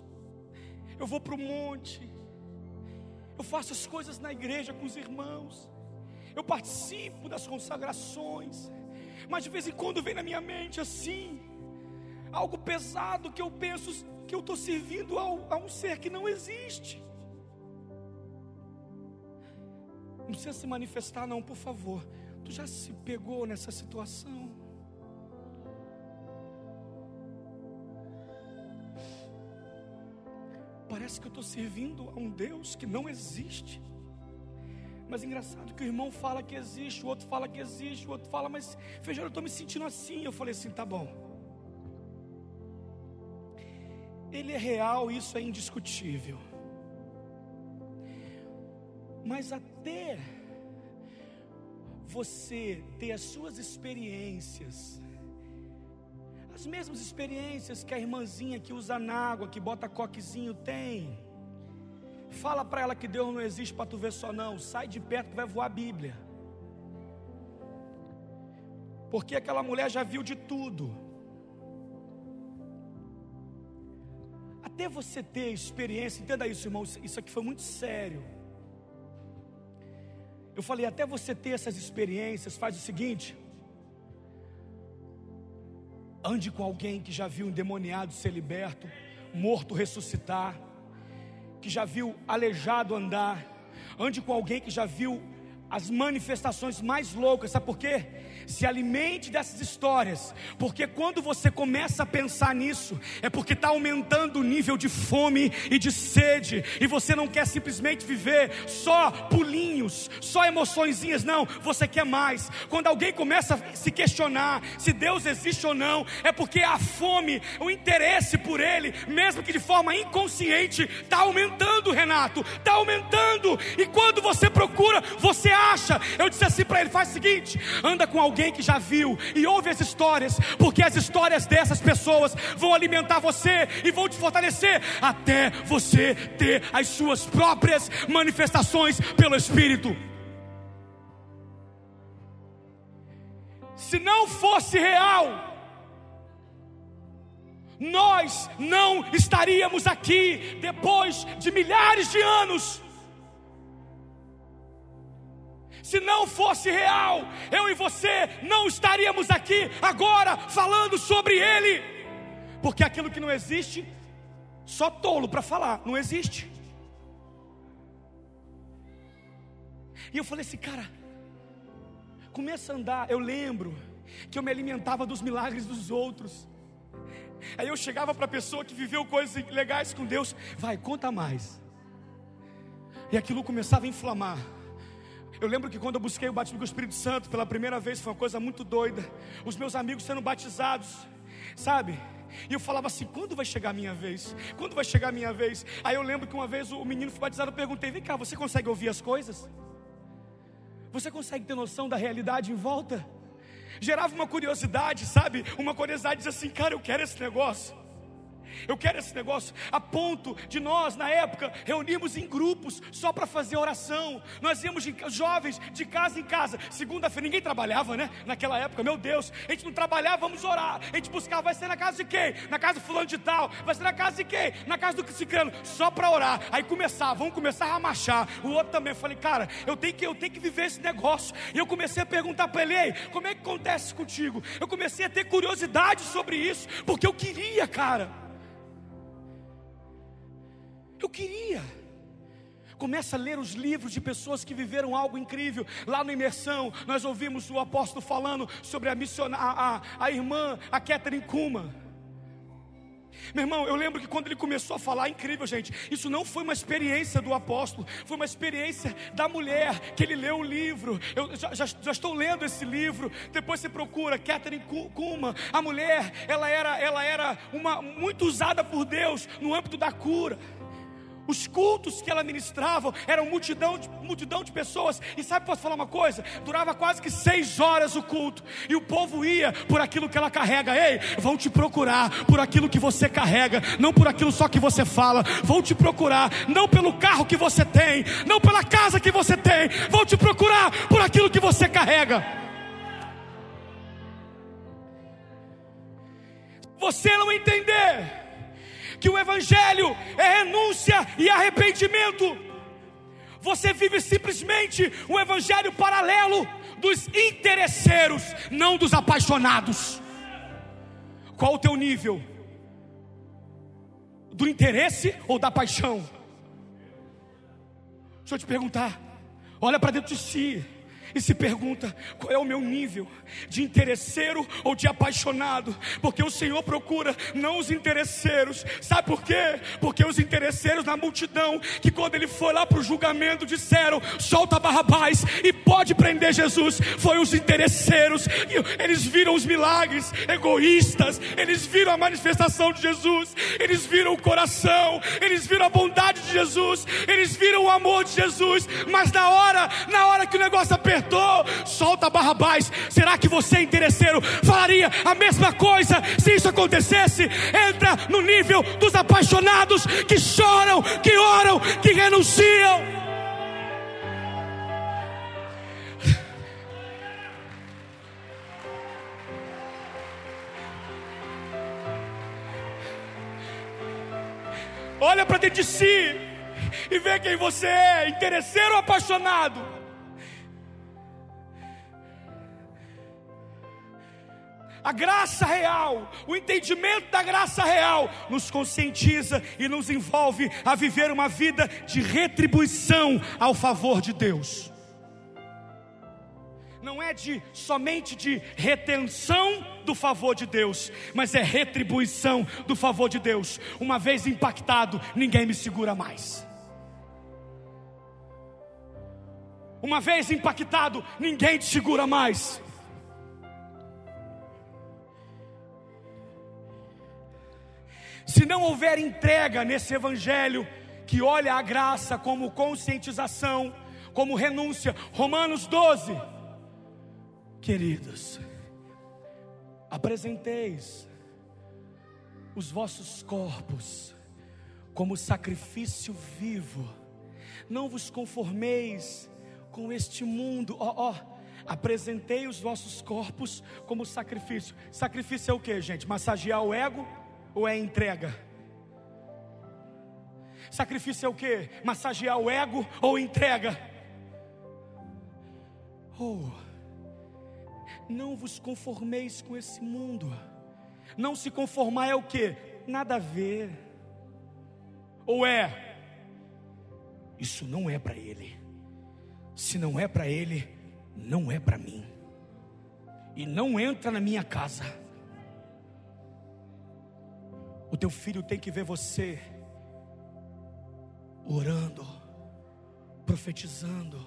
eu 0.99 1.07
vou 1.07 1.21
para 1.21 1.35
o 1.35 1.39
monte, 1.39 2.11
eu 3.37 3.45
faço 3.45 3.75
as 3.75 3.87
coisas 3.87 4.19
na 4.19 4.33
igreja 4.33 4.73
com 4.73 4.87
os 4.87 4.97
irmãos, 4.97 5.71
eu 6.35 6.43
participo 6.43 7.29
das 7.29 7.47
consagrações, 7.47 8.73
mas 9.29 9.45
de 9.45 9.51
vez 9.51 9.69
em 9.69 9.73
quando 9.73 10.03
vem 10.03 10.15
na 10.15 10.23
minha 10.23 10.41
mente 10.41 10.81
assim, 10.81 11.39
algo 12.33 12.57
pesado 12.57 13.31
que 13.31 13.43
eu 13.43 13.51
penso 13.51 14.07
que 14.27 14.35
eu 14.35 14.41
estou 14.41 14.57
servindo 14.57 15.19
a 15.19 15.57
um 15.57 15.69
ser 15.69 15.99
que 15.99 16.09
não 16.09 16.27
existe. 16.27 17.06
Não 20.27 20.33
precisa 20.33 20.53
se 20.53 20.67
manifestar, 20.67 21.25
não, 21.27 21.41
por 21.41 21.57
favor. 21.57 22.05
Tu 22.45 22.51
já 22.51 22.67
se 22.67 22.93
pegou 23.09 23.47
nessa 23.47 23.71
situação? 23.71 24.51
Parece 30.89 31.21
que 31.21 31.27
eu 31.29 31.29
estou 31.29 31.45
servindo 31.45 32.11
a 32.11 32.19
um 32.19 32.29
Deus 32.29 32.75
que 32.75 32.87
não 32.87 33.09
existe. 33.09 33.81
Mas 35.09 35.23
engraçado 35.23 35.75
que 35.75 35.85
o 35.85 35.87
irmão 35.87 36.11
fala 36.11 36.43
que 36.43 36.57
existe, 36.57 37.05
o 37.05 37.09
outro 37.09 37.29
fala 37.29 37.47
que 37.47 37.61
existe, 37.61 38.09
o 38.09 38.11
outro 38.11 38.29
fala, 38.29 38.49
mas 38.49 38.77
feijão, 39.03 39.25
eu 39.25 39.29
estou 39.29 39.43
me 39.43 39.49
sentindo 39.49 39.85
assim. 39.85 40.25
Eu 40.25 40.33
falei 40.33 40.53
assim: 40.53 40.71
tá 40.71 40.85
bom. 40.85 41.07
Ele 44.33 44.53
é 44.53 44.59
real, 44.59 45.09
isso 45.09 45.39
é 45.39 45.41
indiscutível. 45.41 46.39
Mas 49.25 49.53
até 49.87 50.19
você 52.09 52.83
ter 52.99 53.13
as 53.13 53.21
suas 53.21 53.57
experiências, 53.57 55.01
as 56.53 56.67
mesmas 56.67 57.01
experiências 57.01 57.85
que 57.85 57.95
a 57.95 57.99
irmãzinha 57.99 58.59
que 58.59 58.73
usa 58.73 58.97
água, 58.97 59.47
que 59.47 59.61
bota 59.61 59.89
coquezinho 59.89 60.55
tem. 60.55 61.17
Fala 62.31 62.65
para 62.65 62.81
ela 62.81 62.95
que 62.97 63.07
Deus 63.07 63.33
não 63.33 63.41
existe 63.41 63.73
para 63.73 63.87
tu 63.87 63.97
ver 63.97 64.13
só 64.13 64.33
não. 64.33 64.59
Sai 64.59 64.89
de 64.89 64.99
perto 64.99 65.31
que 65.31 65.37
vai 65.37 65.47
voar 65.47 65.67
a 65.67 65.69
Bíblia. 65.69 66.17
Porque 69.11 69.37
aquela 69.37 69.63
mulher 69.63 69.89
já 69.89 70.03
viu 70.03 70.23
de 70.23 70.35
tudo. 70.35 70.91
Até 74.63 74.89
você 74.89 75.23
ter 75.23 75.53
experiência, 75.53 76.23
entenda 76.23 76.47
isso, 76.49 76.67
irmão. 76.67 76.83
Isso 76.83 77.21
aqui 77.21 77.31
foi 77.31 77.43
muito 77.43 77.63
sério. 77.63 78.36
Eu 80.57 80.63
falei, 80.63 80.87
até 80.87 81.05
você 81.05 81.35
ter 81.35 81.51
essas 81.51 81.77
experiências, 81.77 82.57
faz 82.57 82.75
o 82.77 82.81
seguinte: 82.81 83.37
ande 86.25 86.51
com 86.51 86.63
alguém 86.63 87.01
que 87.01 87.13
já 87.13 87.29
viu 87.29 87.49
um 87.49 87.51
demoniado 87.51 88.15
ser 88.15 88.31
liberto, 88.31 88.89
morto 89.35 89.75
ressuscitar, 89.75 90.59
que 91.61 91.69
já 91.69 91.85
viu 91.85 92.17
aleijado 92.27 92.95
andar, 92.95 93.47
ande 93.99 94.23
com 94.23 94.33
alguém 94.33 94.61
que 94.61 94.71
já 94.71 94.87
viu 94.87 95.23
as 95.69 95.91
manifestações 95.91 96.81
mais 96.81 97.13
loucas, 97.13 97.51
sabe 97.51 97.67
por 97.67 97.77
quê? 97.77 98.07
Se 98.47 98.65
alimente 98.65 99.31
dessas 99.31 99.61
histórias, 99.61 100.35
porque 100.59 100.87
quando 100.87 101.21
você 101.21 101.51
começa 101.51 102.03
a 102.03 102.07
pensar 102.07 102.55
nisso, 102.55 102.99
é 103.21 103.29
porque 103.29 103.53
está 103.55 103.69
aumentando 103.69 104.41
o 104.41 104.45
nível 104.45 104.77
de 104.77 104.89
fome 104.89 105.53
e 105.71 105.79
de 105.79 105.91
sede, 105.91 106.65
e 106.81 106.87
você 106.87 107.15
não 107.15 107.27
quer 107.27 107.47
simplesmente 107.47 108.07
viver 108.07 108.53
só 108.69 109.11
pulinhos, 109.11 110.11
só 110.21 110.45
emoçõezinhas, 110.45 111.25
não, 111.25 111.47
você 111.63 111.89
quer 111.89 112.05
mais. 112.05 112.51
Quando 112.69 112.87
alguém 112.87 113.13
começa 113.13 113.55
a 113.55 113.77
se 113.77 113.91
questionar 113.91 114.63
se 114.79 114.93
Deus 114.93 115.27
existe 115.27 115.67
ou 115.67 115.75
não, 115.75 116.07
é 116.23 116.31
porque 116.31 116.61
a 116.61 116.79
fome, 116.79 117.43
o 117.61 117.71
interesse 117.71 118.39
por 118.39 118.61
Ele, 118.61 118.95
mesmo 119.09 119.43
que 119.43 119.53
de 119.53 119.59
forma 119.59 119.95
inconsciente, 119.95 120.83
está 120.83 121.19
aumentando, 121.19 121.91
Renato, 121.91 122.45
está 122.59 122.73
aumentando, 122.73 123.59
e 123.77 123.87
quando 123.87 124.23
você 124.23 124.49
procura, 124.49 125.03
você 125.19 125.51
acha. 125.51 126.01
Eu 126.19 126.29
disse 126.29 126.45
assim 126.45 126.65
para 126.65 126.81
ele: 126.81 126.91
faz 126.91 127.11
o 127.11 127.13
seguinte, 127.13 127.59
anda 127.83 128.07
com 128.07 128.21
alguém 128.21 128.36
que 128.37 128.63
já 128.63 128.79
viu 128.79 129.19
e 129.35 129.47
ouve 129.47 129.71
as 129.71 129.81
histórias, 129.81 130.39
porque 130.59 130.83
as 130.83 130.97
histórias 130.97 131.47
dessas 131.47 131.81
pessoas 131.81 132.35
vão 132.57 132.75
alimentar 132.75 133.19
você 133.19 133.69
e 133.85 133.91
vão 133.91 134.09
te 134.09 134.17
fortalecer 134.17 134.81
até 135.01 135.51
você 135.65 136.15
ter 136.15 136.63
as 136.73 136.87
suas 136.89 137.25
próprias 137.25 137.91
manifestações 138.09 139.01
pelo 139.17 139.37
Espírito. 139.37 139.97
Se 143.77 143.99
não 143.99 144.27
fosse 144.27 144.79
real, 144.79 145.47
nós 147.79 148.49
não 148.59 149.05
estaríamos 149.13 149.87
aqui 149.87 150.59
depois 150.61 151.27
de 151.39 151.51
milhares 151.51 152.11
de 152.11 152.21
anos 152.21 152.83
se 155.87 156.01
não 156.01 156.27
fosse 156.27 156.69
real, 156.69 157.21
eu 157.49 157.69
e 157.71 157.75
você 157.75 158.29
não 158.43 158.67
estaríamos 158.67 159.31
aqui 159.31 159.71
agora 159.81 160.37
falando 160.37 160.99
sobre 160.99 161.35
Ele, 161.39 161.81
porque 162.61 162.83
aquilo 162.83 163.09
que 163.09 163.21
não 163.21 163.31
existe, 163.31 163.87
só 164.65 164.91
tolo 164.91 165.29
para 165.29 165.43
falar, 165.43 165.83
não 165.87 165.97
existe. 165.97 166.51
E 170.13 170.19
eu 170.19 170.25
falei 170.25 170.45
assim, 170.45 170.57
cara, 170.57 170.91
começa 172.33 172.73
a 172.73 172.77
andar. 172.77 173.09
Eu 173.09 173.21
lembro 173.21 173.73
que 174.29 174.37
eu 174.37 174.43
me 174.43 174.51
alimentava 174.51 175.07
dos 175.07 175.23
milagres 175.23 175.67
dos 175.67 175.93
outros. 175.93 176.49
Aí 177.57 177.69
eu 177.69 177.77
chegava 177.77 178.13
para 178.13 178.25
a 178.25 178.29
pessoa 178.29 178.65
que 178.65 178.75
viveu 178.75 179.05
coisas 179.05 179.49
legais 179.51 179.95
com 179.95 180.05
Deus, 180.05 180.35
vai, 180.59 180.77
conta 180.77 181.13
mais. 181.13 181.61
E 183.13 183.17
aquilo 183.17 183.45
começava 183.45 183.85
a 183.85 183.89
inflamar. 183.89 184.39
Eu 185.41 185.49
lembro 185.49 185.69
que 185.69 185.79
quando 185.79 185.97
eu 185.97 186.01
busquei 186.01 186.29
o 186.29 186.33
batismo 186.33 186.59
com 186.59 186.63
o 186.63 186.65
Espírito 186.65 186.95
Santo 186.95 187.29
pela 187.29 187.45
primeira 187.45 187.79
vez, 187.79 188.01
foi 188.01 188.13
uma 188.13 188.19
coisa 188.19 188.41
muito 188.41 188.65
doida. 188.65 189.05
Os 189.45 189.57
meus 189.57 189.75
amigos 189.75 190.05
sendo 190.05 190.21
batizados, 190.21 191.07
sabe? 191.55 191.99
E 192.49 192.55
eu 192.55 192.61
falava 192.61 192.87
assim: 192.87 193.05
quando 193.05 193.37
vai 193.37 193.45
chegar 193.45 193.71
a 193.71 193.73
minha 193.73 193.95
vez? 193.95 194.35
Quando 194.57 194.75
vai 194.75 194.85
chegar 194.85 195.09
a 195.09 195.13
minha 195.13 195.33
vez? 195.33 195.65
Aí 195.85 195.95
eu 195.95 196.03
lembro 196.03 196.27
que 196.27 196.35
uma 196.35 196.47
vez 196.47 196.73
o 196.73 196.85
menino 196.85 197.11
foi 197.11 197.21
batizado, 197.21 197.51
eu 197.51 197.55
perguntei: 197.55 197.91
vem 197.91 198.03
cá, 198.03 198.17
você 198.17 198.37
consegue 198.37 198.69
ouvir 198.69 198.89
as 198.89 199.01
coisas? 199.01 199.49
Você 200.93 201.11
consegue 201.11 201.45
ter 201.45 201.55
noção 201.55 201.89
da 201.89 201.97
realidade 201.97 202.51
em 202.51 202.55
volta? 202.55 203.07
Gerava 203.81 204.15
uma 204.15 204.27
curiosidade, 204.27 205.05
sabe? 205.05 205.45
Uma 205.59 205.75
curiosidade 205.75 206.19
diz 206.19 206.27
assim: 206.27 206.49
cara, 206.49 206.75
eu 206.75 206.81
quero 206.81 207.03
esse 207.03 207.21
negócio. 207.21 207.77
Eu 208.69 208.77
quero 208.77 208.99
esse 208.99 209.15
negócio 209.15 209.55
a 209.71 209.81
ponto 209.81 210.37
de 210.49 210.61
nós, 210.61 210.97
na 210.97 211.09
época, 211.09 211.53
reunirmos 211.65 212.17
em 212.17 212.27
grupos 212.27 212.83
só 212.93 213.13
para 213.13 213.27
fazer 213.27 213.57
oração. 213.57 214.23
Nós 214.41 214.63
íamos 214.63 214.83
de, 214.83 214.95
jovens 215.09 215.61
de 215.73 215.85
casa 215.85 216.21
em 216.21 216.25
casa. 216.25 216.59
Segunda-feira 216.71 217.25
ninguém 217.25 217.41
trabalhava, 217.41 217.97
né? 217.97 218.11
Naquela 218.25 218.59
época, 218.59 218.83
meu 218.83 218.97
Deus, 218.97 219.33
a 219.49 219.53
gente 219.53 219.65
não 219.65 219.73
trabalhava, 219.73 220.19
vamos 220.19 220.45
orar. 220.45 220.81
A 220.93 220.97
gente 220.97 221.11
buscava, 221.11 221.43
vai 221.43 221.55
ser 221.55 221.69
na 221.69 221.77
casa 221.77 221.99
de 221.99 222.05
quem? 222.05 222.35
Na 222.51 222.59
casa 222.59 222.81
do 222.81 222.87
fulano 222.87 223.07
de 223.07 223.19
tal. 223.19 223.51
Vai 223.65 223.75
ser 223.75 223.83
na 223.83 223.93
casa 223.93 224.17
de 224.17 224.25
quem? 224.25 224.53
Na 224.67 224.79
casa 224.79 225.03
do 225.03 225.13
ciclano, 225.13 225.53
só 225.65 225.91
para 225.91 226.11
orar. 226.11 226.41
Aí 226.51 226.63
começava, 226.63 227.15
vamos 227.15 227.35
começar 227.35 227.73
a 227.73 227.79
marchar. 227.81 228.29
O 228.43 228.49
outro 228.49 228.73
também, 228.73 228.93
eu 228.93 228.97
falei, 228.97 229.17
cara, 229.17 229.49
eu 229.67 229.77
tenho 229.77 229.95
que, 229.95 230.07
eu 230.07 230.15
tenho 230.15 230.33
que 230.33 230.41
viver 230.41 230.67
esse 230.67 230.81
negócio. 230.81 231.35
E 231.55 231.59
eu 231.59 231.67
comecei 231.67 232.03
a 232.03 232.07
perguntar 232.07 232.49
para 232.49 232.63
ele, 232.63 232.93
como 233.11 233.27
é 233.27 233.35
que 233.35 233.41
acontece 233.41 233.95
contigo? 233.95 234.43
Eu 234.61 234.69
comecei 234.69 235.07
a 235.07 235.11
ter 235.11 235.25
curiosidade 235.25 236.03
sobre 236.03 236.37
isso, 236.37 236.69
porque 236.85 237.07
eu 237.07 237.15
queria, 237.15 237.67
cara. 237.67 238.26
Eu 241.01 241.09
queria. 241.09 241.63
Começa 242.79 243.17
a 243.17 243.19
ler 243.19 243.39
os 243.39 243.53
livros 243.53 243.93
de 243.93 244.01
pessoas 244.01 244.45
que 244.45 244.55
viveram 244.55 244.95
algo 244.95 245.17
incrível. 245.17 245.67
Lá 245.87 246.05
no 246.05 246.13
Imersão, 246.13 246.73
nós 246.87 247.05
ouvimos 247.05 247.51
o 247.51 247.59
apóstolo 247.59 248.03
falando 248.03 248.49
sobre 248.63 248.89
a, 248.89 248.97
a, 249.33 249.77
a, 249.77 249.83
a 249.99 250.11
irmã, 250.11 250.59
a 250.71 250.81
Catherine 250.81 251.25
Kuma. 251.25 251.75
Meu 253.35 253.43
irmão, 253.43 253.67
eu 253.67 253.75
lembro 253.75 254.01
que 254.01 254.07
quando 254.07 254.27
ele 254.27 254.37
começou 254.37 254.77
a 254.77 254.79
falar, 254.79 255.09
incrível, 255.09 255.47
gente. 255.47 255.73
Isso 255.91 256.09
não 256.09 256.25
foi 256.25 256.43
uma 256.43 256.53
experiência 256.53 257.21
do 257.21 257.35
apóstolo, 257.35 257.87
foi 258.05 258.17
uma 258.17 258.25
experiência 258.25 258.95
da 259.15 259.29
mulher 259.29 259.95
que 259.95 260.03
ele 260.03 260.15
leu 260.15 260.39
o 260.39 260.43
livro. 260.43 261.01
Eu 261.15 261.35
já, 261.35 261.55
já, 261.55 261.67
já 261.67 261.91
estou 261.91 262.15
lendo 262.15 262.45
esse 262.45 262.65
livro. 262.65 263.11
Depois 263.33 263.61
você 263.61 263.69
procura 263.69 264.19
Catherine 264.19 264.65
Kuma. 264.95 265.35
A 265.53 265.63
mulher, 265.63 266.13
ela 266.29 266.49
era, 266.49 266.79
ela 266.79 267.05
era 267.05 267.39
uma 267.53 267.83
muito 267.83 268.25
usada 268.25 268.63
por 268.63 268.85
Deus 268.85 269.29
no 269.41 269.55
âmbito 269.55 269.77
da 269.77 269.91
cura. 269.91 270.39
Os 271.27 271.47
cultos 271.47 272.03
que 272.03 272.11
ela 272.11 272.23
ministrava 272.23 272.93
eram 273.07 273.27
multidão 273.27 273.79
de, 273.79 273.89
multidão 274.03 274.45
de 274.45 274.53
pessoas. 274.53 275.01
E 275.17 275.23
sabe, 275.23 275.47
posso 275.47 275.63
falar 275.63 275.75
uma 275.75 275.87
coisa? 275.87 276.25
Durava 276.45 276.75
quase 276.75 277.03
que 277.03 277.11
seis 277.11 277.59
horas 277.61 277.97
o 277.97 278.03
culto. 278.03 278.43
E 278.69 278.77
o 278.77 278.81
povo 278.81 279.25
ia 279.25 279.53
por 279.53 279.81
aquilo 279.81 280.09
que 280.09 280.19
ela 280.19 280.31
carrega. 280.31 280.77
Ei, 280.77 280.99
vão 281.19 281.37
te 281.37 281.51
procurar 281.51 282.25
por 282.25 282.41
aquilo 282.41 282.69
que 282.69 282.79
você 282.79 283.09
carrega, 283.09 283.63
não 283.79 283.93
por 283.93 284.09
aquilo 284.09 284.33
só 284.33 284.49
que 284.49 284.61
você 284.61 284.85
fala. 284.85 285.23
Vão 285.43 285.63
te 285.63 285.75
procurar, 285.75 286.31
não 286.49 286.69
pelo 286.69 286.95
carro 286.95 287.27
que 287.27 287.37
você 287.37 287.65
tem, 287.65 288.05
não 288.27 288.41
pela 288.41 288.63
casa 288.63 289.01
que 289.01 289.11
você 289.11 289.37
tem. 289.37 289.69
Vão 289.91 290.05
te 290.05 290.17
procurar 290.17 290.71
por 290.89 291.01
aquilo 291.01 291.31
que 291.31 291.41
você 291.41 291.69
carrega. 291.69 292.47
você 296.87 297.17
não 297.17 297.33
entender 297.33 298.26
que 299.07 299.11
o 299.11 299.17
Evangelho 299.17 299.97
é 300.19 300.39
renúncia 300.39 301.07
e 301.17 301.31
arrependimento, 301.31 302.37
você 303.41 303.73
vive 303.73 304.01
simplesmente 304.01 304.93
um 305.09 305.17
Evangelho 305.17 305.73
paralelo 305.73 306.45
dos 306.79 307.07
interesseiros, 307.07 308.25
não 308.51 308.77
dos 308.77 308.93
apaixonados. 308.93 310.03
Qual 311.37 311.55
o 311.55 311.59
teu 311.59 311.77
nível? 311.77 312.21
Do 314.33 314.49
interesse 314.49 315.15
ou 315.29 315.39
da 315.39 315.53
paixão? 315.53 315.99
Deixa 318.23 318.35
eu 318.35 318.39
te 318.41 318.47
perguntar. 318.47 319.01
Olha 319.61 319.79
para 319.79 319.93
dentro 319.93 320.17
de 320.17 320.21
si 320.21 320.67
e 321.17 321.21
se 321.21 321.35
pergunta: 321.35 321.95
qual 322.19 322.33
é 322.33 322.39
o 322.39 322.45
meu 322.45 322.61
nível 322.61 323.09
de 323.49 323.63
interesseiro 323.63 324.47
ou 324.63 324.75
de 324.75 324.87
apaixonado? 324.87 325.75
Porque 326.03 326.23
o 326.23 326.31
Senhor 326.31 326.63
procura 326.63 327.17
não 327.35 327.59
os 327.59 327.71
interesseiros, 327.71 328.65
sabe 328.81 329.09
por 329.09 329.23
quê? 329.23 329.59
Porque 329.81 330.05
os 330.05 330.19
interesseiros 330.19 330.85
na 330.85 330.97
multidão, 330.97 331.59
que 331.81 331.91
quando 331.91 332.15
ele 332.15 332.27
foi 332.27 332.53
lá 332.53 332.67
para 332.67 332.79
o 332.79 332.83
julgamento, 332.83 333.47
disseram: 333.47 334.01
solta 334.19 334.59
Barrabás 334.59 335.25
e 335.43 335.53
pode 335.53 335.95
prender 335.95 336.33
Jesus. 336.33 336.79
Foi 336.99 337.19
os 337.19 337.33
interesseiros, 337.33 338.27
eles 338.79 339.05
viram 339.05 339.35
os 339.35 339.47
milagres, 339.47 340.13
egoístas, 340.29 341.21
eles 341.37 341.65
viram 341.65 341.93
a 341.93 341.97
manifestação 341.97 342.73
de 342.73 342.83
Jesus, 342.83 343.35
eles 343.59 343.87
viram 343.87 344.13
o 344.13 344.21
coração, 344.21 345.01
eles 345.21 345.47
viram 345.47 345.67
a 345.67 345.71
bondade 345.71 346.21
de 346.21 346.33
Jesus, 346.33 346.87
eles 347.09 347.35
viram 347.37 347.65
o 347.65 347.71
amor 347.71 348.05
de 348.05 348.13
Jesus, 348.13 348.69
mas 348.91 349.11
na 349.13 349.31
hora, 349.31 349.69
na 349.91 350.07
hora 350.09 350.27
que 350.27 350.37
o 350.37 350.41
negócio 350.41 350.75
apertou, 350.75 351.06
solta 351.65 352.11
Barrabás. 352.11 352.73
Será 352.91 353.19
que 353.19 353.29
você, 353.29 353.61
interesseiro, 353.61 354.21
falaria 354.21 354.91
a 355.05 355.15
mesma 355.15 355.53
coisa 355.53 356.03
se 356.19 356.35
isso 356.35 356.49
acontecesse? 356.49 357.29
Entra 357.69 357.97
no 358.09 358.21
nível 358.21 358.63
dos 358.79 358.95
apaixonados 358.95 359.87
que 360.07 360.19
choram, 360.19 360.83
que 360.83 361.17
oram, 361.17 361.61
que 361.61 361.93
renunciam. 361.93 362.97
Olha 375.01 375.27
para 375.27 375.39
dentro 375.39 375.63
de 375.63 375.65
si 375.65 376.21
e 376.91 376.99
vê 376.99 377.19
quem 377.21 377.37
você 377.37 377.67
é, 377.67 378.09
interesseiro 378.09 378.73
ou 378.73 378.79
apaixonado. 378.79 379.76
A 384.87 384.93
graça 384.93 385.45
real, 385.45 386.13
o 386.29 386.37
entendimento 386.37 387.11
da 387.11 387.21
graça 387.21 387.65
real, 387.65 388.09
nos 388.31 388.53
conscientiza 388.53 389.43
e 389.59 389.69
nos 389.69 389.91
envolve 389.91 390.49
a 390.65 390.77
viver 390.77 391.11
uma 391.11 391.29
vida 391.29 391.67
de 391.89 392.01
retribuição 392.01 393.21
ao 393.41 393.53
favor 393.53 394.01
de 394.01 394.13
Deus. 394.13 394.73
Não 396.81 397.03
é 397.03 397.13
de 397.13 397.43
somente 397.53 398.15
de 398.15 398.41
retenção 398.55 399.67
do 399.85 399.93
favor 399.93 400.37
de 400.37 400.47
Deus, 400.47 400.93
mas 401.13 401.35
é 401.35 401.43
retribuição 401.43 402.47
do 402.69 402.77
favor 402.77 403.09
de 403.09 403.19
Deus. 403.19 403.59
Uma 403.81 403.99
vez 403.99 404.25
impactado, 404.25 405.01
ninguém 405.17 405.47
me 405.47 405.55
segura 405.55 405.97
mais. 405.97 406.47
Uma 409.83 410.01
vez 410.01 410.31
impactado, 410.31 411.05
ninguém 411.19 411.59
te 411.59 411.65
segura 411.65 412.07
mais. 412.07 412.65
Se 418.27 418.45
não 418.45 418.63
houver 418.63 418.99
entrega 418.99 419.65
nesse 419.65 419.95
evangelho, 419.95 420.67
que 421.07 421.23
olha 421.23 421.55
a 421.55 421.63
graça 421.63 422.19
como 422.19 422.51
conscientização, 422.51 423.73
como 424.13 424.35
renúncia, 424.35 424.95
Romanos 425.13 425.67
12, 425.69 426.13
queridos, 427.61 428.41
apresenteis 429.89 431.09
os 432.57 432.71
vossos 432.71 433.23
corpos 433.23 434.17
como 434.93 435.17
sacrifício 435.17 436.15
vivo, 436.41 436.89
não 437.69 437.89
vos 437.89 438.11
conformeis 438.11 439.31
com 439.71 439.93
este 439.93 440.25
mundo, 440.25 440.77
ó, 440.81 441.11
ó, 441.11 441.15
apresentei 441.67 442.49
os 442.49 442.59
vossos 442.59 443.03
corpos 443.03 443.63
como 443.87 444.07
sacrifício. 444.07 444.75
Sacrifício 444.91 445.53
é 445.53 445.55
o 445.55 445.61
que, 445.61 445.81
gente? 445.81 446.09
Massagear 446.09 446.63
o 446.63 446.73
ego? 446.73 447.07
Ou 447.57 447.67
é 447.67 447.77
entrega? 447.77 448.39
Sacrifício 450.71 451.25
é 451.25 451.29
o 451.29 451.35
que? 451.35 451.71
Massagear 451.83 452.39
o 452.39 452.51
ego 452.51 452.87
ou 453.01 453.19
entrega? 453.19 453.79
Oh, 456.21 456.51
não 458.09 458.37
vos 458.37 458.59
conformeis 458.59 459.41
com 459.41 459.57
esse 459.57 459.81
mundo. 459.81 460.31
Não 461.17 461.35
se 461.35 461.51
conformar 461.51 462.09
é 462.09 462.15
o 462.15 462.23
que? 462.23 462.55
Nada 462.87 463.15
a 463.15 463.19
ver. 463.19 463.71
Ou 465.25 465.47
é? 465.47 465.97
Isso 467.39 467.65
não 467.65 467.89
é 467.89 467.99
para 467.99 468.17
ele. 468.17 468.61
Se 469.55 469.79
não 469.79 469.99
é 469.99 470.07
para 470.07 470.29
ele, 470.29 470.69
não 471.17 471.51
é 471.51 471.59
para 471.59 471.79
mim. 471.79 472.05
E 473.35 473.47
não 473.47 473.81
entra 473.81 474.11
na 474.11 474.21
minha 474.21 474.45
casa. 474.45 475.06
O 477.91 477.97
teu 477.97 478.11
filho 478.11 478.43
tem 478.43 478.59
que 478.59 478.71
ver 478.71 478.85
você 478.85 479.39
orando, 481.45 482.05
profetizando, 483.25 484.21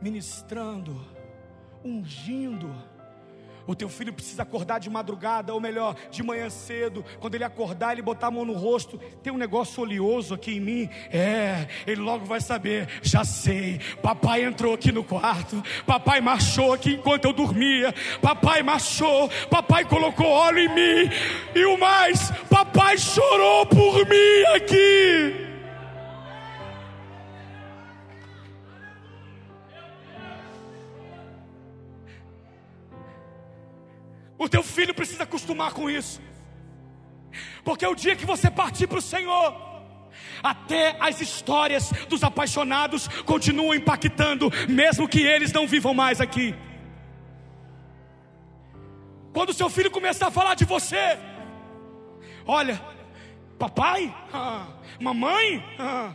ministrando, 0.00 0.94
ungindo 1.84 2.68
o 3.66 3.74
teu 3.74 3.88
filho 3.88 4.12
precisa 4.12 4.42
acordar 4.42 4.78
de 4.78 4.88
madrugada, 4.88 5.52
ou 5.52 5.60
melhor, 5.60 5.96
de 6.10 6.22
manhã 6.22 6.48
cedo. 6.48 7.04
Quando 7.20 7.34
ele 7.34 7.44
acordar, 7.44 7.92
ele 7.92 8.02
botar 8.02 8.28
a 8.28 8.30
mão 8.30 8.44
no 8.44 8.52
rosto. 8.52 8.98
Tem 9.22 9.32
um 9.32 9.36
negócio 9.36 9.82
oleoso 9.82 10.34
aqui 10.34 10.56
em 10.56 10.60
mim. 10.60 10.90
É, 11.10 11.66
ele 11.86 12.00
logo 12.00 12.24
vai 12.24 12.40
saber. 12.40 12.88
Já 13.02 13.24
sei. 13.24 13.80
Papai 14.02 14.44
entrou 14.44 14.74
aqui 14.74 14.92
no 14.92 15.02
quarto. 15.02 15.62
Papai 15.86 16.20
marchou 16.20 16.72
aqui 16.72 16.94
enquanto 16.94 17.24
eu 17.24 17.32
dormia. 17.32 17.94
Papai 18.20 18.62
marchou. 18.62 19.28
Papai 19.50 19.84
colocou 19.84 20.26
óleo 20.26 20.60
em 20.60 20.68
mim. 20.68 21.10
E 21.54 21.64
o 21.64 21.78
mais, 21.78 22.30
papai 22.48 22.98
chorou 22.98 23.66
por 23.66 24.06
mim 24.06 24.56
aqui. 24.56 25.45
O 34.38 34.48
teu 34.48 34.62
filho 34.62 34.94
precisa 34.94 35.22
acostumar 35.22 35.72
com 35.72 35.88
isso. 35.88 36.20
Porque 37.64 37.86
o 37.86 37.94
dia 37.94 38.16
que 38.16 38.26
você 38.26 38.50
partir 38.50 38.86
para 38.86 38.98
o 38.98 39.02
Senhor, 39.02 39.54
até 40.42 40.96
as 41.00 41.20
histórias 41.20 41.90
dos 42.08 42.22
apaixonados 42.22 43.08
continuam 43.24 43.74
impactando, 43.74 44.50
mesmo 44.68 45.08
que 45.08 45.20
eles 45.20 45.52
não 45.52 45.66
vivam 45.66 45.94
mais 45.94 46.20
aqui. 46.20 46.54
Quando 49.32 49.52
seu 49.52 49.68
filho 49.68 49.90
começar 49.90 50.28
a 50.28 50.30
falar 50.30 50.54
de 50.54 50.64
você, 50.64 51.18
olha, 52.46 52.80
papai, 53.58 54.14
ah, 54.32 54.66
mamãe, 55.00 55.62
ah, 55.78 56.14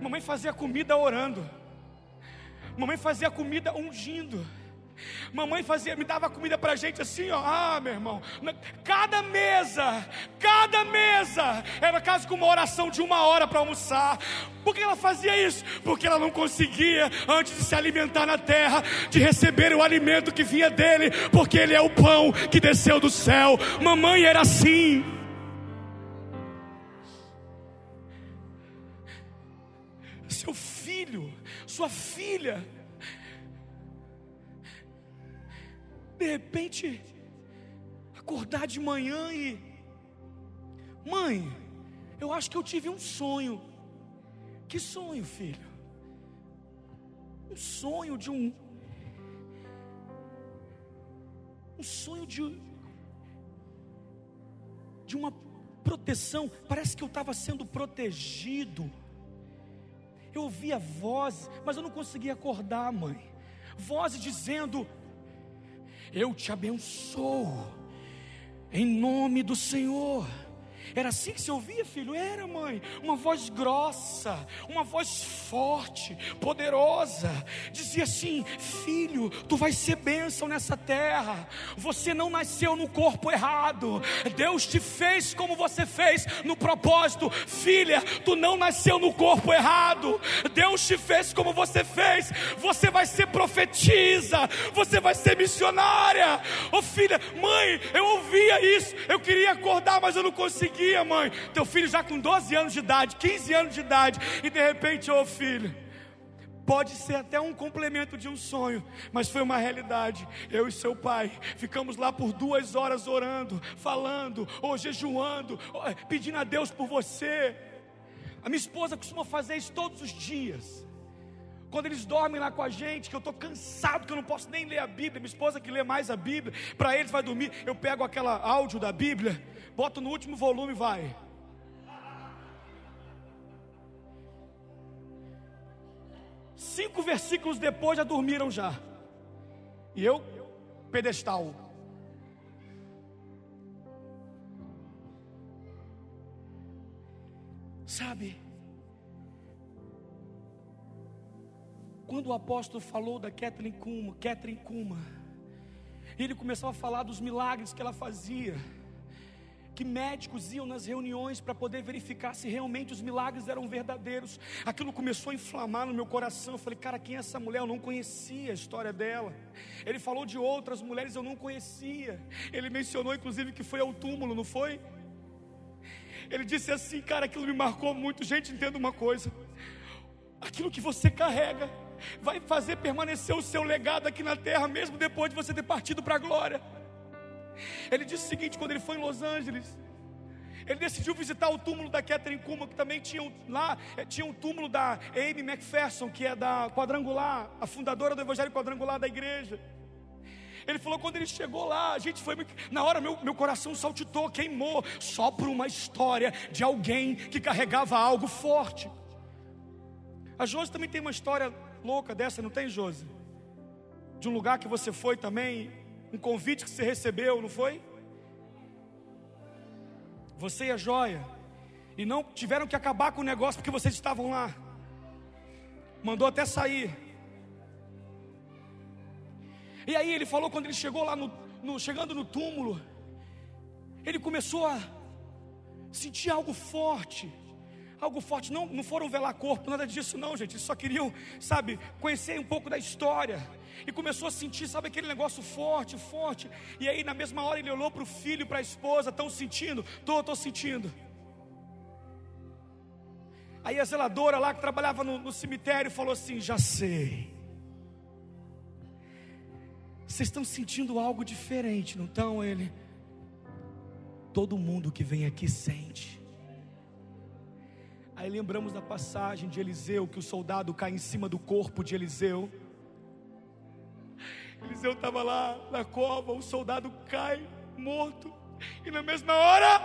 mamãe 0.00 0.20
fazia 0.20 0.52
comida 0.52 0.96
orando, 0.96 1.48
mamãe 2.76 2.96
fazia 2.96 3.30
comida 3.30 3.74
ungindo. 3.74 4.46
Mamãe 5.32 5.62
fazia, 5.62 5.96
me 5.96 6.04
dava 6.04 6.28
comida 6.28 6.56
para 6.58 6.72
a 6.72 6.76
gente 6.76 7.00
assim, 7.00 7.30
ó. 7.30 7.42
Ah, 7.44 7.80
meu 7.80 7.94
irmão, 7.94 8.22
cada 8.84 9.22
mesa, 9.22 10.06
cada 10.38 10.84
mesa 10.84 11.64
era 11.80 12.00
quase 12.00 12.26
como 12.26 12.44
uma 12.44 12.52
oração 12.52 12.90
de 12.90 13.00
uma 13.00 13.26
hora 13.26 13.46
para 13.46 13.58
almoçar. 13.58 14.18
Por 14.62 14.74
que 14.74 14.82
ela 14.82 14.96
fazia 14.96 15.36
isso? 15.36 15.64
Porque 15.82 16.06
ela 16.06 16.18
não 16.18 16.30
conseguia, 16.30 17.10
antes 17.28 17.56
de 17.56 17.64
se 17.64 17.74
alimentar 17.74 18.26
na 18.26 18.38
terra, 18.38 18.82
de 19.10 19.18
receber 19.18 19.74
o 19.74 19.82
alimento 19.82 20.32
que 20.32 20.44
vinha 20.44 20.70
dele, 20.70 21.10
porque 21.30 21.58
ele 21.58 21.74
é 21.74 21.80
o 21.80 21.90
pão 21.90 22.32
que 22.32 22.60
desceu 22.60 23.00
do 23.00 23.10
céu. 23.10 23.58
Mamãe 23.80 24.24
era 24.24 24.40
assim. 24.40 25.04
Seu 30.28 30.54
filho, 30.54 31.32
sua 31.66 31.88
filha, 31.88 32.64
de 36.18 36.26
repente, 36.26 37.02
acordar 38.16 38.66
de 38.66 38.78
manhã 38.80 39.32
e. 39.32 39.58
Mãe, 41.04 41.50
eu 42.20 42.32
acho 42.32 42.50
que 42.50 42.56
eu 42.56 42.62
tive 42.62 42.88
um 42.88 42.98
sonho. 42.98 43.60
Que 44.68 44.78
sonho, 44.78 45.24
filho? 45.24 45.66
Um 47.50 47.56
sonho 47.56 48.16
de 48.16 48.30
um. 48.30 48.52
Um 51.78 51.82
sonho 51.82 52.26
de. 52.26 52.60
de 55.04 55.16
uma 55.16 55.32
proteção, 55.82 56.50
parece 56.68 56.96
que 56.96 57.02
eu 57.02 57.08
estava 57.08 57.34
sendo 57.34 57.66
protegido. 57.66 58.90
Eu 60.32 60.44
ouvia 60.44 60.78
vozes, 60.78 61.50
mas 61.64 61.76
eu 61.76 61.82
não 61.82 61.90
conseguia 61.90 62.32
acordar, 62.32 62.90
mãe. 62.92 63.20
Vozes 63.76 64.20
dizendo: 64.20 64.86
Eu 66.12 66.34
te 66.34 66.52
abençoo, 66.52 67.66
em 68.70 68.84
nome 68.84 69.42
do 69.42 69.56
Senhor. 69.56 70.26
Era 70.94 71.08
assim 71.08 71.32
que 71.32 71.40
se 71.40 71.50
ouvia, 71.50 71.84
filho? 71.84 72.14
Era, 72.14 72.46
mãe. 72.46 72.82
Uma 73.02 73.16
voz 73.16 73.48
grossa, 73.48 74.46
uma 74.68 74.82
voz 74.82 75.22
forte, 75.48 76.16
poderosa. 76.40 77.30
Dizia 77.70 78.04
assim: 78.04 78.44
Filho, 78.84 79.30
tu 79.48 79.56
vais 79.56 79.76
ser 79.76 79.96
bênção 79.96 80.48
nessa 80.48 80.76
terra. 80.76 81.48
Você 81.76 82.12
não 82.12 82.28
nasceu 82.28 82.76
no 82.76 82.88
corpo 82.88 83.30
errado. 83.30 84.02
Deus 84.36 84.66
te 84.66 84.80
fez 84.80 85.32
como 85.34 85.56
você 85.56 85.86
fez 85.86 86.26
no 86.44 86.56
propósito. 86.56 87.30
Filha, 87.30 88.02
tu 88.24 88.36
não 88.36 88.56
nasceu 88.56 88.98
no 88.98 89.12
corpo 89.12 89.52
errado. 89.52 90.20
Deus 90.52 90.86
te 90.86 90.98
fez 90.98 91.32
como 91.32 91.52
você 91.52 91.84
fez. 91.84 92.30
Você 92.58 92.90
vai 92.90 93.06
ser 93.06 93.28
profetisa. 93.28 94.48
Você 94.74 95.00
vai 95.00 95.14
ser 95.14 95.36
missionária. 95.36 96.40
Ô 96.70 96.78
oh, 96.78 96.82
filha, 96.82 97.20
mãe, 97.40 97.80
eu 97.94 98.04
ouvia 98.04 98.76
isso. 98.76 98.94
Eu 99.08 99.20
queria 99.20 99.52
acordar, 99.52 100.00
mas 100.00 100.16
eu 100.16 100.22
não 100.22 100.32
conseguia 100.32 100.71
conseguia, 100.72 101.04
mãe. 101.04 101.30
Teu 101.52 101.64
filho 101.64 101.86
já 101.86 102.02
com 102.02 102.18
12 102.18 102.54
anos 102.54 102.72
de 102.72 102.78
idade, 102.78 103.16
15 103.16 103.54
anos 103.54 103.74
de 103.74 103.80
idade, 103.80 104.18
e 104.42 104.50
de 104.50 104.60
repente, 104.60 105.10
ô 105.10 105.20
oh, 105.20 105.26
filho, 105.26 105.74
pode 106.66 106.90
ser 106.92 107.16
até 107.16 107.40
um 107.40 107.52
complemento 107.52 108.16
de 108.16 108.28
um 108.28 108.36
sonho, 108.36 108.84
mas 109.12 109.28
foi 109.28 109.42
uma 109.42 109.58
realidade. 109.58 110.26
Eu 110.50 110.66
e 110.66 110.72
seu 110.72 110.96
pai 110.96 111.30
ficamos 111.56 111.96
lá 111.96 112.12
por 112.12 112.32
duas 112.32 112.74
horas 112.74 113.06
orando, 113.06 113.60
falando, 113.76 114.48
ou 114.60 114.76
jejuando, 114.76 115.58
pedindo 116.08 116.38
a 116.38 116.44
Deus 116.44 116.70
por 116.70 116.86
você. 116.86 117.54
A 118.42 118.48
minha 118.48 118.58
esposa 118.58 118.96
costuma 118.96 119.24
fazer 119.24 119.56
isso 119.56 119.72
todos 119.72 120.02
os 120.02 120.10
dias. 120.10 120.86
Quando 121.70 121.86
eles 121.86 122.04
dormem 122.04 122.38
lá 122.38 122.50
com 122.50 122.60
a 122.60 122.68
gente, 122.68 123.08
que 123.08 123.16
eu 123.16 123.18
estou 123.18 123.32
cansado, 123.32 124.06
que 124.06 124.12
eu 124.12 124.16
não 124.16 124.22
posso 124.22 124.50
nem 124.50 124.66
ler 124.66 124.78
a 124.78 124.86
Bíblia, 124.86 125.20
minha 125.20 125.26
esposa 125.26 125.58
que 125.58 125.70
lê 125.70 125.82
mais 125.82 126.10
a 126.10 126.16
Bíblia, 126.16 126.52
para 126.76 126.98
eles 126.98 127.10
vai 127.10 127.22
dormir, 127.22 127.50
eu 127.64 127.74
pego 127.74 128.04
aquela 128.04 128.36
áudio 128.36 128.78
da 128.78 128.92
Bíblia 128.92 129.42
Bota 129.76 130.00
no 130.00 130.10
último 130.10 130.36
volume, 130.36 130.74
vai. 130.74 131.16
Cinco 136.56 137.02
versículos 137.02 137.58
depois 137.58 137.96
já 137.96 138.04
dormiram 138.04 138.50
já. 138.50 138.78
E 139.94 140.04
eu, 140.04 140.22
pedestal. 140.90 141.54
Sabe? 147.86 148.40
Quando 152.06 152.26
o 152.26 152.32
apóstolo 152.32 152.80
falou 152.80 153.18
da 153.18 153.30
Catherine 153.30 153.76
Kuma, 153.76 154.14
Catherine 154.14 154.60
Kuma, 154.62 154.98
ele 156.18 156.34
começou 156.34 156.68
a 156.68 156.72
falar 156.72 157.02
dos 157.02 157.20
milagres 157.20 157.72
que 157.72 157.80
ela 157.80 157.92
fazia 157.92 158.54
que 159.74 159.84
médicos 159.84 160.52
iam 160.52 160.66
nas 160.66 160.86
reuniões 160.86 161.40
para 161.40 161.54
poder 161.54 161.82
verificar 161.82 162.34
se 162.34 162.48
realmente 162.48 162.92
os 162.92 163.00
milagres 163.00 163.48
eram 163.48 163.68
verdadeiros. 163.68 164.38
Aquilo 164.64 164.92
começou 164.92 165.30
a 165.30 165.34
inflamar 165.34 165.86
no 165.86 165.94
meu 165.94 166.06
coração. 166.06 166.54
Eu 166.54 166.58
falei, 166.58 166.78
cara, 166.78 166.98
quem 166.98 167.16
é 167.16 167.18
essa 167.18 167.40
mulher? 167.40 167.60
Eu 167.60 167.66
não 167.66 167.78
conhecia 167.78 168.50
a 168.50 168.54
história 168.54 168.92
dela. 168.92 169.34
Ele 169.86 169.98
falou 169.98 170.26
de 170.26 170.38
outras 170.38 170.82
mulheres, 170.82 171.14
eu 171.14 171.22
não 171.22 171.36
conhecia. 171.36 172.20
Ele 172.52 172.68
mencionou, 172.68 173.14
inclusive, 173.14 173.52
que 173.52 173.62
foi 173.62 173.80
ao 173.80 173.92
túmulo, 173.92 174.34
não 174.34 174.44
foi? 174.44 174.80
Ele 176.30 176.44
disse 176.44 176.70
assim, 176.70 177.00
cara, 177.00 177.26
aquilo 177.26 177.46
me 177.46 177.52
marcou 177.52 177.94
muito. 177.94 178.24
Gente, 178.24 178.52
entenda 178.52 178.78
uma 178.78 178.92
coisa: 178.92 179.30
aquilo 180.40 180.70
que 180.70 180.80
você 180.80 181.10
carrega 181.10 181.68
vai 182.20 182.40
fazer 182.40 182.76
permanecer 182.76 183.34
o 183.34 183.42
seu 183.42 183.62
legado 183.62 184.06
aqui 184.06 184.22
na 184.22 184.36
terra, 184.36 184.66
mesmo 184.66 184.96
depois 184.96 185.30
de 185.30 185.36
você 185.36 185.52
ter 185.54 185.62
partido 185.62 186.02
para 186.02 186.16
a 186.16 186.18
glória. 186.18 186.60
Ele 187.90 188.04
disse 188.04 188.26
o 188.26 188.28
seguinte: 188.28 188.58
quando 188.58 188.70
ele 188.72 188.80
foi 188.80 188.96
em 188.96 189.00
Los 189.00 189.22
Angeles, 189.22 189.78
ele 190.66 190.78
decidiu 190.78 191.14
visitar 191.14 191.48
o 191.50 191.58
túmulo 191.58 191.88
da 191.88 192.02
Catherine 192.02 192.42
Kuma, 192.42 192.66
que 192.66 192.74
também 192.74 193.00
tinha 193.00 193.32
lá, 193.48 193.76
eh, 193.96 194.04
tinha 194.04 194.24
um 194.24 194.32
túmulo 194.32 194.68
da 194.68 194.98
Amy 195.14 195.40
McPherson, 195.40 196.08
que 196.08 196.26
é 196.26 196.36
da 196.36 196.70
Quadrangular, 196.70 197.50
a 197.60 197.66
fundadora 197.66 198.14
do 198.14 198.20
Evangelho 198.20 198.50
Quadrangular 198.50 198.98
da 198.98 199.06
igreja. 199.06 199.60
Ele 200.66 200.78
falou: 200.78 200.98
quando 200.98 201.16
ele 201.16 201.26
chegou 201.26 201.66
lá, 201.66 201.94
a 201.94 201.98
gente 201.98 202.22
foi. 202.22 202.36
Na 202.70 202.84
hora, 202.84 203.00
meu, 203.00 203.18
meu 203.22 203.34
coração 203.34 203.74
saltitou, 203.74 204.30
queimou, 204.30 204.84
só 205.00 205.30
por 205.30 205.48
uma 205.48 205.66
história 205.66 206.32
de 206.50 206.62
alguém 206.62 207.16
que 207.16 207.40
carregava 207.40 207.98
algo 207.98 208.26
forte. 208.26 208.90
A 210.38 210.46
Josi 210.46 210.70
também 210.72 210.88
tem 210.88 211.00
uma 211.00 211.10
história 211.10 211.52
louca 211.84 212.14
dessa, 212.14 212.40
não 212.42 212.50
tem, 212.50 212.68
Josi? 212.68 213.06
De 214.18 214.28
um 214.28 214.32
lugar 214.32 214.58
que 214.58 214.68
você 214.68 214.92
foi 214.92 215.16
também 215.16 215.70
um 216.12 216.18
convite 216.18 216.64
que 216.64 216.70
você 216.70 216.82
recebeu, 216.82 217.40
não 217.40 217.48
foi? 217.48 217.80
Você 220.38 220.66
e 220.66 220.70
a 220.70 220.76
joia, 220.76 221.24
e 221.96 222.04
não 222.04 222.22
tiveram 222.22 222.66
que 222.66 222.76
acabar 222.76 223.12
com 223.12 223.20
o 223.22 223.24
negócio 223.24 223.58
porque 223.58 223.70
vocês 223.70 223.94
estavam 223.94 224.30
lá. 224.30 224.54
Mandou 226.02 226.26
até 226.26 226.44
sair. 226.44 226.90
E 229.86 229.96
aí 229.96 230.12
ele 230.12 230.26
falou 230.26 230.50
quando 230.50 230.66
ele 230.66 230.74
chegou 230.74 231.04
lá 231.04 231.16
no, 231.16 231.32
no 231.62 231.78
chegando 231.78 232.14
no 232.14 232.24
túmulo, 232.24 232.80
ele 234.04 234.18
começou 234.18 234.66
a 234.66 234.78
sentir 235.92 236.30
algo 236.30 236.52
forte 236.52 237.32
algo 238.04 238.20
forte. 238.20 238.52
Não, 238.52 238.66
não 238.66 238.82
foram 238.82 239.08
velar 239.08 239.34
corpo, 239.34 239.70
nada 239.70 239.86
disso, 239.86 240.18
não, 240.18 240.36
gente. 240.36 240.52
Eles 240.52 240.62
só 240.62 240.74
queriam, 240.74 241.12
sabe, 241.40 241.78
conhecer 242.00 242.38
um 242.38 242.44
pouco 242.44 242.68
da 242.68 242.78
história. 242.78 243.40
E 243.86 243.92
começou 243.92 244.28
a 244.28 244.30
sentir, 244.30 244.68
sabe, 244.68 244.88
aquele 244.88 245.08
negócio 245.08 245.42
forte, 245.42 245.96
forte. 245.98 246.50
E 246.78 246.88
aí, 246.88 247.02
na 247.02 247.14
mesma 247.14 247.42
hora, 247.42 247.58
ele 247.58 247.70
olhou 247.70 247.90
para 247.90 248.02
o 248.02 248.06
filho 248.06 248.46
para 248.46 248.58
a 248.58 248.60
esposa: 248.60 249.10
estão 249.10 249.28
sentindo? 249.30 249.84
Estou, 249.98 250.20
estou 250.20 250.36
sentindo. 250.36 250.92
Aí 253.64 253.78
a 253.78 253.84
zeladora 253.84 254.38
lá 254.38 254.52
que 254.52 254.60
trabalhava 254.60 255.04
no, 255.04 255.18
no 255.18 255.32
cemitério 255.32 255.90
falou 255.90 256.12
assim: 256.12 256.40
Já 256.40 256.58
sei. 256.58 257.32
Vocês 260.06 260.28
estão 260.28 260.44
sentindo 260.44 260.98
algo 260.98 261.24
diferente, 261.24 261.96
não 261.96 262.04
estão? 262.04 262.44
Ele. 262.44 262.70
Todo 264.32 264.58
mundo 264.58 264.92
que 264.92 265.04
vem 265.04 265.26
aqui 265.26 265.48
sente. 265.48 266.21
Aí 268.22 268.30
lembramos 268.30 268.72
da 268.72 268.80
passagem 268.80 269.48
de 269.48 269.58
Eliseu, 269.58 270.06
que 270.06 270.20
o 270.20 270.22
soldado 270.22 270.72
cai 270.72 270.92
em 270.92 270.96
cima 270.96 271.28
do 271.28 271.40
corpo 271.40 271.82
de 271.82 271.96
Eliseu. 271.96 272.48
Eliseu 274.62 274.92
estava 274.92 275.24
lá 275.24 275.58
na 275.72 275.84
cova, 275.84 276.30
o 276.30 276.40
soldado 276.40 276.88
cai 277.08 277.44
morto, 277.76 278.32
e 278.86 278.92
na 278.92 279.02
mesma 279.02 279.34
hora 279.34 279.80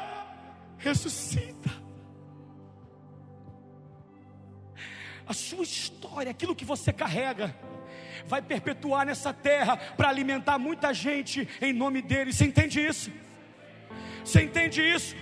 ressuscita. 0.78 1.72
A 5.26 5.34
sua 5.34 5.64
história, 5.64 6.30
aquilo 6.30 6.56
que 6.56 6.64
você 6.64 6.94
carrega, 6.94 7.56
vai 8.28 8.44
perpetuar 8.44 9.08
nessa 9.08 9.34
terra 9.34 9.78
para 9.78 10.10
alimentar 10.10 10.60
muita 10.60 10.94
gente 10.94 11.50
em 11.60 11.74
nome 11.74 12.04
dele. 12.04 12.32
Você 12.32 12.46
entende 12.46 12.86
isso? 12.86 13.12
Você 14.24 14.44
entende 14.44 14.80
isso? 14.80 15.16